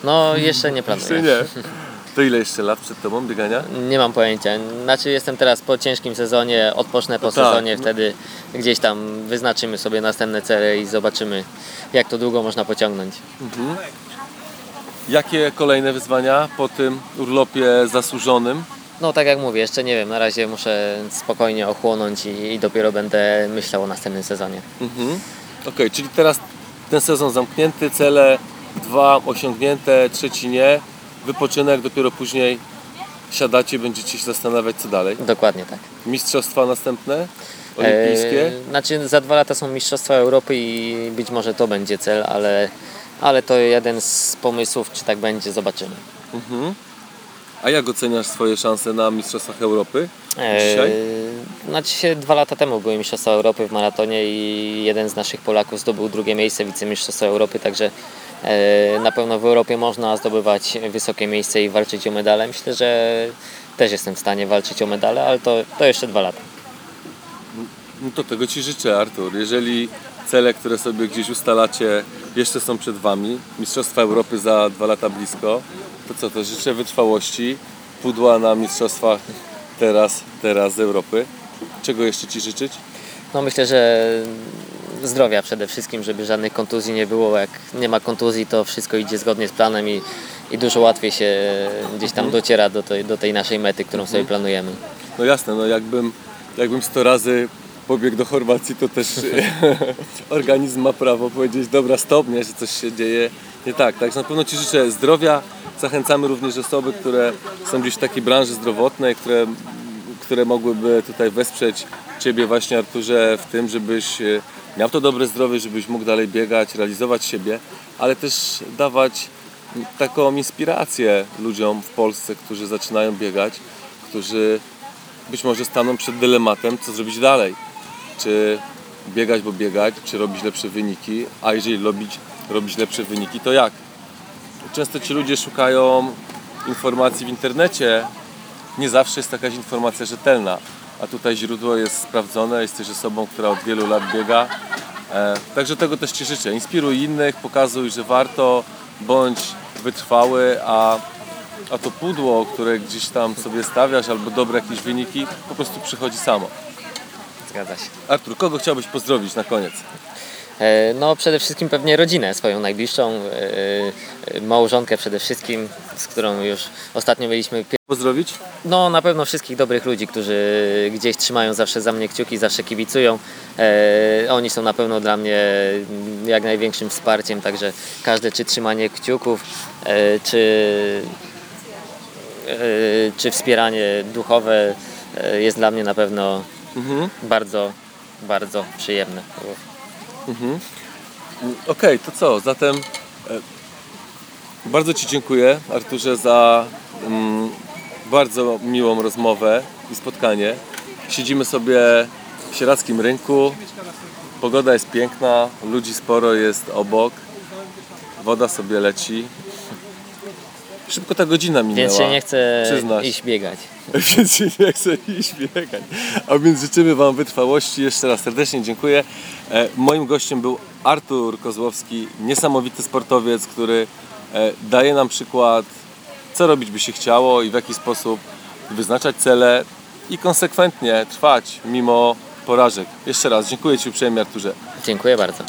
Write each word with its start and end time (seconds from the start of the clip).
No 0.05 0.36
jeszcze 0.36 0.72
nie 0.72 0.82
Jeszcze 0.88 0.97
planuję. 1.09 1.22
nie. 1.22 1.62
To 2.21 2.25
ile 2.25 2.39
jeszcze 2.39 2.62
lat 2.62 2.79
przed 2.79 3.03
tobą 3.03 3.27
biegania? 3.27 3.62
Nie 3.89 3.99
mam 3.99 4.12
pojęcia. 4.12 4.51
Znaczy 4.85 5.11
jestem 5.11 5.37
teraz 5.37 5.61
po 5.61 5.79
ciężkim 5.79 6.14
sezonie, 6.14 6.73
odpocznę 6.77 7.18
po 7.18 7.27
No 7.27 7.33
tak, 7.33 7.45
sezonie, 7.45 7.77
no. 7.77 7.83
wtedy 7.83 8.14
gdzieś 8.55 8.79
tam 8.79 9.23
wyznaczymy 9.27 9.79
sobie 9.79 10.01
następne 10.01 10.43
cele 10.43 10.79
i 10.79 10.87
zobaczymy 10.87 11.45
jak 11.93 12.09
to 12.09 12.18
długo 12.18 12.43
można 12.43 12.64
pociągnąć. 12.64 13.14
Jakie 15.09 15.53
kolejne 15.55 15.93
wyzwania 15.93 16.49
po 16.57 16.68
tym 16.68 17.01
urlopie 17.18 17.66
zasłużonym? 17.93 18.64
No 19.01 19.12
tak 19.12 19.27
jak 19.27 19.39
mówię, 19.39 19.61
jeszcze 19.61 19.85
nie 19.85 19.97
wiem, 19.97 20.09
na 20.09 20.18
razie 20.18 20.47
muszę 20.47 20.99
spokojnie 21.11 21.68
ochłonąć 21.68 22.27
i, 22.27 22.31
i 22.53 22.59
dopiero 22.59 22.93
będę 22.93 23.49
myślał 23.55 23.83
o 23.83 23.87
następnym 23.87 24.23
sezonie. 24.25 24.61
Mhm. 24.81 25.21
Okej, 25.66 25.91
czyli 25.91 26.09
teraz 26.09 26.41
ten 26.91 27.01
sezon 27.01 27.31
zamknięty, 27.31 27.91
cele 27.91 28.39
dwa 28.85 29.21
osiągnięte, 29.27 30.11
trzeci 30.11 30.49
nie, 30.49 30.81
wypoczynek, 31.27 31.81
dopiero 31.81 32.11
później 32.11 32.59
siadacie, 33.31 33.79
będziecie 33.79 34.18
się 34.18 34.25
zastanawiać 34.25 34.77
co 34.77 34.89
dalej. 34.89 35.16
Dokładnie 35.21 35.64
tak. 35.64 35.79
Mistrzostwa 36.07 36.66
następne, 36.66 37.27
olimpijskie. 37.77 38.47
E, 38.47 38.71
znaczy 38.71 39.09
za 39.09 39.21
dwa 39.21 39.35
lata 39.35 39.55
są 39.55 39.68
Mistrzostwa 39.68 40.14
Europy 40.14 40.57
i 40.57 41.11
być 41.11 41.31
może 41.31 41.55
to 41.55 41.68
będzie 41.68 41.99
cel, 41.99 42.25
ale, 42.29 42.68
ale 43.21 43.43
to 43.43 43.55
jeden 43.55 44.01
z 44.01 44.37
pomysłów, 44.43 44.93
czy 44.93 45.05
tak 45.05 45.18
będzie, 45.18 45.53
zobaczymy. 45.53 45.95
Mhm. 46.35 46.75
A 47.62 47.71
jak 47.71 47.89
oceniasz 47.89 48.27
swoje 48.27 48.57
szanse 48.57 48.93
na 48.93 49.11
Mistrzostwach 49.11 49.62
Europy 49.62 50.09
E, 50.39 50.71
dzisiaj? 50.71 50.93
Znaczy 51.68 51.93
się 51.93 52.16
dwa 52.16 52.35
lata 52.35 52.57
temu 52.57 52.81
były 52.81 52.99
Mistrzostwa 52.99 53.31
Europy 53.31 53.68
w 53.68 53.73
maratonie 53.73 54.25
i 54.25 54.85
jeden 54.85 55.09
z 55.09 55.16
naszych 55.16 55.41
Polaków 55.41 55.81
zdobył 55.81 56.09
drugie 56.09 56.35
miejsce 56.35 56.64
wicemistrzostwa 56.64 57.27
Europy, 57.27 57.59
także 57.59 57.85
e, 57.87 57.91
na 59.01 59.12
pewno 59.12 59.38
w 59.38 59.45
Europie 59.45 59.76
można 59.76 60.16
zdobywać 60.16 60.78
wysokie 60.91 61.26
miejsce 61.26 61.62
i 61.62 61.68
walczyć 61.68 62.07
o 62.07 62.11
medale. 62.11 62.47
Myślę, 62.47 62.74
że 62.74 63.28
też 63.76 63.93
jestem 63.93 64.14
w 64.14 64.18
stanie 64.18 64.47
walczyć 64.47 64.82
o 64.82 64.86
medale, 64.86 65.26
ale 65.26 65.38
to, 65.38 65.57
to 65.78 65.84
jeszcze 65.84 66.07
dwa 66.07 66.20
lata. 66.20 66.41
No 68.03 68.11
to 68.14 68.24
tego 68.24 68.47
Ci 68.47 68.62
życzę, 68.62 68.99
Artur. 68.99 69.36
Jeżeli 69.36 69.88
cele, 70.26 70.55
które 70.55 70.78
sobie 70.78 71.09
gdzieś 71.09 71.28
ustalacie, 71.30 72.05
jeszcze 72.36 72.61
są 72.61 72.78
przed 72.78 72.97
Wami, 72.97 73.38
Mistrzostwa 73.59 74.03
Europy 74.03 74.38
za 74.38 74.70
dwa 74.70 74.86
lata 74.86 75.09
blisko, 75.09 75.62
to 76.09 76.14
co, 76.14 76.30
to 76.30 76.45
życzę 76.45 76.74
wytrwałości, 76.74 77.57
pudła 78.03 78.38
na 78.38 78.55
Mistrzostwach 78.55 79.20
teraz, 79.78 80.20
teraz 80.43 80.74
z 80.74 80.80
Europy. 80.80 81.26
Czego 81.82 82.05
jeszcze 82.05 82.26
Ci 82.26 82.41
życzyć? 82.41 82.72
No 83.34 83.43
myślę, 83.43 83.66
że 83.66 84.09
zdrowia 85.05 85.43
przede 85.43 85.67
wszystkim, 85.67 86.03
żeby 86.03 86.25
żadnych 86.25 86.53
kontuzji 86.53 86.95
nie 86.95 87.07
było. 87.07 87.39
Jak 87.39 87.51
nie 87.75 87.89
ma 87.89 88.01
kontuzji, 88.01 88.47
to 88.47 88.65
wszystko 88.65 88.97
idzie 88.97 89.19
zgodnie 89.19 89.49
z 89.49 89.53
planem 89.53 89.89
i, 89.89 90.01
i 90.51 90.59
dużo 90.59 90.81
łatwiej 90.81 91.11
się 91.11 91.35
gdzieś 91.97 92.13
tam 92.13 92.31
dociera 92.31 92.69
do 92.71 92.83
tej, 92.83 93.05
do 93.05 93.17
tej 93.17 93.33
naszej 93.33 93.59
mety, 93.59 93.85
którą 93.85 94.07
sobie 94.07 94.25
planujemy. 94.25 94.73
No 95.19 95.25
jasne, 95.25 95.55
no 95.55 95.67
jakbym, 95.67 96.13
jakbym 96.57 96.83
100 96.83 97.03
razy 97.03 97.49
pobiegł 97.89 98.17
do 98.17 98.25
Chorwacji, 98.25 98.77
to 98.77 98.89
też 98.89 99.07
organizm 100.31 100.81
ma 100.81 100.93
prawo 100.93 101.31
powiedzieć, 101.31 101.69
dobra, 101.69 101.97
stop, 101.97 102.29
nie, 102.29 102.45
że 102.45 102.55
coś 102.55 102.71
się 102.81 102.93
dzieje 102.93 103.31
nie 103.67 103.75
tak. 103.75 103.99
Także 103.99 104.21
na 104.21 104.25
pewno 104.25 104.45
Ci 104.45 104.57
życzę 104.57 104.91
zdrowia. 104.91 105.43
Zachęcamy 105.81 106.29
również 106.29 106.59
osoby, 106.59 106.93
które 106.93 107.33
są 107.71 107.81
gdzieś 107.81 107.95
w 107.95 107.99
takiej 107.99 108.23
branży 108.23 108.55
zdrowotnej, 108.55 109.15
które, 109.15 109.47
które 110.21 110.45
mogłyby 110.45 111.03
tutaj 111.07 111.31
wesprzeć 111.31 111.87
Ciebie 112.19 112.47
właśnie 112.47 112.79
Arturze 112.79 113.39
w 113.43 113.53
tym, 113.53 113.69
żebyś 113.69 114.21
e, 114.21 114.41
miał 114.77 114.91
to 114.91 115.01
dobre 115.01 115.27
zdrowie, 115.27 115.61
żebyś 115.61 115.89
mógł 115.89 116.05
dalej 116.05 116.29
biegać, 116.29 116.75
realizować 116.75 117.25
siebie, 117.25 117.59
ale 117.99 118.16
też 118.16 118.64
dawać 118.79 119.29
taką 119.99 120.37
inspirację 120.37 121.25
ludziom 121.39 121.83
w 121.83 121.89
Polsce, 121.89 122.35
którzy 122.35 122.66
zaczynają 122.66 123.12
biegać, 123.12 123.55
którzy 124.09 124.61
być 125.31 125.45
może 125.45 125.64
staną 125.64 125.97
przed 125.97 126.18
dylematem, 126.18 126.79
co 126.79 126.93
zrobić 126.93 127.18
dalej. 127.18 127.55
Czy 128.18 128.59
biegać, 129.09 129.43
bo 129.43 129.53
biegać, 129.53 129.95
czy 130.05 130.18
robić 130.18 130.43
lepsze 130.43 130.68
wyniki, 130.68 131.27
a 131.43 131.55
jeżeli 131.55 131.85
robić, 131.85 132.18
robić 132.51 132.77
lepsze 132.77 133.05
wyniki, 133.05 133.41
to 133.41 133.53
jak? 133.53 133.73
Często 134.73 135.01
ci 135.01 135.14
ludzie 135.14 135.37
szukają 135.37 136.14
informacji 136.68 137.27
w 137.27 137.29
internecie, 137.29 138.07
nie 138.79 138.89
zawsze 138.89 139.21
jest 139.21 139.33
jakaś 139.33 139.55
informacja 139.55 140.07
rzetelna, 140.07 140.59
a 141.03 141.07
tutaj 141.07 141.37
źródło 141.37 141.77
jest 141.77 142.03
sprawdzone, 142.03 142.63
jesteś 142.63 142.91
osobą, 142.91 143.27
która 143.27 143.49
od 143.49 143.59
wielu 143.59 143.87
lat 143.87 144.03
biega. 144.15 144.49
E, 145.13 145.35
także 145.55 145.77
tego 145.77 145.97
też 145.97 146.13
Ci 146.13 146.25
życzę. 146.25 146.53
Inspiruj 146.53 147.03
innych, 147.03 147.37
pokazuj, 147.37 147.91
że 147.91 148.05
warto, 148.05 148.65
bądź 149.01 149.39
wytrwały, 149.83 150.61
a, 150.65 150.99
a 151.71 151.79
to 151.79 151.91
pudło, 151.91 152.47
które 152.47 152.79
gdzieś 152.79 153.09
tam 153.09 153.35
sobie 153.35 153.65
stawiasz, 153.65 154.09
albo 154.09 154.31
dobre 154.31 154.61
jakieś 154.61 154.81
wyniki, 154.81 155.27
po 155.49 155.55
prostu 155.55 155.81
przychodzi 155.81 156.19
samo. 156.19 156.49
Zgadza 157.51 157.77
się. 157.77 157.91
Artur, 158.09 158.37
kogo 158.37 158.59
chciałbyś 158.59 158.87
pozdrowić 158.87 159.35
na 159.35 159.45
koniec? 159.45 159.73
E, 160.61 160.95
No 160.95 161.17
przede 161.17 161.39
wszystkim 161.39 161.69
pewnie 161.69 161.97
rodzinę 161.97 162.35
swoją 162.35 162.61
najbliższą, 162.61 163.13
e, 163.13 164.37
e, 164.37 164.41
małżonkę 164.41 164.97
przede 164.97 165.19
wszystkim, 165.19 165.69
z 165.97 166.07
którą 166.07 166.43
już 166.43 166.61
ostatnio 166.95 167.29
mieliśmy 167.29 167.65
Pozdrowić? 167.87 168.35
no 168.65 168.91
na 168.91 169.03
pewno 169.03 169.25
wszystkich 169.25 169.57
dobrych 169.57 169.85
ludzi, 169.87 170.07
którzy 170.07 170.91
gdzieś 170.95 171.17
trzymają 171.17 171.55
zawsze 171.55 171.81
za 171.81 171.93
mnie 171.93 172.09
kciuki, 172.09 172.39
zawsze 172.39 172.63
kibicują. 172.65 173.19
Oni 174.31 174.51
są 174.51 174.63
na 174.63 174.75
pewno 174.75 175.01
dla 175.01 175.17
mnie 175.17 175.39
jak 176.27 176.43
największym 176.43 176.91
wsparciem, 176.91 177.41
także 177.41 177.73
każde 178.03 178.33
czy 178.33 178.45
trzymanie 178.45 178.91
kciuków, 178.91 179.45
czy, 180.25 181.03
czy 183.17 183.31
wspieranie 183.31 184.05
duchowe 184.15 184.75
jest 185.39 185.57
dla 185.57 185.71
mnie 185.71 185.85
na 185.85 185.95
pewno 185.95 186.45
Mhm. 186.77 187.09
bardzo, 187.23 187.73
bardzo 188.23 188.65
przyjemne. 188.79 189.23
Okej, 191.66 191.99
to 191.99 192.12
co? 192.12 192.41
Zatem 192.41 192.76
e, 193.31 193.41
bardzo 194.66 194.95
Ci 194.95 195.07
dziękuję, 195.07 195.61
Arturze, 195.74 196.16
za 196.16 196.66
mm, 197.07 197.51
bardzo 198.11 198.59
miłą 198.62 199.03
rozmowę 199.03 199.62
i 199.93 199.95
spotkanie. 199.95 200.55
Siedzimy 201.09 201.45
sobie 201.45 201.78
w 202.51 202.57
sieradzkim 202.57 203.01
rynku. 203.01 203.55
Pogoda 204.41 204.72
jest 204.72 204.91
piękna, 204.91 205.49
ludzi 205.64 205.95
sporo 205.95 206.35
jest 206.35 206.68
obok. 206.74 207.12
Woda 208.24 208.49
sobie 208.49 208.81
leci. 208.81 209.24
Szybko 210.91 211.14
ta 211.14 211.26
godzina 211.26 211.62
minęła. 211.62 211.88
Więc 211.88 211.99
się 211.99 212.11
nie 212.11 212.20
chcę 212.20 212.62
Przyznasz. 212.72 213.05
iść 213.07 213.22
biegać. 213.22 213.59
Więc 214.16 214.32
się 214.32 214.45
nie 214.59 214.72
chcę 214.72 214.95
iść 215.09 215.34
biegać. 215.34 215.82
A 216.26 216.38
więc 216.38 216.61
życzymy 216.61 216.95
Wam 216.95 217.16
wytrwałości. 217.16 217.82
Jeszcze 217.82 218.09
raz 218.09 218.20
serdecznie 218.20 218.62
dziękuję. 218.62 219.05
E, 219.51 219.68
moim 219.76 220.07
gościem 220.07 220.41
był 220.41 220.59
Artur 220.84 221.41
Kozłowski, 221.41 222.09
niesamowity 222.20 222.82
sportowiec, 222.82 223.47
który 223.47 223.86
e, 224.34 224.53
daje 224.70 224.95
nam 224.95 225.09
przykład 225.09 225.66
co 226.34 226.47
robić 226.47 226.70
by 226.70 226.78
się 226.78 226.93
chciało 226.93 227.43
i 227.43 227.51
w 227.51 227.55
jaki 227.55 227.74
sposób 227.74 228.20
wyznaczać 228.70 229.16
cele 229.16 229.64
i 230.11 230.18
konsekwentnie 230.18 231.07
trwać 231.11 231.61
mimo 231.64 232.16
porażek. 232.47 232.88
Jeszcze 233.07 233.28
raz 233.28 233.49
dziękuję 233.49 233.78
Ci 233.78 233.88
uprzejmie 233.88 234.20
Arturze. 234.20 234.53
Dziękuję 234.86 235.16
bardzo. 235.16 235.45